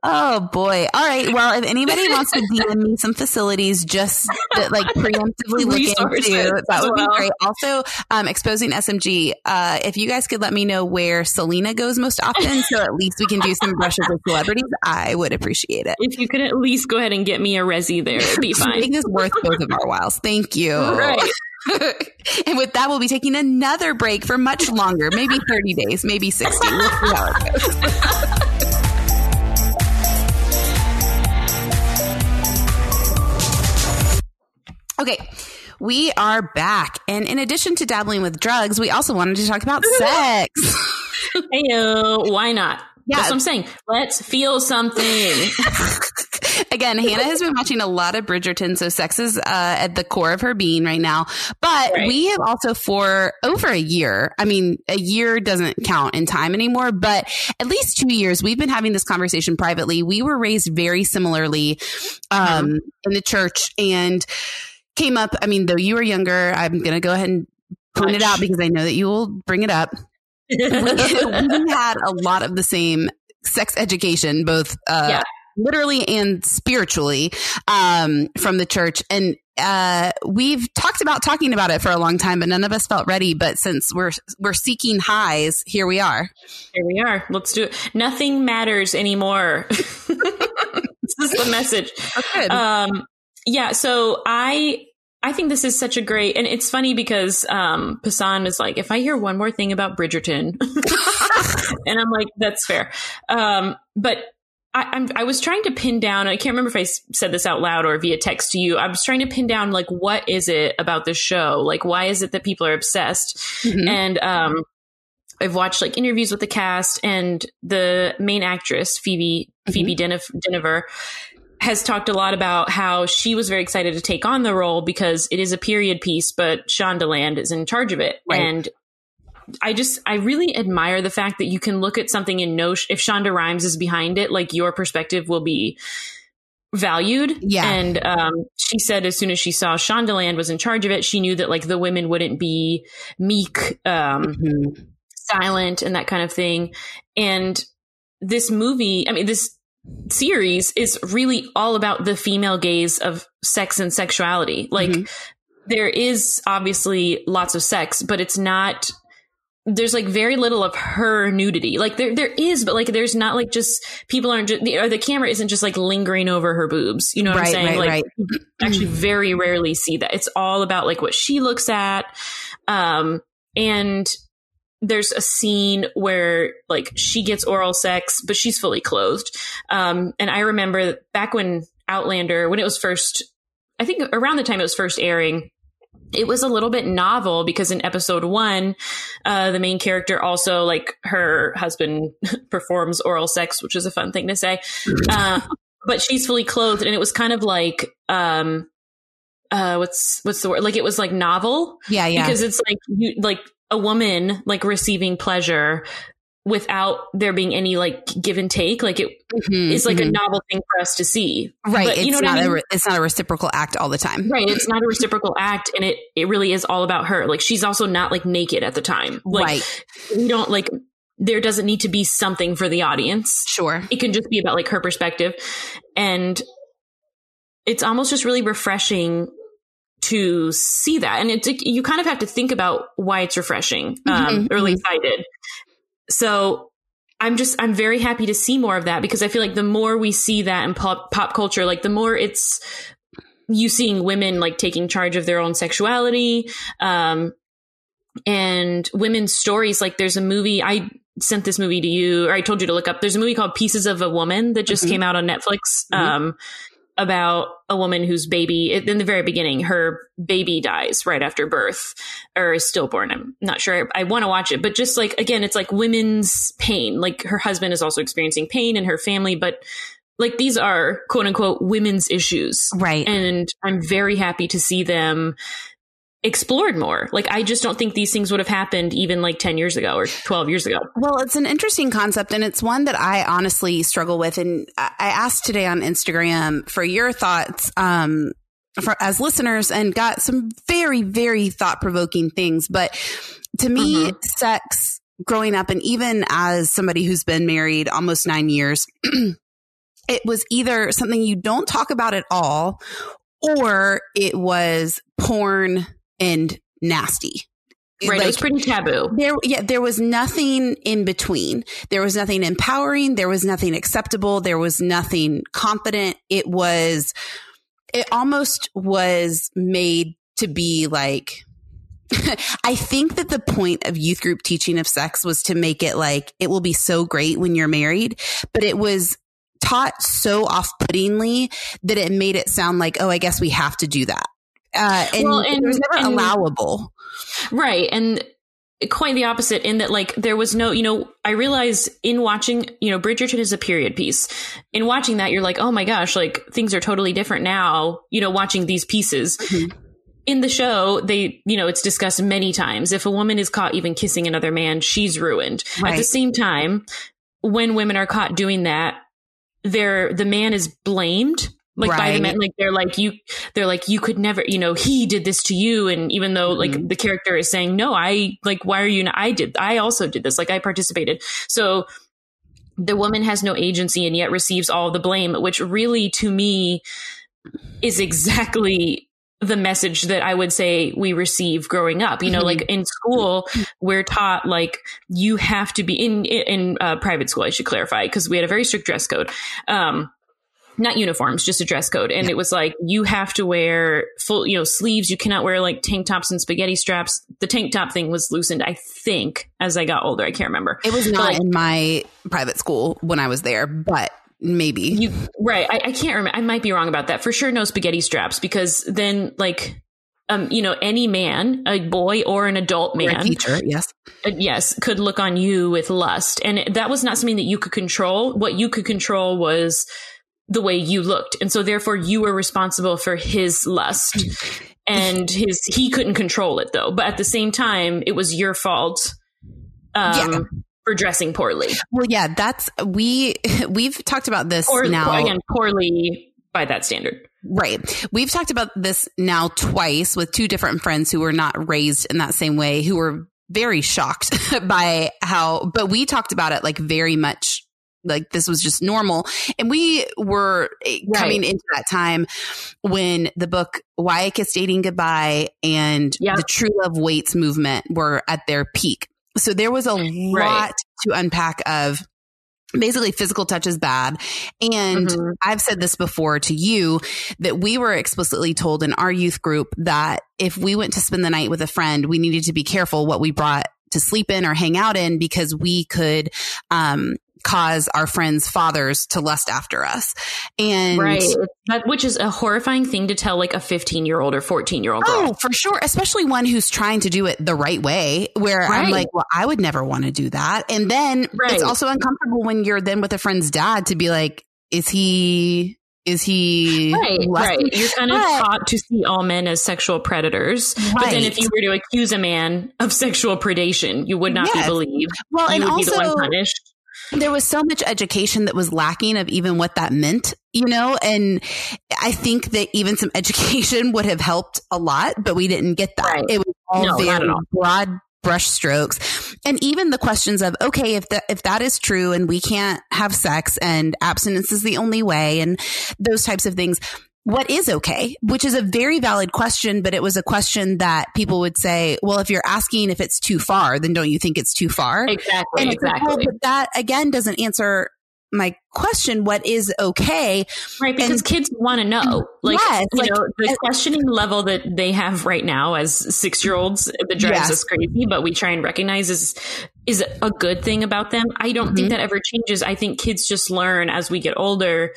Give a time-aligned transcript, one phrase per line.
[0.05, 0.85] Oh boy.
[0.93, 1.31] All right.
[1.33, 6.61] Well, if anybody wants to DM me some facilities just that like preemptively look into,
[6.67, 7.07] that would well.
[7.09, 7.31] be great.
[7.41, 9.31] Also, um, exposing SMG.
[9.45, 12.93] Uh, if you guys could let me know where Selena goes most often, so at
[12.95, 15.95] least we can do some brushes with celebrities, I would appreciate it.
[15.99, 18.53] if you could at least go ahead and get me a resi there, it'd be
[18.53, 18.81] fine.
[18.81, 20.17] Make this worth both of our whiles.
[20.19, 20.77] Thank you.
[20.77, 21.19] Right.
[22.47, 26.29] and with that, we'll be taking another break for much longer, maybe 30 days, maybe
[26.29, 26.67] 60.
[26.71, 28.63] We'll see how it goes.
[34.99, 35.17] Okay,
[35.79, 36.99] we are back.
[37.07, 40.49] And in addition to dabbling with drugs, we also wanted to talk about sex.
[41.51, 42.81] Hey, why not?
[43.05, 43.17] Yeah.
[43.17, 43.67] That's what I'm saying.
[43.87, 45.03] Let's feel something.
[46.71, 50.03] Again, Hannah has been watching a lot of Bridgerton, so sex is uh, at the
[50.03, 51.25] core of her being right now.
[51.61, 52.07] But Right.
[52.07, 56.53] we have also for over a year, I mean, a year doesn't count in time
[56.53, 57.27] anymore, but
[57.59, 60.03] at least two years, we've been having this conversation privately.
[60.03, 61.79] We were raised very similarly
[62.31, 64.25] um, in the church and
[64.95, 65.35] came up.
[65.41, 67.47] I mean, though you were younger, I'm going to go ahead and
[67.95, 69.89] point it out because I know that you will bring it up.
[70.49, 73.09] We, we had a lot of the same
[73.43, 75.23] sex education, both uh, Yeah.
[75.57, 77.31] literally and spiritually,
[77.67, 79.03] um, from the church.
[79.09, 82.71] And uh, we've talked about talking about it for a long time, but none of
[82.71, 83.33] us felt ready.
[83.35, 86.29] But since we're we're seeking highs, here we are.
[86.73, 87.23] Here we are.
[87.29, 87.91] Let's do it.
[87.93, 89.67] Nothing matters anymore.
[89.69, 91.91] this is the message.
[92.49, 93.03] Um,
[93.45, 93.73] yeah.
[93.73, 94.85] So I,
[95.23, 98.77] I think this is such a great, and it's funny because um, Pasan is like,
[98.77, 100.57] if I hear one more thing about Bridgerton,
[101.85, 102.91] and I'm like, that's fair.
[103.29, 104.17] Um, but
[104.73, 106.27] I, I'm, I was trying to pin down.
[106.27, 108.77] I can't remember if I said this out loud or via text to you.
[108.77, 111.61] I was trying to pin down like what is it about this show?
[111.61, 113.37] Like why is it that people are obsessed?
[113.63, 113.87] Mm-hmm.
[113.87, 114.63] And um,
[115.39, 119.73] I've watched like interviews with the cast and the main actress Phoebe mm-hmm.
[119.73, 120.83] Phoebe Dynevor
[121.61, 124.81] has talked a lot about how she was very excited to take on the role
[124.81, 128.17] because it is a period piece, but Shondaland is in charge of it.
[128.29, 128.41] Right.
[128.41, 128.69] And
[129.61, 132.71] I just, I really admire the fact that you can look at something and know
[132.71, 135.77] if Shonda Rhimes is behind it, like your perspective will be
[136.73, 137.37] valued.
[137.41, 137.65] Yeah.
[137.65, 141.05] And um, she said as soon as she saw Shondaland was in charge of it,
[141.05, 142.85] she knew that like the women wouldn't be
[143.19, 144.83] meek, um, mm-hmm.
[145.15, 146.73] silent, and that kind of thing.
[147.15, 147.63] And
[148.21, 149.57] this movie, I mean, this
[150.09, 154.67] series is really all about the female gaze of sex and sexuality.
[154.71, 155.03] Like mm-hmm.
[155.67, 158.91] there is obviously lots of sex, but it's not
[159.65, 161.77] there's like very little of her nudity.
[161.77, 164.97] Like there there is, but like there's not like just people aren't just or the
[164.97, 167.15] camera isn't just like lingering over her boobs.
[167.15, 167.79] You know what right, I'm saying?
[167.79, 168.39] Right, like right.
[168.61, 170.13] actually very rarely see that.
[170.13, 172.05] It's all about like what she looks at.
[172.67, 173.21] Um
[173.55, 174.13] and
[174.83, 179.35] there's a scene where like she gets oral sex, but she's fully clothed.
[179.69, 183.23] Um, and I remember back when Outlander, when it was first,
[183.79, 185.49] I think around the time it was first airing,
[186.11, 188.75] it was a little bit novel because in episode one,
[189.25, 192.11] uh, the main character also like her husband
[192.51, 194.59] performs oral sex, which is a fun thing to say.
[195.09, 195.41] Uh,
[195.85, 198.69] but she's fully clothed, and it was kind of like um,
[199.51, 200.63] uh, what's what's the word?
[200.63, 201.77] Like it was like novel.
[201.89, 202.25] Yeah, yeah.
[202.25, 203.39] Because it's like you like
[203.73, 205.83] a woman like receiving pleasure
[206.45, 210.09] without there being any like give and take like it mm-hmm, is like mm-hmm.
[210.09, 211.53] a novel thing for us to see.
[211.65, 212.57] Right but, you it's know not I mean?
[212.57, 214.29] a it's not a reciprocal act all the time.
[214.29, 217.25] Right it's not a reciprocal act and it it really is all about her.
[217.25, 219.21] Like she's also not like naked at the time.
[219.25, 219.85] Like right.
[220.15, 220.69] we don't like
[221.17, 223.43] there doesn't need to be something for the audience.
[223.47, 223.81] Sure.
[223.89, 225.33] It can just be about like her perspective.
[225.95, 226.39] And
[227.65, 229.27] it's almost just really refreshing
[230.09, 231.19] to see that.
[231.19, 234.47] And it's, you kind of have to think about why it's refreshing, um, mm-hmm.
[234.51, 235.25] or at least I did.
[236.09, 236.71] So
[237.19, 239.63] I'm just, I'm very happy to see more of that because I feel like the
[239.63, 242.61] more we see that in pop, pop culture, like the more it's
[243.49, 246.49] you seeing women like taking charge of their own sexuality,
[246.79, 247.33] um,
[248.25, 249.81] and women's stories.
[249.81, 250.89] Like there's a movie, I
[251.19, 253.01] sent this movie to you, or I told you to look up.
[253.01, 254.91] There's a movie called Pieces of a Woman that just mm-hmm.
[254.91, 255.85] came out on Netflix.
[255.93, 255.95] Mm-hmm.
[255.95, 256.35] Um,
[256.97, 261.95] about a woman whose baby in the very beginning her baby dies right after birth
[262.35, 263.11] or is stillborn.
[263.11, 263.89] I'm not sure.
[263.95, 266.99] I, I want to watch it but just like again it's like women's pain.
[266.99, 269.63] Like her husband is also experiencing pain in her family but
[270.19, 272.69] like these are quote unquote women's issues.
[272.75, 273.07] Right.
[273.07, 275.35] And i'm very happy to see them
[276.23, 277.09] explored more.
[277.11, 279.95] Like I just don't think these things would have happened even like 10 years ago
[279.95, 280.79] or 12 years ago.
[280.95, 284.93] Well, it's an interesting concept and it's one that I honestly struggle with and I
[284.99, 288.31] asked today on Instagram for your thoughts um
[288.81, 292.97] for as listeners and got some very very thought-provoking things, but
[293.59, 294.17] to me mm-hmm.
[294.37, 300.43] sex growing up and even as somebody who's been married almost 9 years it was
[300.49, 302.81] either something you don't talk about at all
[303.41, 305.85] or it was porn
[306.23, 307.41] and nasty.
[308.01, 309.09] Right, like, it was pretty taboo.
[309.15, 311.63] There, yeah, there was nothing in between.
[311.89, 313.15] There was nothing empowering.
[313.15, 314.41] There was nothing acceptable.
[314.41, 316.17] There was nothing confident.
[316.29, 317.13] It was,
[317.93, 321.45] it almost was made to be like,
[322.63, 325.95] I think that the point of youth group teaching of sex was to make it
[325.95, 328.19] like, it will be so great when you're married,
[328.53, 329.17] but it was
[329.61, 331.49] taught so off puttingly
[331.83, 334.25] that it made it sound like, oh, I guess we have to do that.
[334.75, 336.93] Uh, and, well, and it was never and, allowable.
[337.51, 337.89] Right.
[337.91, 338.23] And
[338.89, 342.65] quite the opposite in that like there was no you know i realize in watching
[342.81, 344.27] you know bridgerton is a period piece
[344.71, 348.19] in watching that you're like oh my gosh like things are totally different now you
[348.19, 349.77] know watching these pieces mm-hmm.
[350.25, 353.73] in the show they you know it's discussed many times if a woman is caught
[353.73, 355.93] even kissing another man she's ruined right.
[355.93, 356.85] at the same time
[357.41, 358.95] when women are caught doing that
[359.63, 361.97] they're the man is blamed like right.
[361.97, 363.13] by the men like they're like you
[363.53, 366.51] they're like you could never you know he did this to you and even though
[366.51, 366.73] mm-hmm.
[366.73, 369.77] like the character is saying no i like why are you not i did i
[369.77, 371.85] also did this like i participated so
[372.77, 376.81] the woman has no agency and yet receives all the blame which really to me
[377.81, 379.09] is exactly
[379.43, 382.23] the message that I would say we receive growing up.
[382.23, 382.45] You know, mm-hmm.
[382.45, 383.47] like in school,
[383.81, 387.43] we're taught like you have to be in in uh, private school.
[387.43, 389.29] I should clarify because we had a very strict dress code.
[389.67, 390.09] Um,
[390.77, 392.11] not uniforms, just a dress code.
[392.11, 395.09] And it was like, you have to wear full, you know, sleeves.
[395.09, 397.25] You cannot wear like tank tops and spaghetti straps.
[397.39, 400.23] The tank top thing was loosened, I think, as I got older.
[400.23, 400.79] I can't remember.
[400.83, 404.81] It was not like, in my private school when I was there, but maybe.
[404.81, 405.67] You, right.
[405.69, 406.37] I, I can't remember.
[406.37, 407.23] I might be wrong about that.
[407.23, 409.79] For sure, no spaghetti straps because then like,
[410.29, 413.93] um, you know, any man, a boy or an adult man, teacher, yes,
[414.25, 417.57] uh, yes, could look on you with lust, and that was not something that you
[417.57, 418.33] could control.
[418.33, 419.85] What you could control was
[420.47, 421.37] the way you looked.
[421.41, 424.23] And so therefore you were responsible for his lust
[424.87, 426.91] and his, he couldn't control it though.
[426.91, 429.13] But at the same time, it was your fault.
[429.95, 430.39] Um, yeah.
[430.85, 431.69] For dressing poorly.
[431.91, 433.35] Well, yeah, that's we
[433.69, 437.25] we've talked about this or, now again poorly by that standard.
[437.45, 438.07] Right.
[438.11, 442.19] We've talked about this now twice with two different friends who were not raised in
[442.19, 444.37] that same way, who were very shocked
[444.67, 447.65] by how, but we talked about it like very much
[448.03, 449.25] like this was just normal.
[449.57, 451.01] And we were right.
[451.15, 452.25] coming into that time
[452.81, 456.35] when the book Why I Kissed Dating Goodbye and yep.
[456.37, 459.07] the True Love Waits movement were at their peak.
[459.37, 460.73] So there was a lot right.
[461.05, 461.99] to unpack of
[462.77, 464.17] basically physical touch is bad.
[464.61, 465.31] And mm-hmm.
[465.41, 466.99] I've said this before to you
[467.39, 471.23] that we were explicitly told in our youth group that if we went to spend
[471.23, 474.31] the night with a friend, we needed to be careful what we brought to sleep
[474.31, 476.29] in or hang out in because we could
[476.71, 480.13] um, cause our friends' fathers to lust after us.
[480.57, 481.23] And right.
[481.67, 484.83] That, which is a horrifying thing to tell like a 15 year old or 14
[484.83, 485.29] year old girl.
[485.29, 485.79] Oh, for sure.
[485.81, 488.85] Especially one who's trying to do it the right way, where right.
[488.85, 490.71] I'm like, well, I would never want to do that.
[490.71, 491.51] And then right.
[491.51, 495.77] it's also uncomfortable when you're then with a friend's dad to be like, is he
[496.05, 499.99] is he right right you're kind of but, taught to see all men as sexual
[499.99, 500.93] predators right.
[500.95, 504.47] but then if you were to accuse a man of sexual predation you would not
[504.47, 504.65] yes.
[504.65, 506.72] be believed well you and would also, be the one punished
[507.11, 510.97] there was so much education that was lacking of even what that meant, you know,
[511.03, 511.43] and
[512.01, 515.95] I think that even some education would have helped a lot, but we didn't get
[515.97, 516.05] that.
[516.05, 516.25] Right.
[516.29, 517.41] It was all no, very all.
[517.51, 522.13] broad brush strokes and even the questions of okay if that if that is true
[522.13, 525.59] and we can't have sex and abstinence is the only way and
[525.99, 526.79] those types of things
[527.23, 531.05] what is okay, which is a very valid question, but it was a question that
[531.15, 534.37] people would say, well, if you're asking if it's too far, then don't you think
[534.37, 535.07] it's too far?
[535.07, 535.69] Exactly.
[535.69, 536.07] Exactly.
[536.07, 537.89] Well, but that again doesn't answer
[538.33, 540.43] my question what is okay
[540.81, 544.41] right because and, kids want to know like yes, you like, know the questioning level
[544.43, 547.51] that they have right now as six year olds that drives yes.
[547.51, 549.35] us crazy but we try and recognize is
[549.85, 551.75] is a good thing about them i don't mm-hmm.
[551.75, 554.95] think that ever changes i think kids just learn as we get older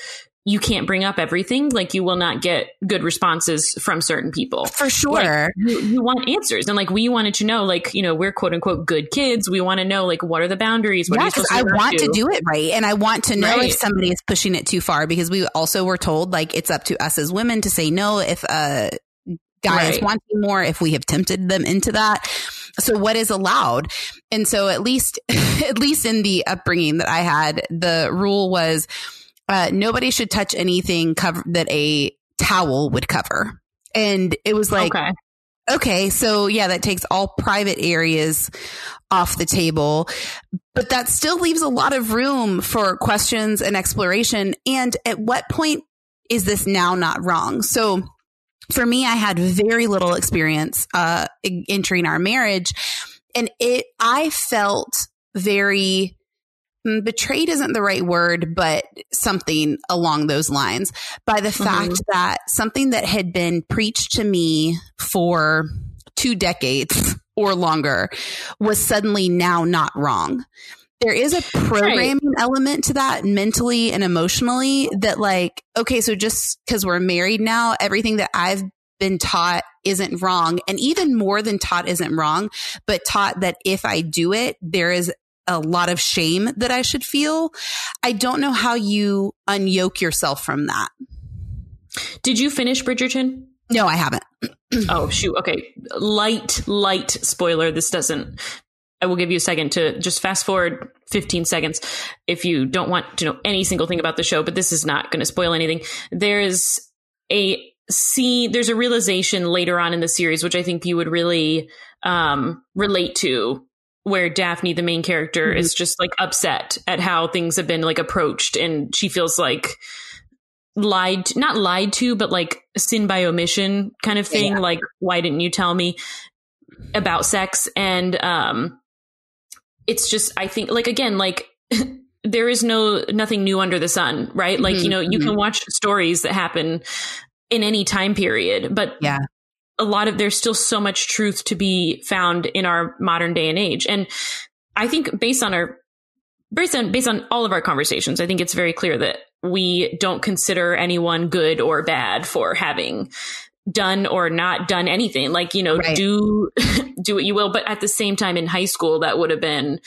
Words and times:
you 0.49 0.61
can't 0.61 0.87
bring 0.87 1.03
up 1.03 1.19
everything. 1.19 1.71
Like 1.71 1.93
you 1.93 2.05
will 2.05 2.15
not 2.15 2.41
get 2.41 2.69
good 2.87 3.03
responses 3.03 3.73
from 3.81 4.01
certain 4.01 4.31
people. 4.31 4.67
For 4.67 4.89
sure. 4.89 5.13
Like, 5.13 5.53
you, 5.57 5.81
you, 5.81 6.03
want 6.03 6.29
answers. 6.29 6.69
And 6.69 6.77
like 6.77 6.89
we 6.89 7.09
wanted 7.09 7.35
to 7.35 7.45
know, 7.45 7.65
like, 7.65 7.95
you 7.95 8.03
know, 8.03 8.15
we're 8.15 8.31
quote 8.31 8.55
unquote 8.55 8.87
good 8.87 9.11
kids. 9.11 9.51
We 9.51 9.61
want 9.61 9.79
to 9.79 9.85
know 9.85 10.07
like 10.07 10.23
what 10.23 10.43
are 10.43 10.49
the 10.49 10.57
boundaries? 10.57 11.11
What 11.11 11.19
yes, 11.21 11.45
I 11.51 11.65
want 11.65 11.99
to 11.99 12.11
do 12.13 12.29
it 12.31 12.45
right. 12.47 12.71
And 12.71 12.87
I 12.87 12.95
want 12.95 13.25
to 13.25 13.37
know 13.37 13.57
right. 13.57 13.71
if 13.71 13.77
somebody 13.77 14.11
is 14.11 14.23
pushing 14.25 14.55
it 14.55 14.67
too 14.67 14.81
far 14.81 15.09
because 15.09 15.31
we 15.31 15.49
also 15.49 15.85
were 15.85 15.99
told 15.99 16.33
like 16.33 16.55
it's 16.55 16.71
up 16.71 16.85
to 16.85 17.03
us 17.03 17.19
as 17.19 17.33
women 17.33 17.63
to 17.63 17.71
say 17.71 17.91
no 17.91 18.21
if 18.21 18.45
uh, 18.45 18.91
a 19.29 19.39
guy 19.63 19.91
is 19.91 20.01
wanting 20.01 20.41
more, 20.41 20.63
if 20.63 20.81
we 20.81 20.93
have 20.93 21.05
tempted 21.05 21.49
them 21.49 21.65
into 21.65 21.91
that. 21.91 22.25
So 22.79 22.97
what 22.97 23.17
is 23.17 23.31
allowed? 23.31 23.91
And 24.31 24.47
so 24.47 24.69
at 24.69 24.81
least, 24.81 25.19
at 25.29 25.81
least 25.81 26.07
in 26.07 26.23
the 26.23 26.47
upbringing 26.47 26.99
that 26.99 27.09
I 27.09 27.21
had, 27.21 27.67
the 27.69 28.11
rule 28.13 28.49
was, 28.49 28.87
uh, 29.49 29.71
nobody 29.73 30.11
should 30.11 30.31
touch 30.31 30.55
anything 30.55 31.15
cover 31.15 31.43
that 31.47 31.71
a 31.71 32.13
towel 32.39 32.91
would 32.91 33.09
cover. 33.09 33.61
And 33.95 34.37
it 34.45 34.55
was 34.55 34.71
like, 34.71 34.95
okay. 34.95 35.13
okay, 35.71 36.11
so 36.11 36.47
yeah, 36.49 36.69
that 36.69 36.83
takes 36.83 37.05
all 37.11 37.29
private 37.39 37.79
areas 37.79 38.51
off 39.11 39.39
the 39.39 39.47
table, 39.47 40.09
but 40.75 40.91
that 40.91 41.09
still 41.09 41.39
leaves 41.39 41.63
a 41.63 41.69
lot 41.69 41.95
of 41.95 42.13
room 42.13 42.61
for 42.61 42.97
questions 42.97 43.63
and 43.63 43.77
exploration. 43.77 44.55
And 44.67 44.97
at 45.07 45.19
what 45.19 45.49
point 45.51 45.85
is 46.29 46.45
this 46.45 46.67
now 46.67 46.95
not 46.95 47.25
wrong? 47.25 47.63
So 47.63 48.03
for 48.71 48.85
me, 48.85 49.07
I 49.07 49.15
had 49.15 49.39
very 49.39 49.87
little 49.87 50.15
experience, 50.15 50.89
uh, 50.93 51.27
entering 51.69 52.05
our 52.05 52.19
marriage 52.19 52.73
and 53.37 53.51
it, 53.61 53.85
I 54.01 54.31
felt 54.31 55.09
very 55.35 56.16
betrayed 57.05 57.49
isn't 57.49 57.73
the 57.73 57.83
right 57.83 58.03
word, 58.03 58.55
but 58.55 58.85
something 59.13 59.79
along 59.89 60.27
those 60.27 60.51
lines 60.51 60.93
by 61.27 61.41
the 61.41 61.49
mm-hmm. 61.49 61.65
fact 61.65 62.03
that 62.09 62.39
something 62.49 62.91
that 62.91 63.05
had 63.05 63.33
been 63.33 63.63
preached 63.63 64.13
to 64.13 64.25
me 64.25 64.77
for 64.99 65.67
two 66.17 66.35
decades 66.35 67.15
or 67.37 67.55
longer 67.55 68.09
was 68.59 68.79
suddenly 68.79 69.29
now 69.29 69.65
not 69.65 69.93
wrong. 69.95 70.45
There 71.01 71.13
is 71.13 71.35
a 71.35 71.43
programming 71.59 72.21
right. 72.25 72.35
element 72.39 72.85
to 72.85 72.95
that 72.95 73.25
mentally 73.25 73.93
and 73.93 74.03
emotionally 74.03 74.89
that 75.01 75.21
like, 75.21 75.63
okay, 75.77 76.01
so 76.01 76.15
just 76.15 76.59
because 76.67 76.87
we're 76.87 77.01
married 77.01 77.41
now, 77.41 77.77
everything 77.79 78.17
that 78.17 78.31
I've 78.33 78.63
been 78.99 79.19
taught 79.19 79.63
isn't 79.85 80.23
wrong. 80.23 80.59
And 80.67 80.81
even 80.81 81.15
more 81.15 81.43
than 81.43 81.59
taught 81.59 81.87
isn't 81.87 82.17
wrong, 82.17 82.49
but 82.87 83.05
taught 83.07 83.41
that 83.41 83.59
if 83.65 83.85
I 83.85 84.01
do 84.01 84.33
it, 84.33 84.57
there 84.63 84.91
is 84.91 85.13
a 85.47 85.59
lot 85.59 85.89
of 85.89 86.01
shame 86.01 86.51
that 86.57 86.71
I 86.71 86.83
should 86.83 87.05
feel. 87.05 87.53
I 88.03 88.13
don't 88.13 88.41
know 88.41 88.53
how 88.53 88.75
you 88.75 89.35
unyoke 89.49 90.01
yourself 90.01 90.45
from 90.45 90.67
that. 90.67 90.89
Did 92.23 92.39
you 92.39 92.51
finish 92.51 92.83
Bridgerton? 92.83 93.47
No, 93.71 93.87
I 93.87 93.97
haven't. 93.97 94.25
oh, 94.89 95.09
shoot. 95.09 95.37
Okay. 95.37 95.75
Light, 95.99 96.67
light 96.67 97.11
spoiler. 97.11 97.71
This 97.71 97.91
doesn't. 97.91 98.41
I 99.01 99.07
will 99.07 99.17
give 99.17 99.31
you 99.31 99.37
a 99.37 99.41
second 99.41 99.73
to 99.73 99.99
just 99.99 100.21
fast 100.21 100.47
forward 100.47 100.89
15 101.11 101.45
seconds 101.45 101.81
if 102.27 102.45
you 102.45 102.65
don't 102.65 102.89
want 102.89 103.19
to 103.19 103.27
know 103.27 103.39
any 103.45 103.63
single 103.63 103.87
thing 103.87 104.01
about 104.01 104.17
the 104.17 104.23
show, 104.23 104.43
but 104.43 104.55
this 104.55 104.73
is 104.73 104.87
not 104.87 105.11
going 105.11 105.21
to 105.21 105.27
spoil 105.27 105.53
anything. 105.53 105.83
There's 106.11 106.81
a 107.31 107.73
scene, 107.91 108.53
there's 108.53 108.71
a 108.71 108.75
realization 108.75 109.47
later 109.47 109.79
on 109.79 109.93
in 109.93 110.01
the 110.01 110.09
series, 110.09 110.43
which 110.43 110.57
I 110.57 110.63
think 110.63 110.87
you 110.87 110.97
would 110.97 111.09
really 111.09 111.69
um, 112.03 112.63
relate 112.75 113.17
to 113.17 113.66
where 114.07 114.31
Daphne, 114.31 114.73
the 114.73 114.83
main 114.83 115.03
character, 115.03 115.49
mm-hmm. 115.49 115.59
is 115.59 115.75
just 115.75 115.99
like 115.99 116.13
upset 116.21 116.79
at 116.87 117.01
how 117.01 117.27
things 117.27 117.57
have 117.57 117.67
been 117.67 117.81
like 117.81 117.99
approached, 117.99 118.57
and 118.57 118.95
she 118.95 119.09
feels 119.09 119.37
like 119.37 119.67
lied, 120.77 121.35
not 121.35 121.57
lied 121.57 121.93
to, 121.95 122.15
but 122.15 122.31
like 122.31 122.63
sin 122.77 123.09
by 123.09 123.25
omission 123.25 123.91
kind 124.05 124.21
of 124.21 124.29
thing. 124.29 124.53
Yeah. 124.53 124.59
Like, 124.61 124.79
why 125.01 125.21
didn't 125.21 125.41
you 125.41 125.51
tell 125.51 125.75
me 125.75 125.97
about 126.95 127.27
sex? 127.27 127.69
And 127.75 128.23
um, 128.23 128.79
it's 129.89 130.09
just, 130.09 130.33
I 130.37 130.47
think, 130.47 130.71
like 130.71 130.87
again, 130.87 131.19
like 131.19 131.49
there 132.23 132.49
is 132.49 132.63
no 132.63 133.05
nothing 133.09 133.43
new 133.43 133.59
under 133.59 133.81
the 133.81 133.89
sun, 133.89 134.31
right? 134.35 134.61
Like, 134.61 134.77
mm-hmm. 134.77 134.85
you 134.85 134.91
know, 134.91 135.01
you 135.01 135.19
mm-hmm. 135.19 135.31
can 135.31 135.37
watch 135.37 135.65
stories 135.65 136.23
that 136.23 136.31
happen 136.31 136.81
in 137.51 137.65
any 137.65 137.83
time 137.83 138.15
period, 138.15 138.73
but 138.73 138.99
yeah. 139.01 139.19
A 139.79 139.85
lot 139.85 140.09
of 140.09 140.19
there's 140.19 140.37
still 140.37 140.55
so 140.55 140.81
much 140.81 141.09
truth 141.09 141.45
to 141.45 141.55
be 141.55 142.03
found 142.03 142.47
in 142.47 142.65
our 142.65 142.95
modern 142.99 143.35
day 143.35 143.49
and 143.49 143.59
age. 143.59 143.87
And 143.87 144.07
I 144.75 144.89
think 144.89 145.19
based 145.19 145.43
on 145.43 145.55
our 145.55 145.79
based 146.53 146.75
on 146.75 146.93
based 146.93 147.09
on 147.09 147.27
all 147.31 147.45
of 147.45 147.53
our 147.53 147.61
conversations, 147.61 148.21
I 148.21 148.27
think 148.27 148.41
it's 148.41 148.55
very 148.55 148.73
clear 148.73 148.97
that 148.99 149.19
we 149.43 149.97
don't 150.01 150.23
consider 150.23 150.75
anyone 150.75 151.29
good 151.29 151.61
or 151.61 151.83
bad 151.83 152.27
for 152.27 152.55
having 152.55 153.11
done 153.71 154.07
or 154.07 154.31
not 154.31 154.69
done 154.69 154.89
anything. 154.89 155.33
Like, 155.33 155.55
you 155.55 155.63
know, 155.63 155.77
right. 155.77 155.97
do 155.97 156.51
do 157.03 157.15
what 157.15 157.25
you 157.25 157.35
will. 157.35 157.53
But 157.53 157.69
at 157.69 157.81
the 157.81 157.89
same 157.89 158.17
time 158.17 158.37
in 158.37 158.47
high 158.47 158.65
school, 158.65 159.01
that 159.01 159.19
would 159.19 159.31
have 159.31 159.41
been 159.41 159.81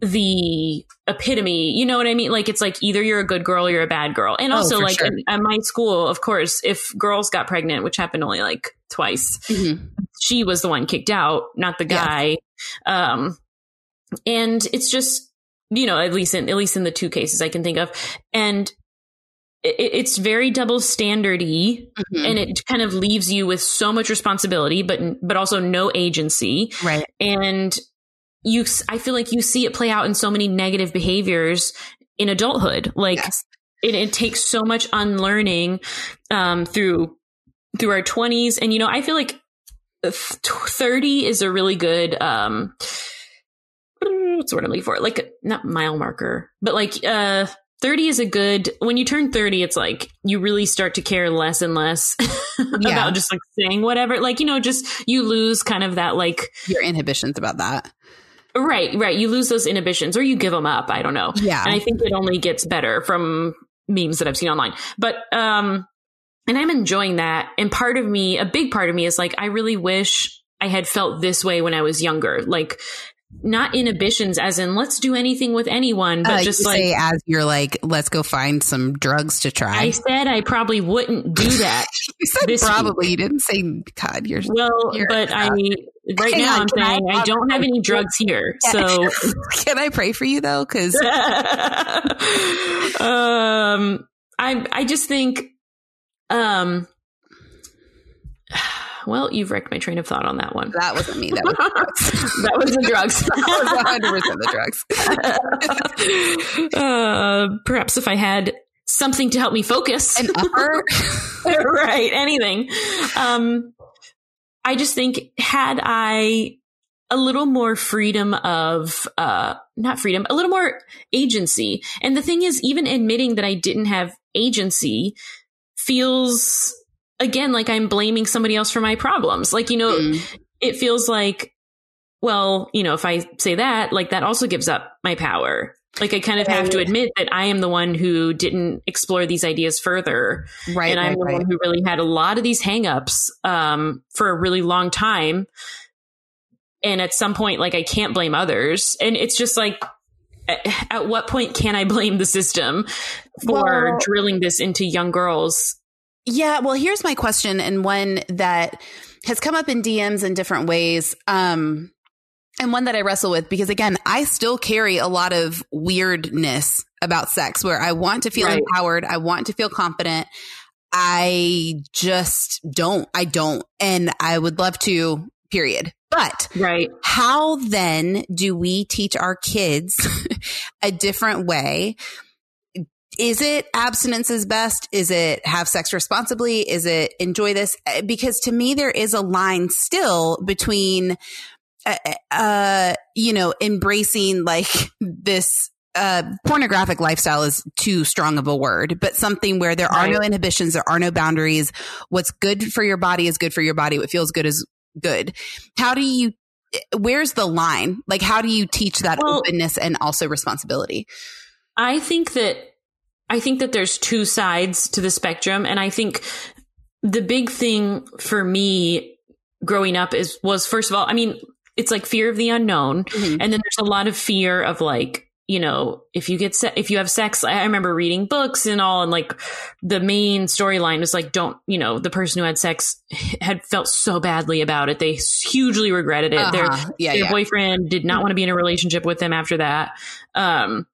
the 0.00 0.84
epitome. 1.06 1.76
You 1.76 1.84
know 1.84 1.98
what 1.98 2.06
I 2.06 2.14
mean? 2.14 2.30
Like 2.30 2.48
it's 2.48 2.60
like 2.60 2.82
either 2.82 3.02
you're 3.02 3.20
a 3.20 3.26
good 3.26 3.44
girl 3.44 3.66
or 3.66 3.70
you're 3.70 3.82
a 3.82 3.86
bad 3.86 4.14
girl. 4.14 4.36
And 4.38 4.52
oh, 4.52 4.56
also 4.56 4.76
oh, 4.76 4.80
like 4.80 4.98
sure. 4.98 5.10
at 5.28 5.40
my 5.40 5.58
school, 5.62 6.08
of 6.08 6.20
course, 6.20 6.60
if 6.64 6.96
girls 6.96 7.30
got 7.30 7.46
pregnant, 7.46 7.84
which 7.84 7.96
happened 7.96 8.24
only 8.24 8.40
like 8.40 8.76
twice, 8.88 9.38
mm-hmm. 9.48 9.86
she 10.20 10.44
was 10.44 10.62
the 10.62 10.68
one 10.68 10.86
kicked 10.86 11.10
out, 11.10 11.44
not 11.56 11.78
the 11.78 11.84
guy. 11.84 12.38
Yeah. 12.86 13.12
Um, 13.12 13.36
and 14.26 14.66
it's 14.72 14.90
just, 14.90 15.30
you 15.70 15.86
know, 15.86 15.98
at 15.98 16.12
least 16.12 16.34
in, 16.34 16.48
at 16.48 16.56
least 16.56 16.76
in 16.76 16.84
the 16.84 16.90
two 16.90 17.10
cases 17.10 17.42
I 17.42 17.48
can 17.48 17.62
think 17.62 17.78
of. 17.78 17.92
And 18.32 18.72
it, 19.62 19.76
it's 19.78 20.16
very 20.16 20.50
double 20.50 20.80
standardy 20.80 21.88
mm-hmm. 21.92 22.24
and 22.24 22.38
it 22.38 22.64
kind 22.66 22.82
of 22.82 22.94
leaves 22.94 23.32
you 23.32 23.46
with 23.46 23.60
so 23.60 23.92
much 23.92 24.08
responsibility, 24.08 24.82
but, 24.82 25.00
but 25.22 25.36
also 25.36 25.60
no 25.60 25.90
agency. 25.94 26.72
Right. 26.82 27.04
And 27.20 27.78
you 28.42 28.64
I 28.88 28.98
feel 28.98 29.14
like 29.14 29.32
you 29.32 29.42
see 29.42 29.66
it 29.66 29.74
play 29.74 29.90
out 29.90 30.06
in 30.06 30.14
so 30.14 30.30
many 30.30 30.48
negative 30.48 30.92
behaviors 30.92 31.72
in 32.18 32.28
adulthood. 32.28 32.92
Like 32.94 33.18
yes. 33.18 33.44
it, 33.82 33.94
it, 33.94 34.12
takes 34.12 34.40
so 34.40 34.62
much 34.62 34.88
unlearning 34.92 35.80
um, 36.30 36.64
through 36.64 37.16
through 37.78 37.90
our 37.90 38.02
20s 38.02 38.58
and 38.60 38.72
you 38.72 38.78
know, 38.78 38.88
I 38.88 39.02
feel 39.02 39.14
like 39.14 39.40
30 40.04 41.26
is 41.26 41.42
a 41.42 41.52
really 41.52 41.76
good 41.76 42.20
um 42.22 42.74
what's 42.78 44.50
the 44.50 44.56
word 44.56 44.64
I'm 44.64 44.70
looking 44.70 44.82
for? 44.82 44.98
Like 44.98 45.32
not 45.42 45.64
mile 45.64 45.98
marker, 45.98 46.50
but 46.62 46.74
like 46.74 47.04
uh 47.04 47.46
30 47.82 48.08
is 48.08 48.18
a 48.18 48.26
good 48.26 48.70
when 48.80 48.96
you 48.96 49.04
turn 49.04 49.32
30 49.32 49.62
it's 49.62 49.76
like 49.76 50.10
you 50.22 50.38
really 50.38 50.66
start 50.66 50.94
to 50.94 51.02
care 51.02 51.30
less 51.30 51.62
and 51.62 51.74
less 51.74 52.14
yeah. 52.58 52.90
about 52.90 53.14
just 53.14 53.32
like 53.32 53.40
saying 53.58 53.80
whatever 53.82 54.20
like 54.20 54.38
you 54.40 54.46
know 54.46 54.60
just 54.60 54.86
you 55.06 55.22
lose 55.22 55.62
kind 55.62 55.82
of 55.82 55.94
that 55.94 56.14
like 56.14 56.50
your 56.66 56.82
inhibitions 56.82 57.38
about 57.38 57.56
that 57.56 57.90
Right, 58.56 58.94
right. 58.96 59.16
You 59.16 59.28
lose 59.28 59.48
those 59.48 59.66
inhibitions 59.66 60.16
or 60.16 60.22
you 60.22 60.36
give 60.36 60.52
them 60.52 60.66
up. 60.66 60.90
I 60.90 61.02
don't 61.02 61.14
know. 61.14 61.32
Yeah. 61.36 61.62
And 61.64 61.74
I 61.74 61.78
think 61.78 62.00
it 62.02 62.12
only 62.12 62.38
gets 62.38 62.66
better 62.66 63.00
from 63.02 63.54
memes 63.88 64.18
that 64.18 64.28
I've 64.28 64.36
seen 64.36 64.48
online. 64.48 64.72
But, 64.98 65.16
um, 65.32 65.86
and 66.46 66.58
I'm 66.58 66.70
enjoying 66.70 67.16
that. 67.16 67.50
And 67.58 67.70
part 67.70 67.96
of 67.96 68.06
me, 68.06 68.38
a 68.38 68.44
big 68.44 68.70
part 68.70 68.88
of 68.88 68.94
me 68.94 69.06
is 69.06 69.18
like, 69.18 69.34
I 69.38 69.46
really 69.46 69.76
wish 69.76 70.42
I 70.60 70.68
had 70.68 70.88
felt 70.88 71.20
this 71.20 71.44
way 71.44 71.62
when 71.62 71.74
I 71.74 71.82
was 71.82 72.02
younger. 72.02 72.42
Like, 72.42 72.80
not 73.42 73.74
inhibitions 73.74 74.38
as 74.38 74.58
in 74.58 74.74
let's 74.74 74.98
do 74.98 75.14
anything 75.14 75.52
with 75.52 75.68
anyone, 75.68 76.22
but 76.22 76.32
uh, 76.32 76.42
just 76.42 76.64
like 76.64 76.82
as 76.98 77.22
you're 77.26 77.44
like, 77.44 77.78
let's 77.82 78.08
go 78.08 78.22
find 78.22 78.62
some 78.62 78.94
drugs 78.94 79.40
to 79.40 79.50
try. 79.50 79.78
I 79.78 79.90
said 79.90 80.26
I 80.26 80.40
probably 80.40 80.80
wouldn't 80.80 81.34
do 81.34 81.48
that. 81.58 81.86
you 82.20 82.26
said 82.26 82.66
probably. 82.66 83.06
Week. 83.06 83.10
You 83.10 83.16
didn't 83.16 83.40
say 83.40 83.62
God. 83.94 84.26
You're 84.26 84.42
well, 84.46 84.90
you're 84.94 85.06
but 85.08 85.32
I 85.32 85.50
right 86.18 86.34
Hang 86.34 86.42
now 86.42 86.56
on, 86.56 86.62
I'm 86.62 86.68
saying 86.68 87.06
I, 87.10 87.20
I, 87.20 87.24
don't 87.24 87.50
have 87.50 87.62
any 87.62 87.80
drugs 87.80 88.16
here. 88.16 88.58
So 88.70 88.80
can 89.64 89.78
I 89.78 89.90
pray 89.90 90.12
for 90.12 90.24
you 90.24 90.40
though? 90.40 90.64
Because 90.64 90.94
um, 93.00 94.06
I 94.38 94.66
I 94.72 94.84
just 94.84 95.08
think 95.08 95.50
um 96.28 96.86
well, 99.06 99.32
you've 99.32 99.50
wrecked 99.50 99.70
my 99.70 99.78
train 99.78 99.96
of 99.98 100.06
thought 100.06 100.26
on 100.26 100.36
that 100.38 100.54
one. 100.54 100.72
That 100.78 100.94
wasn't 100.94 101.18
me. 101.18 101.30
That 101.30 101.44
was 101.44 101.56
that 102.42 102.58
was 102.58 102.76
the 102.76 102.82
drugs. 102.82 103.20
that 103.20 103.46
was 103.46 104.22
100% 104.22 104.38
the 104.38 104.46
drugs. 106.68 106.74
uh, 106.74 107.48
perhaps 107.64 107.96
if 107.96 108.06
I 108.06 108.14
had 108.14 108.52
something 108.86 109.30
to 109.30 109.38
help 109.38 109.52
me 109.52 109.62
focus. 109.62 110.18
An 110.18 110.28
upper? 110.36 110.84
right. 111.44 112.10
Anything. 112.12 112.68
Um, 113.16 113.72
I 114.64 114.76
just 114.76 114.94
think 114.94 115.32
had 115.38 115.80
I 115.82 116.56
a 117.10 117.16
little 117.16 117.46
more 117.46 117.74
freedom 117.74 118.34
of 118.34 119.08
uh 119.18 119.54
not 119.76 119.98
freedom 119.98 120.24
a 120.30 120.34
little 120.34 120.50
more 120.50 120.80
agency 121.12 121.82
and 122.02 122.16
the 122.16 122.22
thing 122.22 122.42
is 122.42 122.62
even 122.62 122.86
admitting 122.86 123.34
that 123.34 123.44
i 123.44 123.52
didn't 123.52 123.86
have 123.86 124.14
agency 124.36 125.16
feels 125.76 126.72
again 127.20 127.52
like 127.52 127.68
I'm 127.68 127.88
blaming 127.88 128.26
somebody 128.26 128.56
else 128.56 128.70
for 128.70 128.80
my 128.80 128.96
problems. 128.96 129.52
Like, 129.52 129.70
you 129.70 129.76
know, 129.76 129.92
mm. 129.92 130.38
it 130.60 130.76
feels 130.76 131.08
like, 131.08 131.54
well, 132.22 132.70
you 132.72 132.82
know, 132.82 132.94
if 132.94 133.04
I 133.04 133.28
say 133.38 133.54
that, 133.56 133.92
like 133.92 134.10
that 134.10 134.22
also 134.22 134.46
gives 134.46 134.68
up 134.68 134.96
my 135.04 135.14
power. 135.14 135.76
Like 136.00 136.14
I 136.14 136.20
kind 136.20 136.40
of 136.40 136.46
have 136.46 136.70
to 136.70 136.78
admit 136.78 137.10
that 137.16 137.32
I 137.32 137.46
am 137.46 137.58
the 137.58 137.68
one 137.68 137.94
who 137.94 138.32
didn't 138.32 138.82
explore 138.86 139.26
these 139.26 139.44
ideas 139.44 139.80
further. 139.80 140.46
Right. 140.74 140.90
And 140.90 141.00
I'm 141.00 141.08
right, 141.08 141.18
the 141.18 141.24
right. 141.24 141.32
one 141.38 141.50
who 141.50 141.58
really 141.62 141.82
had 141.84 141.98
a 141.98 142.04
lot 142.04 142.38
of 142.38 142.44
these 142.44 142.62
hangups 142.62 143.30
um, 143.44 144.02
for 144.14 144.28
a 144.28 144.38
really 144.38 144.62
long 144.62 144.90
time. 144.90 145.46
And 146.84 147.00
at 147.00 147.12
some 147.12 147.34
point, 147.34 147.60
like 147.60 147.74
I 147.74 147.82
can't 147.82 148.14
blame 148.14 148.34
others. 148.34 148.96
And 149.00 149.16
it's 149.16 149.36
just 149.36 149.56
like, 149.56 149.82
at 150.90 151.06
what 151.06 151.28
point 151.28 151.54
can 151.54 151.76
I 151.76 151.84
blame 151.84 152.18
the 152.18 152.26
system 152.26 152.86
for 153.44 153.90
well, 153.90 153.98
drilling 154.00 154.40
this 154.40 154.60
into 154.60 154.84
young 154.84 155.12
girls 155.12 155.80
yeah, 156.26 156.60
well, 156.60 156.74
here's 156.74 157.02
my 157.02 157.14
question, 157.14 157.60
and 157.60 157.84
one 157.84 158.20
that 158.28 158.80
has 159.24 159.40
come 159.40 159.54
up 159.54 159.68
in 159.68 159.82
DMs 159.82 160.24
in 160.24 160.34
different 160.34 160.68
ways. 160.68 161.14
Um, 161.26 161.92
and 162.60 162.72
one 162.72 162.84
that 162.84 162.94
I 162.94 163.00
wrestle 163.00 163.30
with 163.30 163.48
because 163.48 163.70
again, 163.70 163.96
I 164.06 164.24
still 164.24 164.58
carry 164.58 164.98
a 164.98 165.08
lot 165.08 165.32
of 165.32 165.64
weirdness 165.72 166.84
about 167.02 167.30
sex 167.30 167.64
where 167.64 167.80
I 167.80 167.92
want 167.92 168.24
to 168.24 168.30
feel 168.30 168.46
right. 168.46 168.58
empowered. 168.58 169.04
I 169.04 169.16
want 169.16 169.46
to 169.46 169.54
feel 169.54 169.70
confident. 169.70 170.28
I 170.92 171.80
just 171.92 172.60
don't. 172.70 173.08
I 173.14 173.24
don't. 173.24 173.64
And 173.80 174.10
I 174.20 174.38
would 174.38 174.58
love 174.58 174.78
to, 174.80 175.26
period. 175.50 175.92
But 176.10 176.48
right. 176.56 176.90
how 177.02 177.56
then 177.56 178.24
do 178.32 178.56
we 178.56 178.84
teach 178.84 179.16
our 179.16 179.36
kids 179.36 179.96
a 180.82 180.90
different 180.90 181.46
way 181.46 181.96
is 183.20 183.42
it 183.42 183.66
abstinence 183.74 184.30
is 184.30 184.46
best? 184.46 184.88
Is 184.92 185.10
it 185.10 185.44
have 185.46 185.68
sex 185.68 185.92
responsibly? 185.92 186.60
Is 186.60 186.86
it 186.86 187.12
enjoy 187.20 187.52
this? 187.52 187.76
Uh, 187.86 188.00
because 188.00 188.40
to 188.40 188.52
me, 188.52 188.72
there 188.72 188.90
is 188.90 189.12
a 189.12 189.20
line 189.20 189.68
still 189.68 190.38
between, 190.42 191.18
uh, 191.86 191.96
uh, 192.30 192.94
you 193.14 193.32
know, 193.32 193.54
embracing 193.60 194.44
like 194.44 194.68
this 195.00 195.70
uh, 195.94 196.22
pornographic 196.46 197.00
lifestyle 197.00 197.42
is 197.42 197.64
too 197.76 198.04
strong 198.04 198.38
of 198.38 198.46
a 198.46 198.56
word, 198.56 199.00
but 199.00 199.16
something 199.16 199.58
where 199.58 199.74
there 199.74 199.88
right. 199.88 200.08
are 200.08 200.12
no 200.12 200.24
inhibitions, 200.24 200.74
there 200.74 200.88
are 200.88 200.98
no 200.98 201.10
boundaries. 201.10 201.72
What's 202.08 202.30
good 202.30 202.72
for 202.72 202.82
your 202.82 202.96
body 202.96 203.26
is 203.26 203.38
good 203.38 203.52
for 203.52 203.62
your 203.62 203.74
body. 203.74 203.98
What 203.98 204.10
feels 204.10 204.30
good 204.30 204.46
is 204.46 204.66
good. 205.00 205.34
How 205.76 205.94
do 205.94 206.02
you, 206.02 206.32
where's 206.96 207.32
the 207.32 207.46
line? 207.46 208.02
Like, 208.06 208.22
how 208.22 208.42
do 208.42 208.48
you 208.48 208.66
teach 208.66 209.00
that 209.00 209.18
well, 209.20 209.38
openness 209.38 209.78
and 209.78 209.96
also 210.00 210.28
responsibility? 210.28 211.06
I 211.76 211.98
think 211.98 212.34
that 212.34 212.56
I 213.30 213.38
think 213.38 213.60
that 213.60 213.70
there's 213.70 213.96
two 213.96 214.24
sides 214.24 214.88
to 214.90 215.00
the 215.00 215.10
spectrum. 215.10 215.64
And 215.64 215.78
I 215.78 215.88
think 215.88 216.20
the 217.02 217.22
big 217.22 217.48
thing 217.48 218.04
for 218.18 218.42
me 218.42 219.18
growing 219.64 219.96
up 219.96 220.14
is, 220.14 220.36
was 220.42 220.66
first 220.66 220.90
of 220.90 220.96
all, 220.96 221.06
I 221.06 221.12
mean, 221.12 221.40
it's 221.76 221.90
like 221.90 222.06
fear 222.06 222.28
of 222.28 222.36
the 222.36 222.50
unknown. 222.50 223.04
Mm-hmm. 223.04 223.40
And 223.40 223.52
then 223.52 223.60
there's 223.62 223.78
a 223.78 223.84
lot 223.84 224.06
of 224.06 224.16
fear 224.16 224.62
of 224.62 224.80
like, 224.80 225.28
you 225.46 225.58
know, 225.58 226.04
if 226.14 226.28
you 226.28 226.38
get 226.38 226.54
se- 226.54 226.74
if 226.76 226.90
you 226.90 226.98
have 226.98 227.10
sex, 227.10 227.42
I 227.42 227.64
remember 227.64 227.92
reading 227.92 228.26
books 228.26 228.66
and 228.66 228.80
all, 228.80 229.02
and 229.02 229.10
like 229.10 229.34
the 229.82 229.98
main 229.98 230.44
storyline 230.44 231.00
was 231.00 231.12
like, 231.12 231.32
don't, 231.32 231.56
you 231.66 231.76
know, 231.76 231.98
the 231.98 232.10
person 232.10 232.38
who 232.38 232.46
had 232.46 232.56
sex 232.56 233.02
had 233.40 233.64
felt 233.64 233.88
so 233.88 234.20
badly 234.20 234.60
about 234.60 234.88
it, 234.88 235.00
they 235.00 235.14
hugely 235.14 235.90
regretted 235.90 236.32
it. 236.32 236.38
Uh-huh. 236.38 236.50
Their 236.52 236.94
yeah, 236.98 237.12
their 237.14 237.24
yeah. 237.24 237.30
boyfriend 237.30 237.90
did 237.90 238.04
not 238.04 238.20
want 238.20 238.30
to 238.30 238.36
be 238.36 238.44
in 238.44 238.48
a 238.48 238.54
relationship 238.54 239.04
with 239.04 239.18
them 239.18 239.32
after 239.32 239.56
that. 239.56 239.98
Um, 240.36 240.86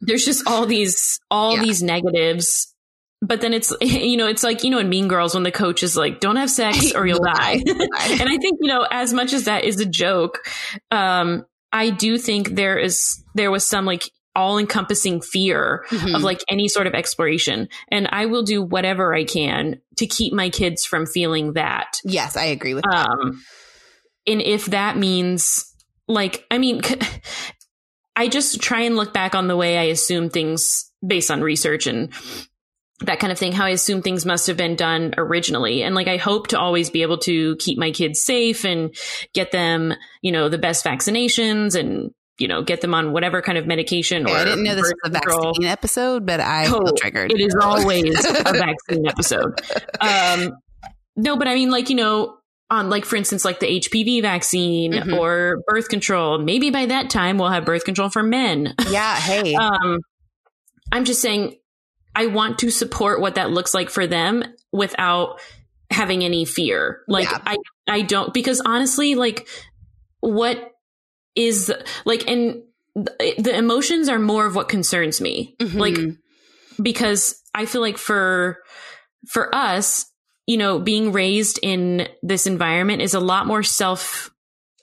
there's 0.00 0.24
just 0.24 0.48
all 0.48 0.66
these 0.66 1.20
all 1.30 1.56
yeah. 1.56 1.62
these 1.62 1.82
negatives 1.82 2.73
but 3.22 3.40
then 3.40 3.54
it's 3.54 3.72
you 3.80 4.16
know 4.16 4.26
it's 4.26 4.42
like 4.42 4.64
you 4.64 4.70
know 4.70 4.78
in 4.78 4.88
mean 4.88 5.08
girls 5.08 5.34
when 5.34 5.42
the 5.44 5.52
coach 5.52 5.82
is 5.82 5.96
like 5.96 6.20
don't 6.20 6.36
have 6.36 6.50
sex 6.50 6.92
or 6.94 7.06
you'll 7.06 7.18
die 7.18 7.52
and 7.66 8.28
i 8.28 8.36
think 8.38 8.58
you 8.60 8.68
know 8.68 8.86
as 8.90 9.12
much 9.12 9.32
as 9.32 9.44
that 9.44 9.64
is 9.64 9.80
a 9.80 9.86
joke 9.86 10.46
um 10.90 11.44
I 11.74 11.90
do 11.90 12.18
think 12.18 12.50
there 12.50 12.78
is 12.78 13.22
there 13.34 13.50
was 13.50 13.66
some 13.66 13.84
like 13.84 14.08
all 14.36 14.58
encompassing 14.58 15.20
fear 15.20 15.84
mm-hmm. 15.90 16.14
of 16.14 16.22
like 16.22 16.40
any 16.48 16.68
sort 16.68 16.86
of 16.86 16.94
exploration. 16.94 17.68
And 17.90 18.08
I 18.10 18.26
will 18.26 18.44
do 18.44 18.62
whatever 18.62 19.14
I 19.14 19.24
can 19.24 19.80
to 19.96 20.06
keep 20.06 20.32
my 20.32 20.50
kids 20.50 20.84
from 20.84 21.04
feeling 21.04 21.54
that. 21.54 21.98
Yes, 22.04 22.36
I 22.36 22.46
agree 22.46 22.74
with 22.74 22.84
that. 22.84 23.08
Um, 23.08 23.42
and 24.26 24.40
if 24.40 24.66
that 24.66 24.96
means 24.96 25.72
like, 26.08 26.46
I 26.50 26.58
mean, 26.58 26.80
I 28.16 28.28
just 28.28 28.60
try 28.60 28.82
and 28.82 28.96
look 28.96 29.12
back 29.12 29.34
on 29.34 29.48
the 29.48 29.56
way 29.56 29.76
I 29.76 29.84
assume 29.84 30.30
things 30.30 30.90
based 31.04 31.30
on 31.30 31.42
research 31.42 31.86
and 31.86 32.12
that 33.00 33.18
kind 33.18 33.32
of 33.32 33.38
thing, 33.38 33.52
how 33.52 33.64
I 33.64 33.70
assume 33.70 34.02
things 34.02 34.24
must 34.24 34.46
have 34.46 34.56
been 34.56 34.76
done 34.76 35.14
originally. 35.18 35.82
And 35.82 35.94
like, 35.94 36.06
I 36.06 36.16
hope 36.16 36.48
to 36.48 36.58
always 36.58 36.90
be 36.90 37.02
able 37.02 37.18
to 37.18 37.56
keep 37.56 37.76
my 37.76 37.90
kids 37.90 38.22
safe 38.22 38.64
and 38.64 38.94
get 39.32 39.50
them, 39.50 39.94
you 40.22 40.30
know, 40.30 40.48
the 40.48 40.58
best 40.58 40.84
vaccinations 40.84 41.78
and, 41.78 42.12
you 42.38 42.46
know, 42.46 42.62
get 42.62 42.80
them 42.80 42.94
on 42.94 43.12
whatever 43.12 43.42
kind 43.42 43.58
of 43.58 43.66
medication. 43.66 44.28
Yeah, 44.28 44.34
or 44.34 44.36
I 44.36 44.44
didn't 44.44 44.62
know 44.62 44.76
this 44.76 44.92
was 44.92 44.94
a 45.04 45.10
vaccine 45.10 45.64
episode, 45.64 46.24
but 46.24 46.38
I 46.38 46.66
oh, 46.68 46.92
triggered. 46.96 47.32
It 47.32 47.40
is 47.40 47.56
always 47.60 48.24
a 48.24 48.52
vaccine 48.52 49.08
episode. 49.08 49.60
Um, 50.00 50.52
no, 51.16 51.36
but 51.36 51.48
I 51.48 51.54
mean, 51.54 51.70
like, 51.72 51.90
you 51.90 51.96
know, 51.96 52.38
on 52.70 52.90
like, 52.90 53.04
for 53.04 53.16
instance, 53.16 53.44
like 53.44 53.58
the 53.58 53.66
HPV 53.66 54.22
vaccine 54.22 54.92
mm-hmm. 54.92 55.14
or 55.14 55.62
birth 55.66 55.88
control, 55.88 56.38
maybe 56.38 56.70
by 56.70 56.86
that 56.86 57.10
time 57.10 57.38
we'll 57.38 57.50
have 57.50 57.64
birth 57.64 57.84
control 57.84 58.08
for 58.08 58.22
men. 58.22 58.74
Yeah. 58.88 59.16
Hey. 59.16 59.54
um, 59.60 59.98
I'm 60.92 61.04
just 61.04 61.20
saying, 61.20 61.56
I 62.14 62.26
want 62.26 62.58
to 62.60 62.70
support 62.70 63.20
what 63.20 63.36
that 63.36 63.50
looks 63.50 63.74
like 63.74 63.90
for 63.90 64.06
them 64.06 64.44
without 64.72 65.40
having 65.90 66.24
any 66.24 66.44
fear. 66.44 67.02
Like 67.08 67.30
yeah. 67.30 67.38
I 67.44 67.56
I 67.86 68.02
don't 68.02 68.32
because 68.32 68.60
honestly 68.64 69.14
like 69.14 69.48
what 70.20 70.72
is 71.34 71.72
like 72.04 72.28
and 72.28 72.62
the 72.94 73.54
emotions 73.56 74.08
are 74.08 74.18
more 74.18 74.46
of 74.46 74.54
what 74.54 74.68
concerns 74.68 75.20
me. 75.20 75.56
Mm-hmm. 75.60 75.78
Like 75.78 75.98
because 76.80 77.40
I 77.54 77.66
feel 77.66 77.80
like 77.80 77.98
for 77.98 78.58
for 79.28 79.54
us, 79.54 80.06
you 80.46 80.56
know, 80.56 80.78
being 80.78 81.12
raised 81.12 81.58
in 81.62 82.08
this 82.22 82.46
environment 82.46 83.02
is 83.02 83.14
a 83.14 83.20
lot 83.20 83.46
more 83.46 83.62
self 83.62 84.30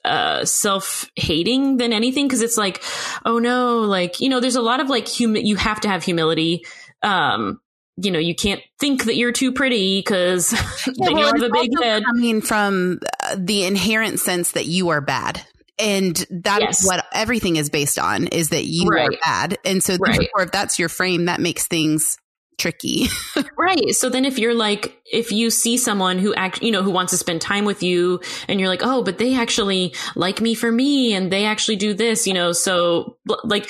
uh, 0.04 0.44
self 0.44 1.08
hating 1.14 1.76
than 1.76 1.92
anything 1.92 2.26
because 2.26 2.42
it's 2.42 2.56
like, 2.56 2.82
oh 3.24 3.38
no, 3.38 3.80
like, 3.80 4.20
you 4.20 4.28
know, 4.28 4.40
there's 4.40 4.56
a 4.56 4.62
lot 4.62 4.80
of 4.80 4.90
like, 4.90 5.08
hum- 5.08 5.36
you 5.36 5.54
have 5.54 5.80
to 5.80 5.88
have 5.88 6.02
humility 6.02 6.64
um, 7.02 7.60
you 7.96 8.10
know, 8.10 8.18
you 8.18 8.34
can't 8.34 8.60
think 8.78 9.04
that 9.04 9.16
you're 9.16 9.32
too 9.32 9.52
pretty 9.52 9.98
because 9.98 10.52
yeah, 10.52 11.08
you 11.10 11.16
have 11.16 11.42
a 11.42 11.50
big 11.50 11.70
head. 11.80 12.02
I 12.06 12.12
mean, 12.12 12.40
from 12.40 13.00
uh, 13.22 13.36
the 13.38 13.64
inherent 13.64 14.20
sense 14.20 14.52
that 14.52 14.66
you 14.66 14.90
are 14.90 15.00
bad. 15.00 15.44
And 15.78 16.14
that 16.30 16.60
yes. 16.60 16.80
is 16.80 16.86
what 16.86 17.04
everything 17.12 17.56
is 17.56 17.70
based 17.70 17.98
on 17.98 18.28
is 18.28 18.50
that 18.50 18.64
you 18.64 18.88
right. 18.88 19.08
are 19.08 19.18
bad. 19.24 19.58
And 19.64 19.82
so, 19.82 19.96
right. 19.96 20.16
therefore, 20.16 20.42
if 20.42 20.52
that's 20.52 20.78
your 20.78 20.88
frame, 20.88 21.24
that 21.24 21.40
makes 21.40 21.66
things 21.66 22.18
tricky. 22.58 23.06
right. 23.58 23.90
So 23.90 24.08
then 24.08 24.24
if 24.24 24.38
you're 24.38 24.54
like, 24.54 24.96
if 25.10 25.32
you 25.32 25.50
see 25.50 25.76
someone 25.76 26.18
who 26.18 26.34
act, 26.34 26.62
you 26.62 26.70
know, 26.70 26.82
who 26.82 26.90
wants 26.90 27.10
to 27.10 27.18
spend 27.18 27.40
time 27.40 27.64
with 27.64 27.82
you 27.82 28.20
and 28.48 28.60
you're 28.60 28.68
like, 28.68 28.82
oh, 28.84 29.02
but 29.02 29.18
they 29.18 29.34
actually 29.34 29.94
like 30.14 30.40
me 30.40 30.54
for 30.54 30.70
me 30.70 31.14
and 31.14 31.32
they 31.32 31.44
actually 31.44 31.76
do 31.76 31.94
this, 31.94 32.26
you 32.26 32.34
know, 32.34 32.52
so 32.52 33.16
like 33.44 33.68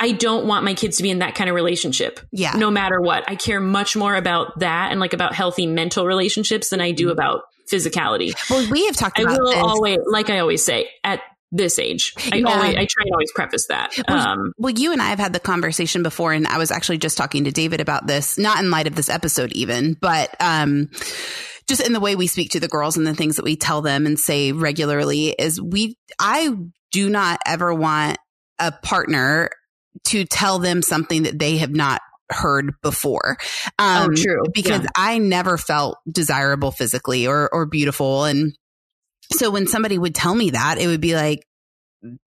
I 0.00 0.12
don't 0.12 0.46
want 0.46 0.64
my 0.64 0.74
kids 0.74 0.96
to 0.96 1.02
be 1.02 1.10
in 1.10 1.20
that 1.20 1.34
kind 1.34 1.48
of 1.48 1.54
relationship. 1.54 2.20
Yeah. 2.32 2.52
No 2.56 2.70
matter 2.70 3.00
what. 3.00 3.24
I 3.28 3.36
care 3.36 3.60
much 3.60 3.96
more 3.96 4.14
about 4.16 4.58
that 4.58 4.90
and 4.90 5.00
like 5.00 5.12
about 5.12 5.34
healthy 5.34 5.66
mental 5.66 6.06
relationships 6.06 6.70
than 6.70 6.80
I 6.80 6.90
do 6.90 7.04
mm-hmm. 7.04 7.12
about 7.12 7.42
physicality. 7.72 8.34
Well, 8.50 8.68
we 8.70 8.86
have 8.86 8.96
talked 8.96 9.18
about 9.18 9.38
I 9.38 9.38
will 9.38 9.50
this. 9.50 9.62
always, 9.62 9.98
like 10.06 10.30
I 10.30 10.40
always 10.40 10.64
say, 10.64 10.88
at 11.02 11.20
this 11.52 11.78
age. 11.78 12.12
I 12.32 12.36
yeah. 12.36 12.48
always, 12.48 12.74
I 12.74 12.86
try 12.90 13.04
and 13.04 13.12
always 13.12 13.32
preface 13.32 13.66
that. 13.68 13.94
Well, 14.08 14.18
um, 14.18 14.52
well, 14.58 14.74
you 14.74 14.92
and 14.92 15.00
I 15.00 15.10
have 15.10 15.20
had 15.20 15.32
the 15.32 15.40
conversation 15.40 16.02
before, 16.02 16.32
and 16.32 16.48
I 16.48 16.58
was 16.58 16.72
actually 16.72 16.98
just 16.98 17.16
talking 17.16 17.44
to 17.44 17.52
David 17.52 17.80
about 17.80 18.08
this, 18.08 18.36
not 18.36 18.58
in 18.58 18.70
light 18.70 18.88
of 18.88 18.96
this 18.96 19.08
episode 19.08 19.52
even, 19.52 19.94
but, 19.94 20.34
um, 20.40 20.90
just 21.68 21.86
in 21.86 21.92
the 21.92 22.00
way 22.00 22.16
we 22.16 22.26
speak 22.26 22.50
to 22.50 22.60
the 22.60 22.68
girls 22.68 22.96
and 22.96 23.06
the 23.06 23.14
things 23.14 23.36
that 23.36 23.44
we 23.44 23.56
tell 23.56 23.80
them 23.80 24.04
and 24.04 24.18
say 24.18 24.50
regularly 24.50 25.28
is 25.28 25.62
we, 25.62 25.96
I 26.18 26.50
do 26.90 27.08
not 27.08 27.38
ever 27.46 27.72
want 27.72 28.18
a 28.58 28.72
partner 28.72 29.48
to 30.06 30.24
tell 30.24 30.58
them 30.58 30.82
something 30.82 31.22
that 31.24 31.38
they 31.38 31.58
have 31.58 31.70
not 31.70 32.00
heard 32.30 32.72
before. 32.82 33.36
Um, 33.78 34.10
oh, 34.10 34.14
true. 34.14 34.42
Because 34.52 34.82
yeah. 34.82 34.88
I 34.96 35.18
never 35.18 35.58
felt 35.58 35.98
desirable 36.10 36.70
physically 36.70 37.26
or, 37.26 37.52
or 37.52 37.66
beautiful. 37.66 38.24
And 38.24 38.56
so 39.32 39.50
when 39.50 39.66
somebody 39.66 39.98
would 39.98 40.14
tell 40.14 40.34
me 40.34 40.50
that, 40.50 40.78
it 40.78 40.86
would 40.86 41.00
be 41.00 41.14
like, 41.14 41.46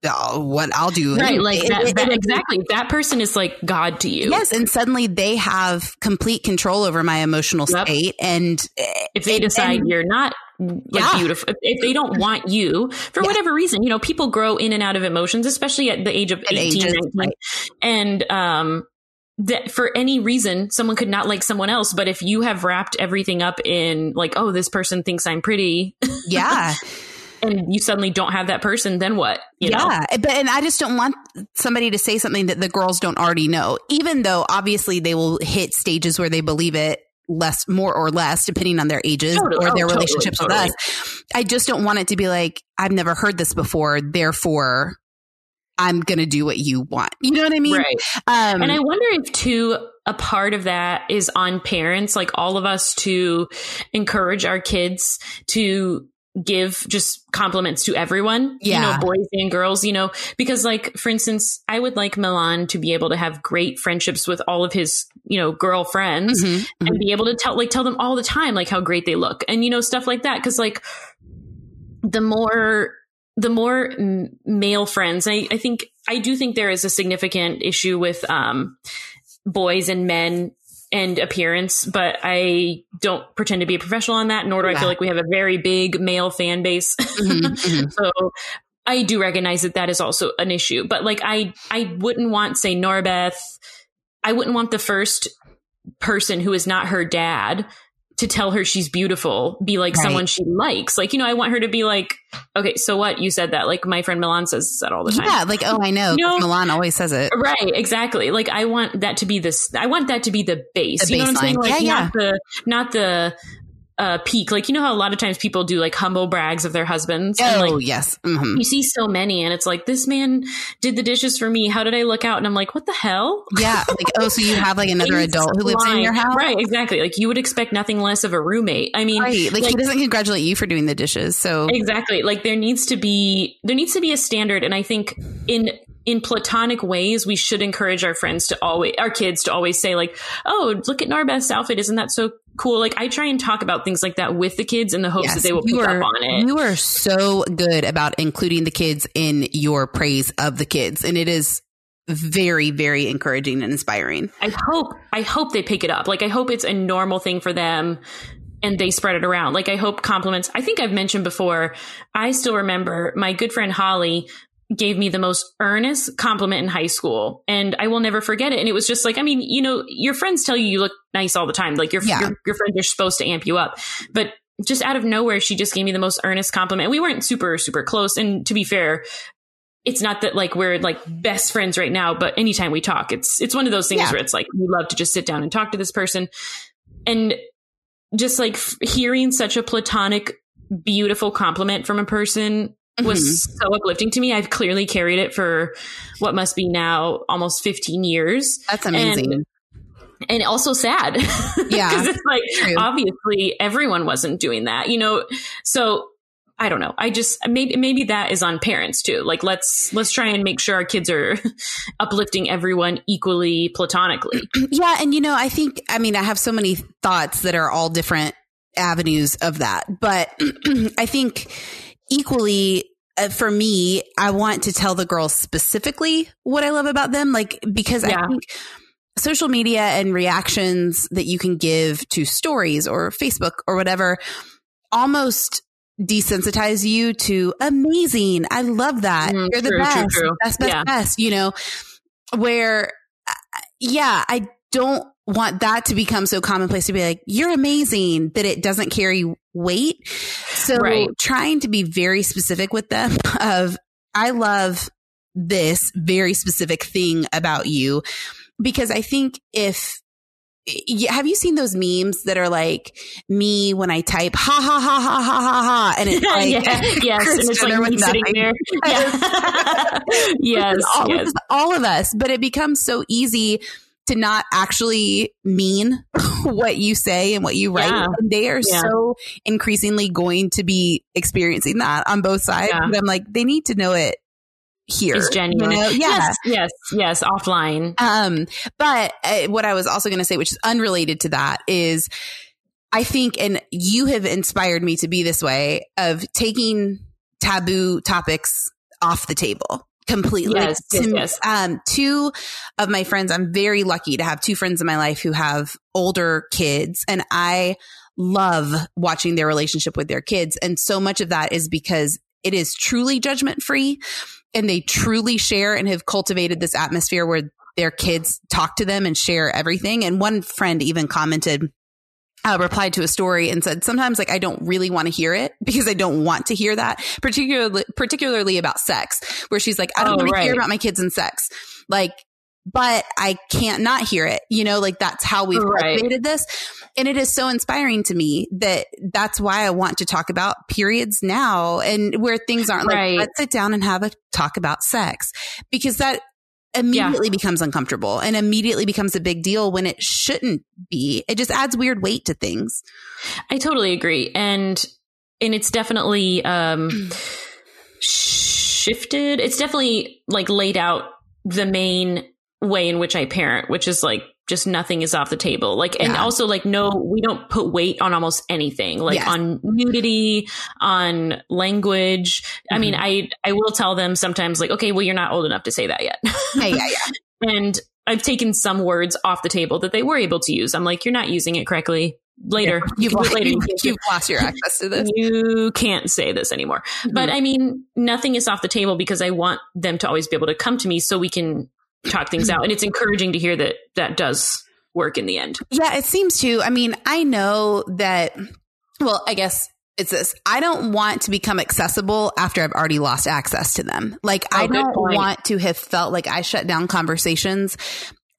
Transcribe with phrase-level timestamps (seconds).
[0.05, 1.15] oh, what I'll do.
[1.15, 1.39] Right.
[1.39, 2.59] Like it, that, it, that, exactly.
[2.69, 4.29] That person is like God to you.
[4.29, 4.51] Yes.
[4.51, 7.87] And suddenly they have complete control over my emotional yep.
[7.87, 8.15] state.
[8.19, 8.59] And
[9.13, 11.17] if they decide and, you're not like yeah.
[11.17, 13.27] beautiful, if they don't want you for yeah.
[13.27, 16.31] whatever reason, you know, people grow in and out of emotions, especially at the age
[16.31, 17.11] of at 18, ages, 19.
[17.15, 17.29] Right.
[17.81, 18.83] And, um,
[19.39, 22.95] that for any reason someone could not like someone else but if you have wrapped
[22.97, 25.95] everything up in like oh this person thinks i'm pretty
[26.27, 26.73] yeah
[27.41, 29.39] and you suddenly don't have that person, then what?
[29.59, 29.77] You yeah.
[29.77, 30.17] Know?
[30.19, 31.15] But, and I just don't want
[31.55, 35.39] somebody to say something that the girls don't already know, even though obviously they will
[35.41, 39.65] hit stages where they believe it less, more or less, depending on their ages totally.
[39.65, 40.69] or their oh, relationships totally, totally.
[40.69, 41.23] with us.
[41.35, 44.01] I just don't want it to be like, I've never heard this before.
[44.01, 44.95] Therefore,
[45.77, 47.13] I'm going to do what you want.
[47.21, 47.77] You know what I mean?
[47.77, 48.01] Right.
[48.25, 52.57] Um, and I wonder if too, a part of that is on parents, like all
[52.57, 53.47] of us to
[53.93, 56.07] encourage our kids to
[56.43, 58.75] give just compliments to everyone, yeah.
[58.75, 62.67] you know, boys and girls, you know, because like, for instance, I would like Milan
[62.67, 66.57] to be able to have great friendships with all of his, you know, girlfriends mm-hmm,
[66.57, 66.87] mm-hmm.
[66.87, 69.15] and be able to tell, like, tell them all the time, like how great they
[69.15, 70.41] look and, you know, stuff like that.
[70.43, 70.83] Cause like
[72.01, 72.93] the more,
[73.35, 73.91] the more
[74.45, 78.77] male friends, I, I think, I do think there is a significant issue with, um,
[79.45, 80.51] boys and men
[80.91, 84.75] and appearance, but I don't pretend to be a professional on that, nor do yeah.
[84.75, 86.95] I feel like we have a very big male fan base.
[86.95, 87.89] Mm-hmm, mm-hmm.
[87.89, 88.11] so
[88.85, 90.87] I do recognize that that is also an issue.
[90.87, 93.35] But like, I, I wouldn't want, say, Norbeth,
[94.27, 95.29] I wouldn't want the first
[95.99, 97.65] person who is not her dad
[98.17, 100.03] to tell her she's beautiful be like right.
[100.03, 100.97] someone she likes.
[100.97, 102.15] Like, you know, I want her to be like,
[102.57, 103.19] okay, so what?
[103.19, 103.67] You said that.
[103.67, 105.27] Like my friend Milan says that all the time.
[105.27, 106.15] Yeah, like, oh, I know.
[106.17, 107.31] You know Milan always says it.
[107.33, 108.31] Right, exactly.
[108.31, 111.05] Like I want that to be this I want that to be the base.
[111.05, 111.55] The you know what I'm saying?
[111.55, 112.09] Like yeah, not yeah.
[112.13, 113.35] the not the
[113.99, 114.51] uh, peak.
[114.51, 116.85] Like, you know how a lot of times people do like humble brags of their
[116.85, 117.39] husbands?
[117.41, 118.17] Oh, and, like, yes.
[118.19, 118.57] Mm-hmm.
[118.57, 120.43] You see so many, and it's like, this man
[120.81, 121.67] did the dishes for me.
[121.67, 122.37] How did I look out?
[122.37, 123.45] And I'm like, what the hell?
[123.57, 123.83] Yeah.
[123.87, 126.35] Like, oh, so you have like another adult who lives in your house?
[126.35, 126.57] Right.
[126.59, 127.01] Exactly.
[127.01, 128.91] Like, you would expect nothing less of a roommate.
[128.93, 129.51] I mean, right.
[129.51, 131.35] like, like, he doesn't congratulate you for doing the dishes.
[131.35, 132.21] So, exactly.
[132.21, 134.63] Like, there needs to be, there needs to be a standard.
[134.63, 135.71] And I think in,
[136.07, 139.95] in platonic ways, we should encourage our friends to always, our kids to always say
[139.95, 141.79] like, "Oh, look at Narbeth's outfit!
[141.79, 144.65] Isn't that so cool?" Like I try and talk about things like that with the
[144.65, 146.47] kids in the hopes yes, that they will pick are, up on it.
[146.47, 151.17] You are so good about including the kids in your praise of the kids, and
[151.17, 151.61] it is
[152.07, 154.29] very very encouraging and inspiring.
[154.41, 156.07] I hope I hope they pick it up.
[156.07, 157.99] Like I hope it's a normal thing for them
[158.63, 159.53] and they spread it around.
[159.53, 160.49] Like I hope compliments.
[160.55, 161.75] I think I've mentioned before.
[162.13, 164.29] I still remember my good friend Holly
[164.75, 168.59] gave me the most earnest compliment in high school and I will never forget it.
[168.59, 170.91] And it was just like, I mean, you know, your friends tell you you look
[171.13, 171.75] nice all the time.
[171.75, 172.19] Like your, yeah.
[172.19, 173.79] your, your friends are supposed to amp you up,
[174.11, 174.33] but
[174.67, 176.89] just out of nowhere, she just gave me the most earnest compliment.
[176.89, 178.17] We weren't super, super close.
[178.17, 179.05] And to be fair,
[179.85, 183.39] it's not that like we're like best friends right now, but anytime we talk, it's,
[183.39, 184.11] it's one of those things yeah.
[184.11, 186.27] where it's like, we love to just sit down and talk to this person.
[187.05, 187.35] And
[188.15, 190.33] just like f- hearing such a platonic,
[190.83, 193.57] beautiful compliment from a person was mm-hmm.
[193.57, 194.33] so uplifting to me.
[194.33, 195.75] I've clearly carried it for
[196.19, 198.59] what must be now almost 15 years.
[198.69, 199.33] That's amazing.
[199.33, 199.45] And,
[200.29, 201.17] and also sad.
[201.69, 201.89] Yeah.
[201.89, 202.75] Because it's like true.
[202.77, 205.25] obviously everyone wasn't doing that, you know.
[205.63, 206.09] So
[206.59, 206.93] I don't know.
[206.97, 209.21] I just maybe maybe that is on parents too.
[209.23, 211.37] Like let's let's try and make sure our kids are
[211.99, 214.41] uplifting everyone equally platonically.
[214.69, 217.69] Yeah, and you know, I think I mean I have so many thoughts that are
[217.69, 218.33] all different
[218.75, 220.29] avenues of that, but
[220.97, 221.47] I think
[222.09, 222.85] equally
[223.17, 227.31] uh, for me, I want to tell the girls specifically what I love about them,
[227.31, 228.21] like because yeah.
[228.23, 228.43] I think
[229.17, 234.17] social media and reactions that you can give to stories or Facebook or whatever
[234.91, 235.63] almost
[235.99, 238.45] desensitize you to amazing.
[238.51, 239.33] I love that.
[239.33, 240.37] Mm, You're the best, true, true.
[240.43, 240.83] best, best, yeah.
[240.83, 241.53] best, you know,
[242.35, 242.91] where,
[243.27, 243.33] uh,
[243.79, 248.45] yeah, I don't want that to become so commonplace to be like, you're amazing that
[248.45, 250.07] it doesn't carry weight.
[250.07, 251.09] So right.
[251.19, 253.11] trying to be very specific with them
[253.41, 253.77] of,
[254.15, 254.89] I love
[255.35, 258.01] this very specific thing about you
[258.59, 260.01] because I think if
[261.09, 262.97] have you seen those memes that are like
[263.29, 266.81] me when I type ha ha ha ha ha ha ha and it's like yeah,
[267.01, 268.53] yes and it's like me sitting there
[268.85, 269.99] yeah.
[270.39, 271.31] yes all, yes.
[271.49, 273.61] all of us but it becomes so easy
[274.07, 276.03] to not actually mean
[276.43, 277.89] what you say and what you write.
[277.89, 278.07] Yeah.
[278.19, 278.81] And they are yeah.
[278.81, 282.71] so increasingly going to be experiencing that on both sides.
[282.73, 282.87] Yeah.
[282.89, 284.15] But I'm like, they need to know it
[284.85, 285.15] here.
[285.15, 285.71] Is genuine.
[285.71, 285.89] You know?
[285.89, 285.97] Yeah.
[285.97, 287.99] Yes, yes, yes, offline.
[287.99, 288.47] Um,
[288.77, 292.09] but uh, what I was also going to say, which is unrelated to that, is
[292.91, 296.99] I think, and you have inspired me to be this way of taking
[297.39, 298.69] taboo topics
[299.01, 300.59] off the table completely.
[300.59, 301.39] Yes, yes, yes.
[301.45, 302.31] Um, two
[302.77, 305.75] of my friends, I'm very lucky to have two friends in my life who have
[305.93, 307.75] older kids and I
[308.17, 310.57] love watching their relationship with their kids.
[310.57, 313.99] And so much of that is because it is truly judgment free
[314.53, 319.05] and they truly share and have cultivated this atmosphere where their kids talk to them
[319.05, 320.03] and share everything.
[320.03, 321.71] And one friend even commented,
[322.47, 325.33] uh, replied to a story and said, sometimes like I don't really want to hear
[325.33, 329.91] it because I don't want to hear that, particularly, particularly about sex, where she's like,
[329.97, 330.39] I don't oh, want right.
[330.39, 331.49] to hear about my kids and sex.
[331.89, 332.13] Like,
[332.71, 334.41] but I can't not hear it.
[334.49, 335.97] You know, like that's how we've right.
[335.97, 336.45] created this.
[336.97, 340.67] And it is so inspiring to me that that's why I want to talk about
[340.67, 343.11] periods now and where things aren't right.
[343.11, 345.31] like, let's sit down and have a talk about sex
[345.71, 346.21] because that
[346.77, 347.31] immediately yeah.
[347.31, 351.23] becomes uncomfortable and immediately becomes a big deal when it shouldn't be.
[351.27, 352.83] It just adds weird weight to things.
[353.49, 354.31] I totally agree.
[354.33, 354.83] And,
[355.41, 357.09] and it's definitely, um,
[357.99, 359.39] shifted.
[359.39, 361.03] It's definitely like laid out
[361.43, 362.25] the main
[362.61, 365.75] way in which I parent, which is like just nothing is off the table.
[365.75, 369.27] Like, and also like, no, we don't put weight on almost anything, like yes.
[369.27, 370.47] on nudity,
[370.79, 372.43] on language.
[372.43, 372.75] Mm-hmm.
[372.75, 373.03] I mean, mm-hmm.
[373.03, 375.87] I, I will tell them sometimes like, okay, well, you're not old enough to say
[375.87, 376.19] that yet.
[376.55, 377.49] yeah, yeah, yeah.
[377.49, 380.73] and I've taken some words off the table that they were able to use.
[380.73, 382.17] I'm like, you're not using it correctly.
[382.45, 382.93] Later, yeah.
[382.99, 383.49] you've, lost, later.
[383.49, 383.59] You,
[383.91, 385.09] have lost your access to this.
[385.15, 386.83] You can't say this anymore.
[387.01, 387.15] Mm-hmm.
[387.15, 390.35] But I mean, nothing is off the table because I want them to always be
[390.35, 391.69] able to come to me so we can
[392.05, 392.63] talk things out.
[392.63, 395.59] And it's encouraging to hear that that does work in the end.
[395.69, 396.61] Yeah, it seems to.
[396.61, 398.35] I mean, I know that,
[398.99, 400.35] well, I guess it's this.
[400.45, 404.17] I don't want to become accessible after I've already lost access to them.
[404.23, 407.77] Like, oh, I don't want to have felt like I shut down conversations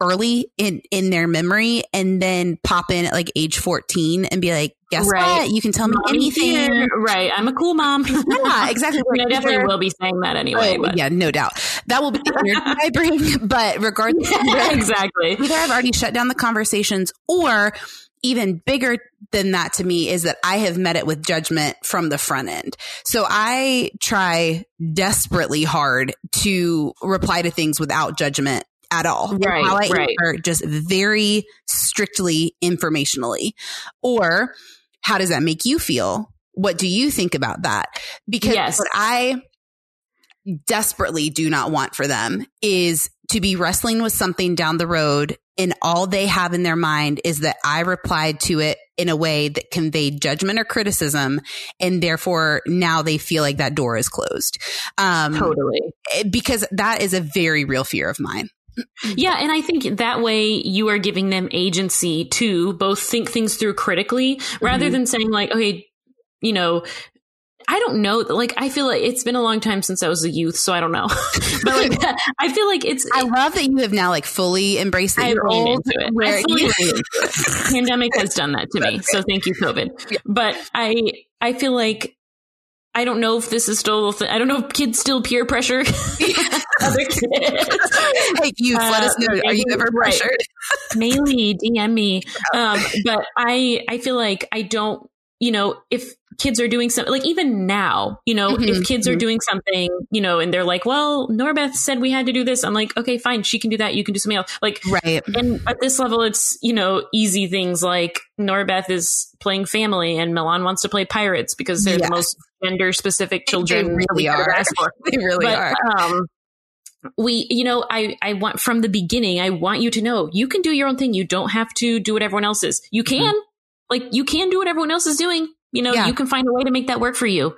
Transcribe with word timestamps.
early 0.00 0.50
in 0.56 0.82
in 0.90 1.10
their 1.10 1.26
memory 1.26 1.82
and 1.92 2.22
then 2.22 2.58
pop 2.62 2.90
in 2.90 3.04
at 3.04 3.12
like 3.12 3.30
age 3.34 3.58
14 3.58 4.26
and 4.26 4.40
be 4.40 4.52
like 4.52 4.76
guess 4.90 5.08
right. 5.10 5.42
what 5.42 5.50
you 5.50 5.60
can 5.60 5.72
tell 5.72 5.88
me 5.88 5.96
anything. 6.08 6.44
here. 6.44 6.88
right. 6.96 7.30
I'm 7.34 7.46
a 7.48 7.52
cool 7.52 7.74
mom. 7.74 8.06
Yeah 8.28 8.70
exactly. 8.70 9.02
I, 9.20 9.24
I 9.24 9.28
definitely 9.28 9.66
will 9.66 9.78
be 9.78 9.90
saying 9.90 10.20
that 10.20 10.36
anyway 10.36 10.78
oh, 10.78 10.92
yeah 10.94 11.08
no 11.08 11.30
doubt. 11.30 11.52
That 11.86 12.02
will 12.02 12.10
be 12.10 12.18
the 12.18 12.76
I 12.80 12.90
bring 12.90 13.46
but 13.46 13.80
regardless 13.80 14.30
yeah, 14.44 14.72
exactly. 14.72 15.32
either 15.32 15.54
i've 15.54 15.70
already 15.70 15.92
shut 15.92 16.14
down 16.14 16.28
the 16.28 16.34
conversations 16.34 17.12
or 17.26 17.72
even 18.22 18.56
bigger 18.64 18.98
than 19.32 19.52
that 19.52 19.74
to 19.74 19.84
me 19.84 20.08
is 20.08 20.22
that 20.22 20.38
I 20.42 20.58
have 20.58 20.78
met 20.78 20.96
it 20.96 21.06
with 21.06 21.24
judgment 21.24 21.76
from 21.84 22.08
the 22.08 22.18
front 22.18 22.48
end. 22.48 22.76
So 23.04 23.24
I 23.28 23.90
try 24.00 24.64
desperately 24.92 25.64
hard 25.64 26.14
to 26.32 26.92
reply 27.02 27.42
to 27.42 27.50
things 27.50 27.78
without 27.78 28.18
judgment 28.18 28.64
at 28.90 29.06
all. 29.06 29.36
Right, 29.36 29.64
how 29.64 29.76
I 29.76 29.88
right. 29.88 30.16
answer 30.20 30.38
just 30.42 30.64
very 30.64 31.44
strictly 31.66 32.54
informationally. 32.62 33.52
Or 34.02 34.54
how 35.00 35.18
does 35.18 35.30
that 35.30 35.42
make 35.42 35.64
you 35.64 35.78
feel? 35.78 36.32
What 36.52 36.78
do 36.78 36.88
you 36.88 37.10
think 37.10 37.34
about 37.34 37.62
that? 37.62 37.88
Because 38.28 38.54
yes. 38.54 38.78
what 38.78 38.88
I 38.92 39.42
desperately 40.66 41.30
do 41.30 41.50
not 41.50 41.70
want 41.70 41.94
for 41.94 42.06
them 42.06 42.46
is 42.62 43.10
to 43.30 43.40
be 43.40 43.56
wrestling 43.56 44.02
with 44.02 44.12
something 44.12 44.54
down 44.54 44.78
the 44.78 44.86
road 44.86 45.36
and 45.58 45.74
all 45.82 46.06
they 46.06 46.26
have 46.26 46.54
in 46.54 46.62
their 46.62 46.76
mind 46.76 47.20
is 47.24 47.40
that 47.40 47.56
I 47.64 47.80
replied 47.80 48.40
to 48.40 48.60
it 48.60 48.78
in 48.96 49.08
a 49.08 49.16
way 49.16 49.48
that 49.48 49.70
conveyed 49.72 50.22
judgment 50.22 50.58
or 50.58 50.64
criticism. 50.64 51.40
And 51.80 52.00
therefore 52.00 52.62
now 52.66 53.02
they 53.02 53.18
feel 53.18 53.42
like 53.42 53.56
that 53.56 53.74
door 53.74 53.96
is 53.96 54.08
closed. 54.08 54.58
Um, 54.96 55.34
totally. 55.34 55.80
Because 56.30 56.64
that 56.70 57.02
is 57.02 57.12
a 57.12 57.20
very 57.20 57.64
real 57.64 57.84
fear 57.84 58.08
of 58.08 58.20
mine. 58.20 58.50
Yeah, 59.16 59.36
and 59.38 59.50
I 59.52 59.60
think 59.60 59.98
that 59.98 60.20
way 60.20 60.46
you 60.46 60.88
are 60.88 60.98
giving 60.98 61.30
them 61.30 61.48
agency 61.52 62.24
to 62.26 62.72
both 62.74 63.00
think 63.00 63.30
things 63.30 63.56
through 63.56 63.74
critically 63.74 64.40
rather 64.60 64.86
mm-hmm. 64.86 64.92
than 64.92 65.06
saying 65.06 65.30
like, 65.30 65.50
okay, 65.50 65.86
you 66.40 66.52
know, 66.52 66.84
I 67.70 67.80
don't 67.80 68.00
know. 68.00 68.18
Like, 68.20 68.54
I 68.56 68.70
feel 68.70 68.86
like 68.86 69.02
it's 69.02 69.24
been 69.24 69.36
a 69.36 69.42
long 69.42 69.60
time 69.60 69.82
since 69.82 70.02
I 70.02 70.08
was 70.08 70.24
a 70.24 70.30
youth, 70.30 70.56
so 70.56 70.72
I 70.72 70.80
don't 70.80 70.90
know. 70.90 71.06
but 71.64 71.76
like, 71.76 72.16
I 72.38 72.50
feel 72.50 72.66
like 72.66 72.86
it's. 72.86 73.06
I 73.12 73.22
love 73.22 73.54
that 73.54 73.64
you 73.64 73.76
have 73.78 73.92
now 73.92 74.08
like 74.08 74.24
fully 74.24 74.78
embraced 74.78 75.16
that 75.16 75.30
you're 75.30 75.46
old. 75.46 75.68
Into 75.68 76.06
it. 76.06 76.14
Where 76.14 76.42
you- 76.48 76.72
Pandemic 77.70 78.16
has 78.16 78.32
done 78.32 78.52
that 78.52 78.70
to 78.70 78.80
me, 78.80 79.00
so 79.02 79.22
thank 79.22 79.44
you, 79.44 79.54
COVID. 79.54 80.10
Yeah. 80.10 80.18
But 80.24 80.56
I, 80.74 81.12
I 81.42 81.52
feel 81.52 81.72
like 81.72 82.16
I 82.94 83.04
don't 83.04 83.20
know 83.20 83.38
if 83.38 83.48
this 83.50 83.68
is 83.68 83.78
still. 83.78 84.12
Th- 84.12 84.30
I 84.30 84.38
don't 84.38 84.48
know 84.48 84.58
if 84.58 84.70
kids 84.70 84.98
still 84.98 85.22
peer 85.22 85.44
pressure 85.44 85.80
other 86.80 87.04
kids. 87.04 87.68
Hey, 88.40 88.52
you 88.56 88.76
uh, 88.76 88.90
let 88.90 89.02
us 89.04 89.16
know. 89.18 89.40
Are 89.46 89.54
you 89.54 89.64
ever 89.72 89.86
pressured? 89.94 90.30
Right. 90.30 90.96
Mainly 90.96 91.54
DM 91.62 91.92
me. 91.92 92.22
Um, 92.54 92.80
but 93.04 93.24
I, 93.36 93.84
I 93.88 93.98
feel 93.98 94.16
like 94.16 94.48
I 94.52 94.62
don't. 94.62 95.08
You 95.40 95.52
know, 95.52 95.80
if 95.90 96.14
kids 96.38 96.60
are 96.60 96.68
doing 96.68 96.88
something 96.88 97.12
like 97.12 97.26
even 97.26 97.66
now, 97.66 98.20
you 98.24 98.34
know, 98.34 98.56
mm-hmm. 98.56 98.64
if 98.64 98.86
kids 98.86 99.06
mm-hmm. 99.06 99.16
are 99.16 99.18
doing 99.18 99.40
something, 99.40 99.88
you 100.10 100.20
know, 100.20 100.38
and 100.38 100.54
they're 100.54 100.64
like, 100.64 100.84
well, 100.84 101.28
Norbeth 101.28 101.74
said 101.74 102.00
we 102.00 102.10
had 102.10 102.26
to 102.26 102.32
do 102.32 102.44
this. 102.44 102.64
I'm 102.64 102.74
like, 102.74 102.96
okay, 102.96 103.18
fine. 103.18 103.42
She 103.42 103.58
can 103.58 103.70
do 103.70 103.76
that. 103.78 103.94
You 103.94 104.04
can 104.04 104.14
do 104.14 104.20
something 104.20 104.36
else. 104.36 104.58
Like, 104.62 104.80
right. 104.88 105.22
And 105.34 105.60
at 105.66 105.80
this 105.80 105.98
level, 105.98 106.22
it's, 106.22 106.56
you 106.62 106.72
know, 106.72 107.06
easy 107.12 107.48
things 107.48 107.82
like 107.82 108.20
Norbeth 108.40 108.88
is 108.88 109.28
playing 109.40 109.66
family 109.66 110.18
and 110.18 110.34
Milan 110.34 110.64
wants 110.64 110.82
to 110.82 110.88
play 110.88 111.04
pirates 111.04 111.54
because 111.54 111.84
they're 111.84 111.98
the 111.98 112.10
most 112.10 112.36
gender 112.64 112.92
specific 112.92 113.46
children. 113.46 113.86
They 113.86 114.04
really 114.10 114.28
are. 114.28 114.46
They 115.10 115.18
really 115.18 115.46
but, 115.46 115.58
are. 115.58 115.74
Um, 115.98 116.26
we 117.16 117.46
you 117.48 117.62
know 117.62 117.84
i 117.90 118.16
i 118.22 118.32
want 118.32 118.58
from 118.60 118.80
the 118.80 118.88
beginning 118.88 119.40
i 119.40 119.50
want 119.50 119.80
you 119.80 119.90
to 119.90 120.02
know 120.02 120.28
you 120.32 120.48
can 120.48 120.62
do 120.62 120.72
your 120.72 120.88
own 120.88 120.96
thing 120.96 121.14
you 121.14 121.24
don't 121.24 121.50
have 121.50 121.72
to 121.74 122.00
do 122.00 122.12
what 122.12 122.22
everyone 122.22 122.44
else 122.44 122.64
is 122.64 122.82
you 122.90 123.04
can 123.04 123.20
mm-hmm. 123.20 123.38
Like 123.90 124.04
you 124.12 124.24
can 124.24 124.50
do 124.50 124.58
what 124.58 124.68
everyone 124.68 124.90
else 124.90 125.06
is 125.06 125.16
doing 125.16 125.48
you 125.72 125.82
know, 125.82 125.92
yeah. 125.92 126.06
you 126.06 126.14
can 126.14 126.26
find 126.26 126.46
a 126.48 126.52
way 126.52 126.64
to 126.64 126.70
make 126.70 126.86
that 126.86 127.00
work 127.00 127.14
for 127.14 127.26
you. 127.26 127.56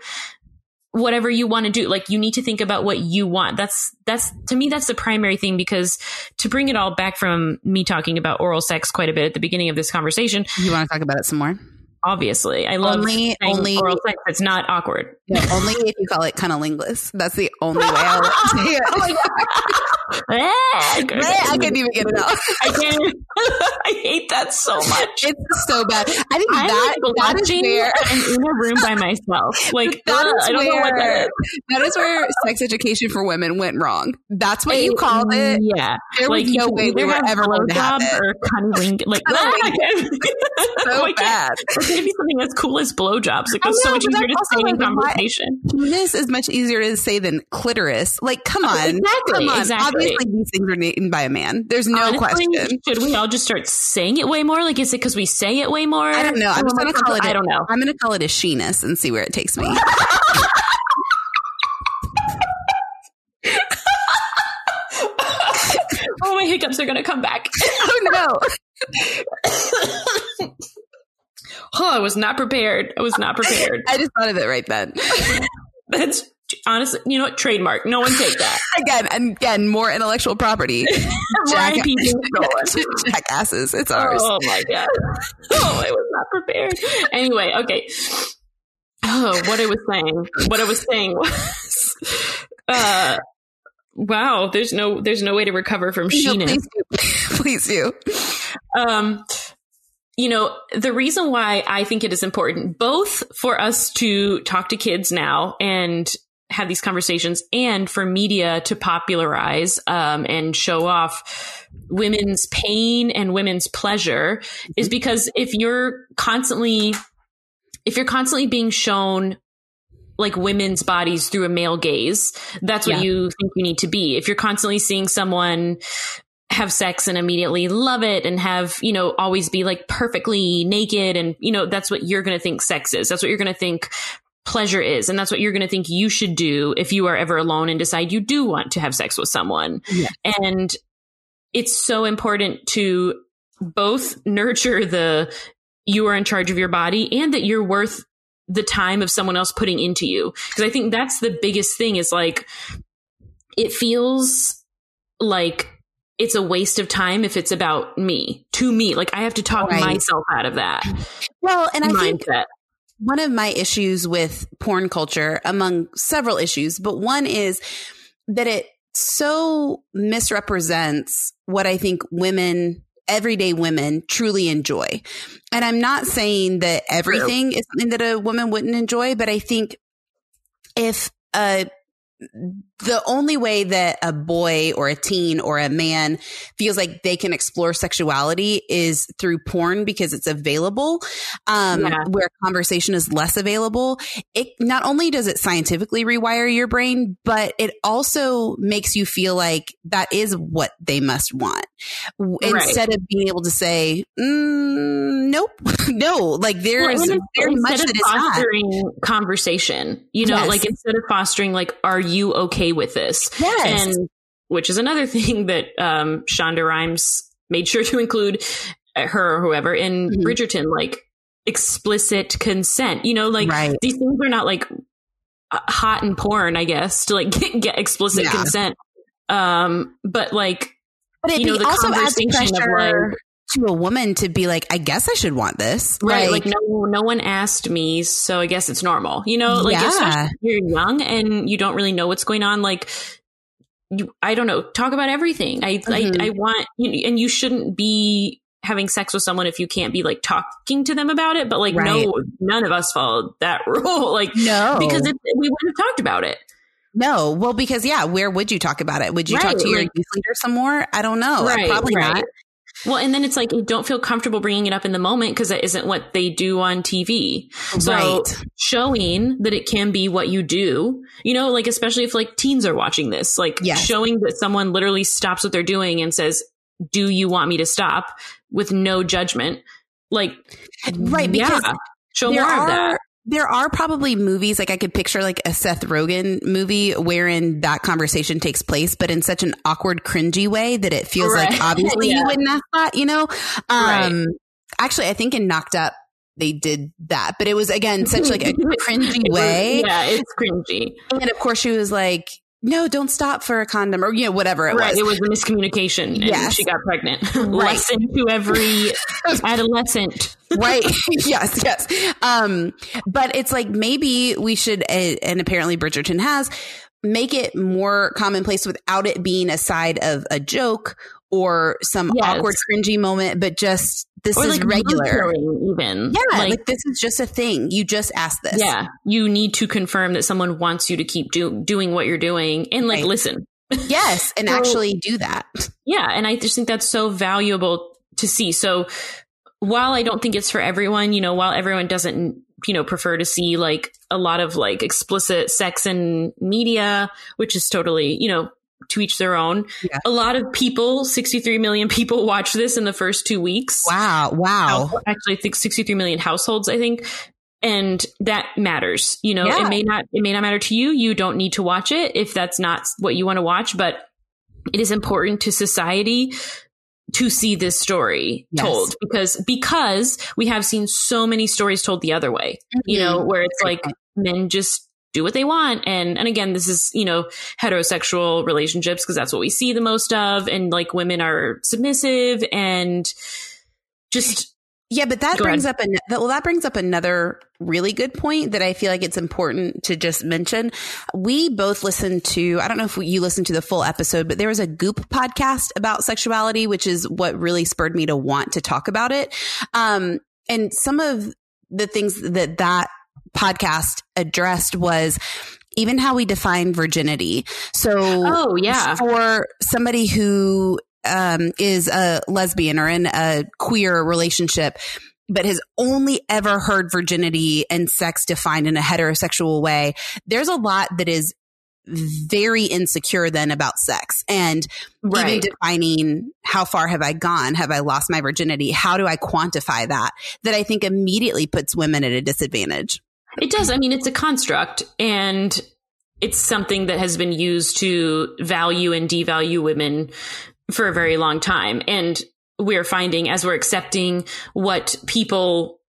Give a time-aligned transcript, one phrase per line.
[0.92, 3.56] Whatever you want to do, like you need to think about what you want.
[3.56, 5.98] That's, that's, to me, that's the primary thing because
[6.38, 9.34] to bring it all back from me talking about oral sex quite a bit at
[9.34, 10.46] the beginning of this conversation.
[10.58, 11.56] You want to talk about it some more?
[12.02, 12.66] Obviously.
[12.66, 14.16] I love only, only oral sex.
[14.26, 15.16] It's not awkward.
[15.28, 17.10] No, only if you call it cunnilingus.
[17.12, 18.82] That's the only way I'll say it.
[18.92, 19.90] oh my God.
[20.28, 22.36] I couldn't even get it out.
[22.62, 23.14] I can't.
[23.86, 25.24] I hate that so much.
[25.24, 26.08] It's so bad.
[26.08, 29.72] I think I'm that, that is where I'm in a room by myself.
[29.72, 31.60] Like that uh, I don't where, know what that is.
[31.68, 34.14] That is where sex education for women went wrong.
[34.30, 35.60] That's what it, you called it.
[35.62, 35.96] Yeah.
[36.18, 38.12] There like, was no way we were ever going to have it.
[38.12, 39.06] Or cunnilingus.
[39.06, 39.22] Like,
[40.84, 41.54] so bad
[41.90, 43.54] maybe something as cool as blowjobs.
[43.54, 45.60] It goes so much easier to say in conversation.
[45.70, 48.20] Penis is much easier to say than clitoris.
[48.22, 49.60] Like, come on, exactly, come on.
[49.60, 49.86] Exactly.
[49.86, 51.64] Obviously, these things are named by a man.
[51.68, 52.80] There's no Honestly, question.
[52.88, 54.62] Should we all just start saying it way more?
[54.62, 56.08] Like, is it because we say it way more?
[56.08, 56.50] I don't know.
[56.50, 57.24] I'm oh just gonna call it.
[57.24, 57.66] I don't know.
[57.68, 59.66] I'm gonna call it a sheenus and see where it takes me.
[66.22, 67.48] oh, my hiccups are gonna come back.
[67.62, 68.38] oh no.
[71.82, 72.92] Oh, I was not prepared.
[72.98, 73.82] I was not prepared.
[73.88, 74.92] I just thought of it right then.
[75.88, 76.30] That's
[76.66, 77.38] honestly, you know what?
[77.38, 77.86] Trademark.
[77.86, 78.58] No one take that.
[78.78, 80.84] again, and again, more intellectual property.
[81.48, 81.76] Jack-
[83.06, 83.72] jackasses.
[83.72, 84.20] It's ours.
[84.22, 84.88] Oh my god.
[85.52, 86.74] Oh, I was not prepared.
[87.12, 87.88] Anyway, okay.
[89.04, 90.26] Oh, what I was saying.
[90.48, 91.96] What I was saying was,
[92.68, 93.16] uh,
[93.94, 94.50] wow.
[94.52, 96.40] There's no, there's no way to recover from Sheena.
[96.40, 97.36] No, please do.
[97.36, 97.92] please do.
[98.78, 99.24] Um,
[100.16, 104.70] you know, the reason why I think it is important, both for us to talk
[104.70, 106.10] to kids now and
[106.50, 113.32] have these conversations and for media to popularize um, and show off women's pain and
[113.32, 114.42] women's pleasure
[114.76, 114.90] is mm-hmm.
[114.90, 116.94] because if you're constantly
[117.84, 119.36] if you're constantly being shown
[120.18, 122.32] like women's bodies through a male gaze
[122.62, 123.02] that's what yeah.
[123.02, 125.78] you think you need to be if you're constantly seeing someone
[126.50, 131.16] have sex and immediately love it and have, you know, always be like perfectly naked.
[131.16, 133.08] And, you know, that's what you're going to think sex is.
[133.08, 133.88] That's what you're going to think
[134.44, 135.08] pleasure is.
[135.08, 137.68] And that's what you're going to think you should do if you are ever alone
[137.68, 139.82] and decide you do want to have sex with someone.
[139.92, 140.08] Yeah.
[140.42, 140.74] And
[141.52, 143.20] it's so important to
[143.60, 145.32] both nurture the
[145.86, 148.04] you are in charge of your body and that you're worth
[148.48, 150.32] the time of someone else putting into you.
[150.56, 152.48] Cause I think that's the biggest thing is like,
[153.56, 154.64] it feels
[155.20, 155.79] like
[156.20, 158.94] it's a waste of time if it's about me to me.
[158.94, 159.80] Like I have to talk right.
[159.80, 160.84] myself out of that.
[161.40, 161.98] Well, and I mindset.
[161.98, 162.46] think
[162.98, 167.62] one of my issues with porn culture, among several issues, but one is
[168.28, 175.02] that it so misrepresents what I think women everyday women truly enjoy.
[175.50, 179.40] And I'm not saying that everything is something that a woman wouldn't enjoy, but I
[179.40, 179.74] think
[180.76, 181.66] if a
[182.82, 186.18] the only way that a boy or a teen or a man
[186.58, 191.00] feels like they can explore sexuality is through porn because it's available
[191.46, 192.04] um, yeah.
[192.08, 193.98] where conversation is less available
[194.34, 199.34] it not only does it scientifically rewire your brain but it also makes you feel
[199.34, 201.66] like that is what they must want
[202.18, 202.38] right.
[202.42, 205.50] instead of being able to say mm, nope
[205.88, 208.92] no like there's well, very much that is fostering not.
[209.02, 210.48] conversation you know yes.
[210.48, 213.30] like instead of fostering like are you okay with this?
[213.38, 213.86] Yes.
[213.86, 214.08] And
[214.48, 218.42] which is another thing that um, Shonda Rhimes made sure to include
[218.96, 220.22] uh, her or whoever in mm-hmm.
[220.22, 220.98] Bridgerton, like
[221.46, 223.04] explicit consent.
[223.04, 223.76] You know, like right.
[223.80, 224.66] these things are not like
[225.50, 228.30] uh, hot and porn, I guess, to like get, get explicit yeah.
[228.32, 228.76] consent.
[229.28, 230.72] Um, but like,
[231.22, 233.14] but it you know, also adds pressure like,
[233.54, 236.30] to a woman to be like, I guess I should want this, right?
[236.30, 239.22] Like, like no, no one asked me, so I guess it's normal.
[239.26, 240.28] You know, like yeah.
[240.40, 242.62] you're young and you don't really know what's going on.
[242.62, 242.88] Like,
[243.90, 245.64] you, I don't know, talk about everything.
[245.64, 246.20] I, mm-hmm.
[246.20, 250.02] I, I want, and you shouldn't be having sex with someone if you can't be
[250.02, 251.48] like talking to them about it.
[251.48, 252.06] But like, right.
[252.06, 254.12] no, none of us followed that rule.
[254.12, 256.38] like, no, because it, we wouldn't have talked about it.
[256.92, 259.14] No, well, because yeah, where would you talk about it?
[259.14, 259.42] Would you right.
[259.42, 260.86] talk to your like, youth leader some more?
[260.92, 261.44] I don't know.
[261.44, 262.24] Right, Probably not.
[262.86, 265.32] Well, and then it's like you don't feel comfortable bringing it up in the moment
[265.32, 267.52] because that isn't what they do on TV.
[267.78, 268.44] So right.
[268.56, 272.64] showing that it can be what you do, you know, like especially if like teens
[272.64, 273.84] are watching this, like yes.
[273.84, 276.42] showing that someone literally stops what they're doing and says,
[276.90, 278.06] "Do you want me to stop?"
[278.50, 279.60] with no judgment.
[280.10, 280.32] Like,
[280.92, 281.30] right?
[281.30, 281.72] Because yeah,
[282.12, 285.52] show more are, of that there are probably movies like I could picture like a
[285.52, 290.76] Seth Rogen movie wherein that conversation takes place, but in such an awkward, cringy way
[290.76, 291.50] that it feels right.
[291.50, 292.18] like obviously yeah.
[292.18, 293.28] you wouldn't ask that, you know?
[293.68, 294.26] Um, right.
[294.78, 295.94] actually, I think in Knocked Up,
[296.36, 298.52] they did that, but it was again such like a
[298.88, 299.80] cringy way.
[299.80, 300.94] yeah, it's cringy.
[301.12, 302.30] And of course, she was like,
[302.62, 304.90] no, don't stop for a condom or, you know, whatever it right.
[304.90, 304.98] was.
[304.98, 306.54] It was a miscommunication and yes.
[306.54, 307.22] she got pregnant.
[307.40, 307.74] Right.
[307.74, 308.92] Lesson to every
[309.44, 310.36] adolescent.
[310.56, 310.84] right.
[311.08, 311.62] yes.
[311.64, 312.14] Yes.
[312.22, 312.72] Um,
[313.06, 316.50] but it's like maybe we should, and apparently Bridgerton has,
[317.02, 320.96] make it more commonplace without it being a side of a joke
[321.30, 322.24] or some yes.
[322.26, 325.32] awkward cringy moment, but just this or is like regular.
[325.72, 327.70] Even yeah, like, like, this is just a thing.
[327.70, 328.60] You just ask this.
[328.60, 332.18] Yeah, you need to confirm that someone wants you to keep do- doing what you're
[332.18, 333.06] doing and like right.
[333.06, 333.46] listen.
[333.86, 335.46] Yes, and so, actually do that.
[335.86, 338.50] Yeah, and I just think that's so valuable to see.
[338.50, 338.88] So
[339.60, 343.16] while I don't think it's for everyone, you know, while everyone doesn't you know prefer
[343.16, 348.28] to see like a lot of like explicit sex in media, which is totally you
[348.28, 348.50] know
[348.88, 349.66] to each their own.
[349.82, 349.98] Yeah.
[350.04, 353.84] A lot of people, 63 million people watch this in the first two weeks.
[353.86, 354.30] Wow.
[354.32, 354.90] Wow.
[355.06, 357.06] Actually, I think 63 million households, I think.
[357.62, 359.18] And that matters.
[359.22, 359.66] You know, yeah.
[359.66, 360.90] it may not, it may not matter to you.
[360.90, 363.98] You don't need to watch it if that's not what you want to watch, but
[364.72, 366.32] it is important to society
[367.12, 368.64] to see this story yes.
[368.64, 372.80] told because because we have seen so many stories told the other way mm-hmm.
[372.84, 373.82] you know where it's like
[374.16, 375.82] men just do what they want.
[375.86, 377.28] And and again this is you know
[377.60, 380.48] heterosexual relationships because that's what we see the most of.
[380.48, 383.12] And like women are submissive and
[384.12, 384.54] just
[384.92, 385.76] yeah but that brings ahead.
[385.76, 389.16] up an well that brings up another really good point that i feel like it's
[389.16, 390.72] important to just mention.
[391.14, 394.38] We both listened to i don't know if you listened to the full episode but
[394.38, 398.52] there was a goop podcast about sexuality which is what really spurred me to want
[398.52, 399.34] to talk about it.
[399.74, 401.32] Um and some of
[401.70, 402.90] the things that that
[403.36, 405.18] podcast addressed was
[405.76, 407.46] even how we define virginity.
[407.72, 414.78] So, oh yeah, for somebody who um, is a lesbian or in a queer relationship,
[415.28, 419.94] but has only ever heard virginity and sex defined in a heterosexual way,
[420.26, 421.34] there's a lot that is
[421.86, 424.66] very insecure then about sex and
[425.02, 425.28] right.
[425.28, 427.54] even defining how far have I gone?
[427.54, 428.70] Have I lost my virginity?
[428.70, 430.10] How do I quantify that?
[430.42, 433.00] That I think immediately puts women at a disadvantage.
[433.40, 433.70] It does.
[433.70, 435.60] I mean, it's a construct and
[436.20, 440.10] it's something that has been used to value and devalue women
[440.70, 441.82] for a very long time.
[441.88, 442.20] And
[442.58, 445.80] we're finding as we're accepting what people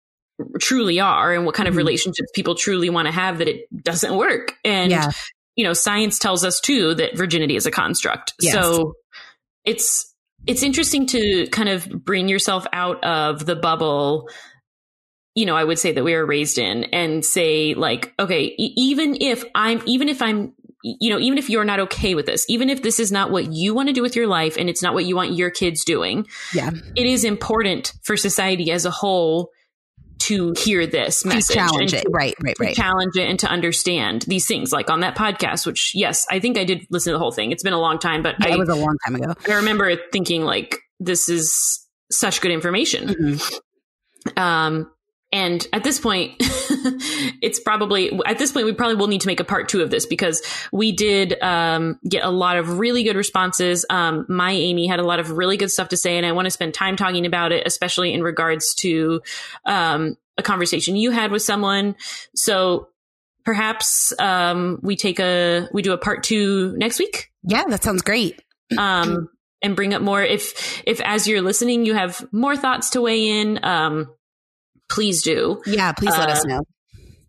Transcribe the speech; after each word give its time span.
truly 0.59 0.99
are 0.99 1.33
and 1.33 1.45
what 1.45 1.53
kind 1.53 1.67
of 1.67 1.73
mm-hmm. 1.73 1.79
relationships 1.79 2.29
people 2.33 2.55
truly 2.55 2.89
want 2.89 3.07
to 3.07 3.11
have 3.11 3.39
that 3.39 3.47
it 3.47 3.65
doesn't 3.83 4.15
work. 4.15 4.55
And, 4.63 4.91
yeah. 4.91 5.11
you 5.55 5.63
know, 5.63 5.73
science 5.73 6.17
tells 6.17 6.43
us 6.45 6.59
too 6.59 6.95
that 6.95 7.17
virginity 7.17 7.55
is 7.55 7.65
a 7.65 7.71
construct. 7.71 8.33
Yes. 8.39 8.53
So 8.53 8.93
it's, 9.65 10.15
it's 10.47 10.63
interesting 10.63 11.05
to 11.07 11.47
kind 11.47 11.69
of 11.69 11.87
bring 11.87 12.27
yourself 12.27 12.65
out 12.73 13.03
of 13.03 13.45
the 13.45 13.55
bubble 13.55 14.29
you 15.35 15.45
know, 15.45 15.55
I 15.55 15.63
would 15.63 15.79
say 15.79 15.91
that 15.91 16.03
we 16.03 16.13
were 16.13 16.25
raised 16.25 16.57
in 16.57 16.85
and 16.85 17.23
say 17.23 17.73
like, 17.73 18.13
okay, 18.19 18.53
even 18.57 19.17
if 19.21 19.43
I'm, 19.55 19.81
even 19.85 20.09
if 20.09 20.21
I'm, 20.21 20.53
you 20.83 21.09
know, 21.11 21.19
even 21.19 21.37
if 21.37 21.49
you're 21.49 21.63
not 21.63 21.79
okay 21.79 22.15
with 22.15 22.25
this, 22.25 22.45
even 22.49 22.69
if 22.69 22.81
this 22.81 22.99
is 22.99 23.11
not 23.11 23.29
what 23.31 23.51
you 23.51 23.73
want 23.73 23.87
to 23.89 23.93
do 23.93 24.01
with 24.01 24.15
your 24.15 24.27
life 24.27 24.57
and 24.57 24.69
it's 24.69 24.81
not 24.81 24.93
what 24.93 25.05
you 25.05 25.15
want 25.15 25.33
your 25.33 25.51
kids 25.51 25.85
doing, 25.85 26.27
yeah, 26.53 26.71
it 26.95 27.05
is 27.05 27.23
important 27.23 27.93
for 28.03 28.17
society 28.17 28.71
as 28.71 28.85
a 28.85 28.91
whole 28.91 29.51
to 30.19 30.53
hear 30.57 30.85
this 30.85 31.23
message, 31.25 31.47
to 31.47 31.53
challenge 31.53 31.93
it, 31.93 32.05
right, 32.09 32.35
right, 32.43 32.55
right, 32.59 32.75
challenge 32.75 33.15
it, 33.15 33.29
and 33.29 33.39
to 33.39 33.47
understand 33.47 34.23
these 34.23 34.47
things. 34.47 34.71
Like 34.71 34.89
on 34.89 34.99
that 35.01 35.15
podcast, 35.15 35.65
which 35.65 35.93
yes, 35.95 36.25
I 36.29 36.39
think 36.39 36.57
I 36.57 36.63
did 36.63 36.85
listen 36.89 37.11
to 37.11 37.15
the 37.15 37.19
whole 37.19 37.31
thing. 37.31 37.51
It's 37.51 37.63
been 37.63 37.73
a 37.73 37.79
long 37.79 37.99
time, 37.99 38.23
but 38.23 38.35
yeah, 38.39 38.47
I, 38.47 38.53
it 38.55 38.59
was 38.59 38.69
a 38.69 38.75
long 38.75 38.97
time 39.05 39.15
ago. 39.15 39.33
I 39.47 39.53
remember 39.53 39.95
thinking 40.11 40.43
like, 40.43 40.77
this 40.99 41.29
is 41.29 41.87
such 42.11 42.41
good 42.41 42.51
information. 42.51 43.07
Mm-hmm. 43.07 44.39
Um, 44.39 44.91
and 45.31 45.65
at 45.71 45.83
this 45.83 45.99
point, 45.99 46.35
it's 46.39 47.59
probably, 47.59 48.19
at 48.25 48.37
this 48.37 48.51
point, 48.51 48.65
we 48.65 48.73
probably 48.73 48.95
will 48.95 49.07
need 49.07 49.21
to 49.21 49.27
make 49.27 49.39
a 49.39 49.45
part 49.45 49.69
two 49.69 49.81
of 49.81 49.89
this 49.89 50.05
because 50.05 50.41
we 50.73 50.91
did 50.91 51.41
um, 51.41 51.99
get 52.07 52.23
a 52.25 52.29
lot 52.29 52.57
of 52.57 52.79
really 52.79 53.03
good 53.03 53.15
responses. 53.15 53.85
Um, 53.89 54.25
my 54.27 54.51
Amy 54.51 54.87
had 54.87 54.99
a 54.99 55.03
lot 55.03 55.19
of 55.19 55.31
really 55.31 55.55
good 55.55 55.71
stuff 55.71 55.89
to 55.89 55.97
say, 55.97 56.17
and 56.17 56.25
I 56.25 56.33
want 56.33 56.47
to 56.47 56.51
spend 56.51 56.73
time 56.73 56.97
talking 56.97 57.25
about 57.25 57.53
it, 57.53 57.65
especially 57.65 58.13
in 58.13 58.23
regards 58.23 58.73
to 58.75 59.21
um, 59.65 60.17
a 60.37 60.43
conversation 60.43 60.97
you 60.97 61.11
had 61.11 61.31
with 61.31 61.43
someone. 61.43 61.95
So 62.35 62.89
perhaps 63.45 64.11
um, 64.19 64.79
we 64.83 64.97
take 64.97 65.19
a, 65.19 65.69
we 65.71 65.81
do 65.81 65.93
a 65.93 65.97
part 65.97 66.23
two 66.23 66.75
next 66.77 66.99
week. 66.99 67.31
Yeah, 67.43 67.63
that 67.69 67.83
sounds 67.83 68.01
great. 68.01 68.41
um, 68.77 69.29
and 69.61 69.75
bring 69.75 69.93
up 69.93 70.01
more. 70.01 70.23
If 70.23 70.81
if 70.85 71.01
as 71.01 71.27
you're 71.27 71.41
listening, 71.41 71.85
you 71.85 71.93
have 71.93 72.25
more 72.31 72.57
thoughts 72.57 72.91
to 72.91 73.01
weigh 73.01 73.27
in, 73.27 73.63
um, 73.63 74.07
please 74.91 75.23
do. 75.23 75.61
Yeah, 75.65 75.93
please 75.93 76.11
let 76.11 76.29
uh, 76.29 76.33
us 76.33 76.45
know 76.45 76.61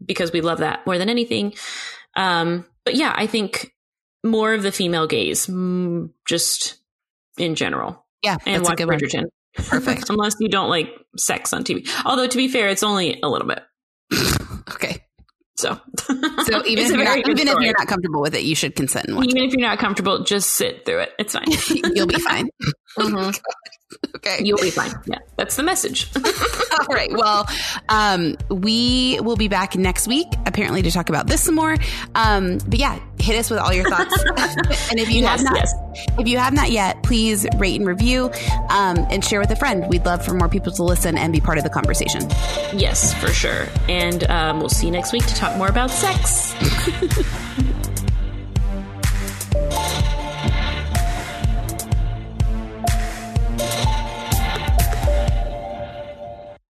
because 0.05 0.33
we 0.33 0.41
love 0.41 0.59
that 0.59 0.85
more 0.87 0.99
than 0.99 1.09
anything. 1.09 1.55
Um, 2.17 2.67
but 2.85 2.95
yeah, 2.97 3.13
I 3.17 3.27
think 3.27 3.73
more 4.25 4.53
of 4.53 4.63
the 4.63 4.73
female 4.73 5.07
gaze, 5.07 5.47
mm, 5.47 6.11
just 6.27 6.77
in 7.39 7.55
general. 7.55 8.05
Yeah, 8.23 8.37
and 8.47 8.63
watch 8.63 8.79
Bridgerton. 8.79 9.25
Perfect. 9.55 10.09
Unless 10.11 10.37
you 10.41 10.49
don't 10.49 10.69
like 10.69 10.89
sex 11.17 11.53
on 11.53 11.65
TV. 11.65 11.89
Although 12.05 12.27
to 12.27 12.37
be 12.37 12.49
fair, 12.49 12.69
it's 12.69 12.83
only 12.83 13.21
a 13.23 13.29
little 13.29 13.49
bit. 13.49 13.63
okay. 14.73 15.05
So, 15.57 15.79
so 15.99 16.17
even, 16.67 16.87
if 16.87 16.91
you're, 16.91 17.05
not, 17.05 17.19
even 17.19 17.49
if 17.49 17.57
you're 17.61 17.75
not 17.79 17.87
comfortable 17.87 18.21
with 18.21 18.35
it, 18.35 18.43
you 18.43 18.55
should 18.55 18.75
consent. 18.75 19.07
And 19.07 19.17
watch 19.17 19.27
even 19.29 19.45
it. 19.45 19.47
if 19.47 19.53
you're 19.53 19.69
not 19.69 19.79
comfortable, 19.79 20.25
just 20.25 20.51
sit 20.51 20.85
through 20.85 21.01
it. 21.01 21.11
It's 21.19 21.35
fine. 21.35 21.45
You'll 21.95 22.07
be 22.07 22.19
fine. 22.19 22.49
Mm-hmm. 22.99 23.31
Okay, 24.17 24.39
you'll 24.43 24.59
be 24.59 24.71
fine. 24.71 24.93
Yeah, 25.07 25.19
that's 25.37 25.57
the 25.57 25.63
message. 25.63 26.11
All 26.81 26.87
right. 26.95 27.13
Well, 27.13 27.47
um, 27.89 28.37
we 28.49 29.19
will 29.23 29.37
be 29.37 29.49
back 29.49 29.77
next 29.77 30.07
week, 30.07 30.27
apparently, 30.47 30.83
to 30.83 30.91
talk 30.91 31.09
about 31.09 31.27
this 31.27 31.43
some 31.43 31.55
more. 31.55 31.77
Um, 32.15 32.59
but 32.67 32.79
yeah, 32.79 32.99
hit 33.19 33.39
us 33.39 33.51
with 33.51 33.59
all 33.59 33.73
your 33.73 33.89
thoughts. 33.89 34.23
and 34.91 34.99
if 34.99 35.11
you 35.11 35.23
yes, 35.23 35.41
have 35.41 35.45
not, 35.45 35.57
yes. 35.57 35.75
if 36.19 36.29
you 36.29 36.39
have 36.39 36.53
not 36.53 36.71
yet, 36.71 37.03
please 37.03 37.47
rate 37.59 37.77
and 37.77 37.87
review 37.87 38.31
um, 38.71 39.07
and 39.11 39.25
share 39.25 39.41
with 39.41 39.51
a 39.51 39.57
friend. 39.57 39.87
We'd 39.89 40.05
love 40.05 40.25
for 40.25 40.35
more 40.35 40.49
people 40.49 40.73
to 40.73 40.83
listen 40.83 41.19
and 41.19 41.33
be 41.33 41.41
part 41.41 41.59
of 41.59 41.65
the 41.65 41.71
conversation. 41.71 42.23
Yes, 42.73 43.15
for 43.15 43.29
sure. 43.29 43.67
And 43.89 44.25
um, 44.31 44.61
we'll 44.61 44.69
see 44.69 44.87
you 44.87 44.93
next 44.93 45.13
week 45.13 45.27
to 45.27 45.35
talk 45.35 45.57
more 45.57 45.69
about 45.69 45.91
sex. 45.91 46.55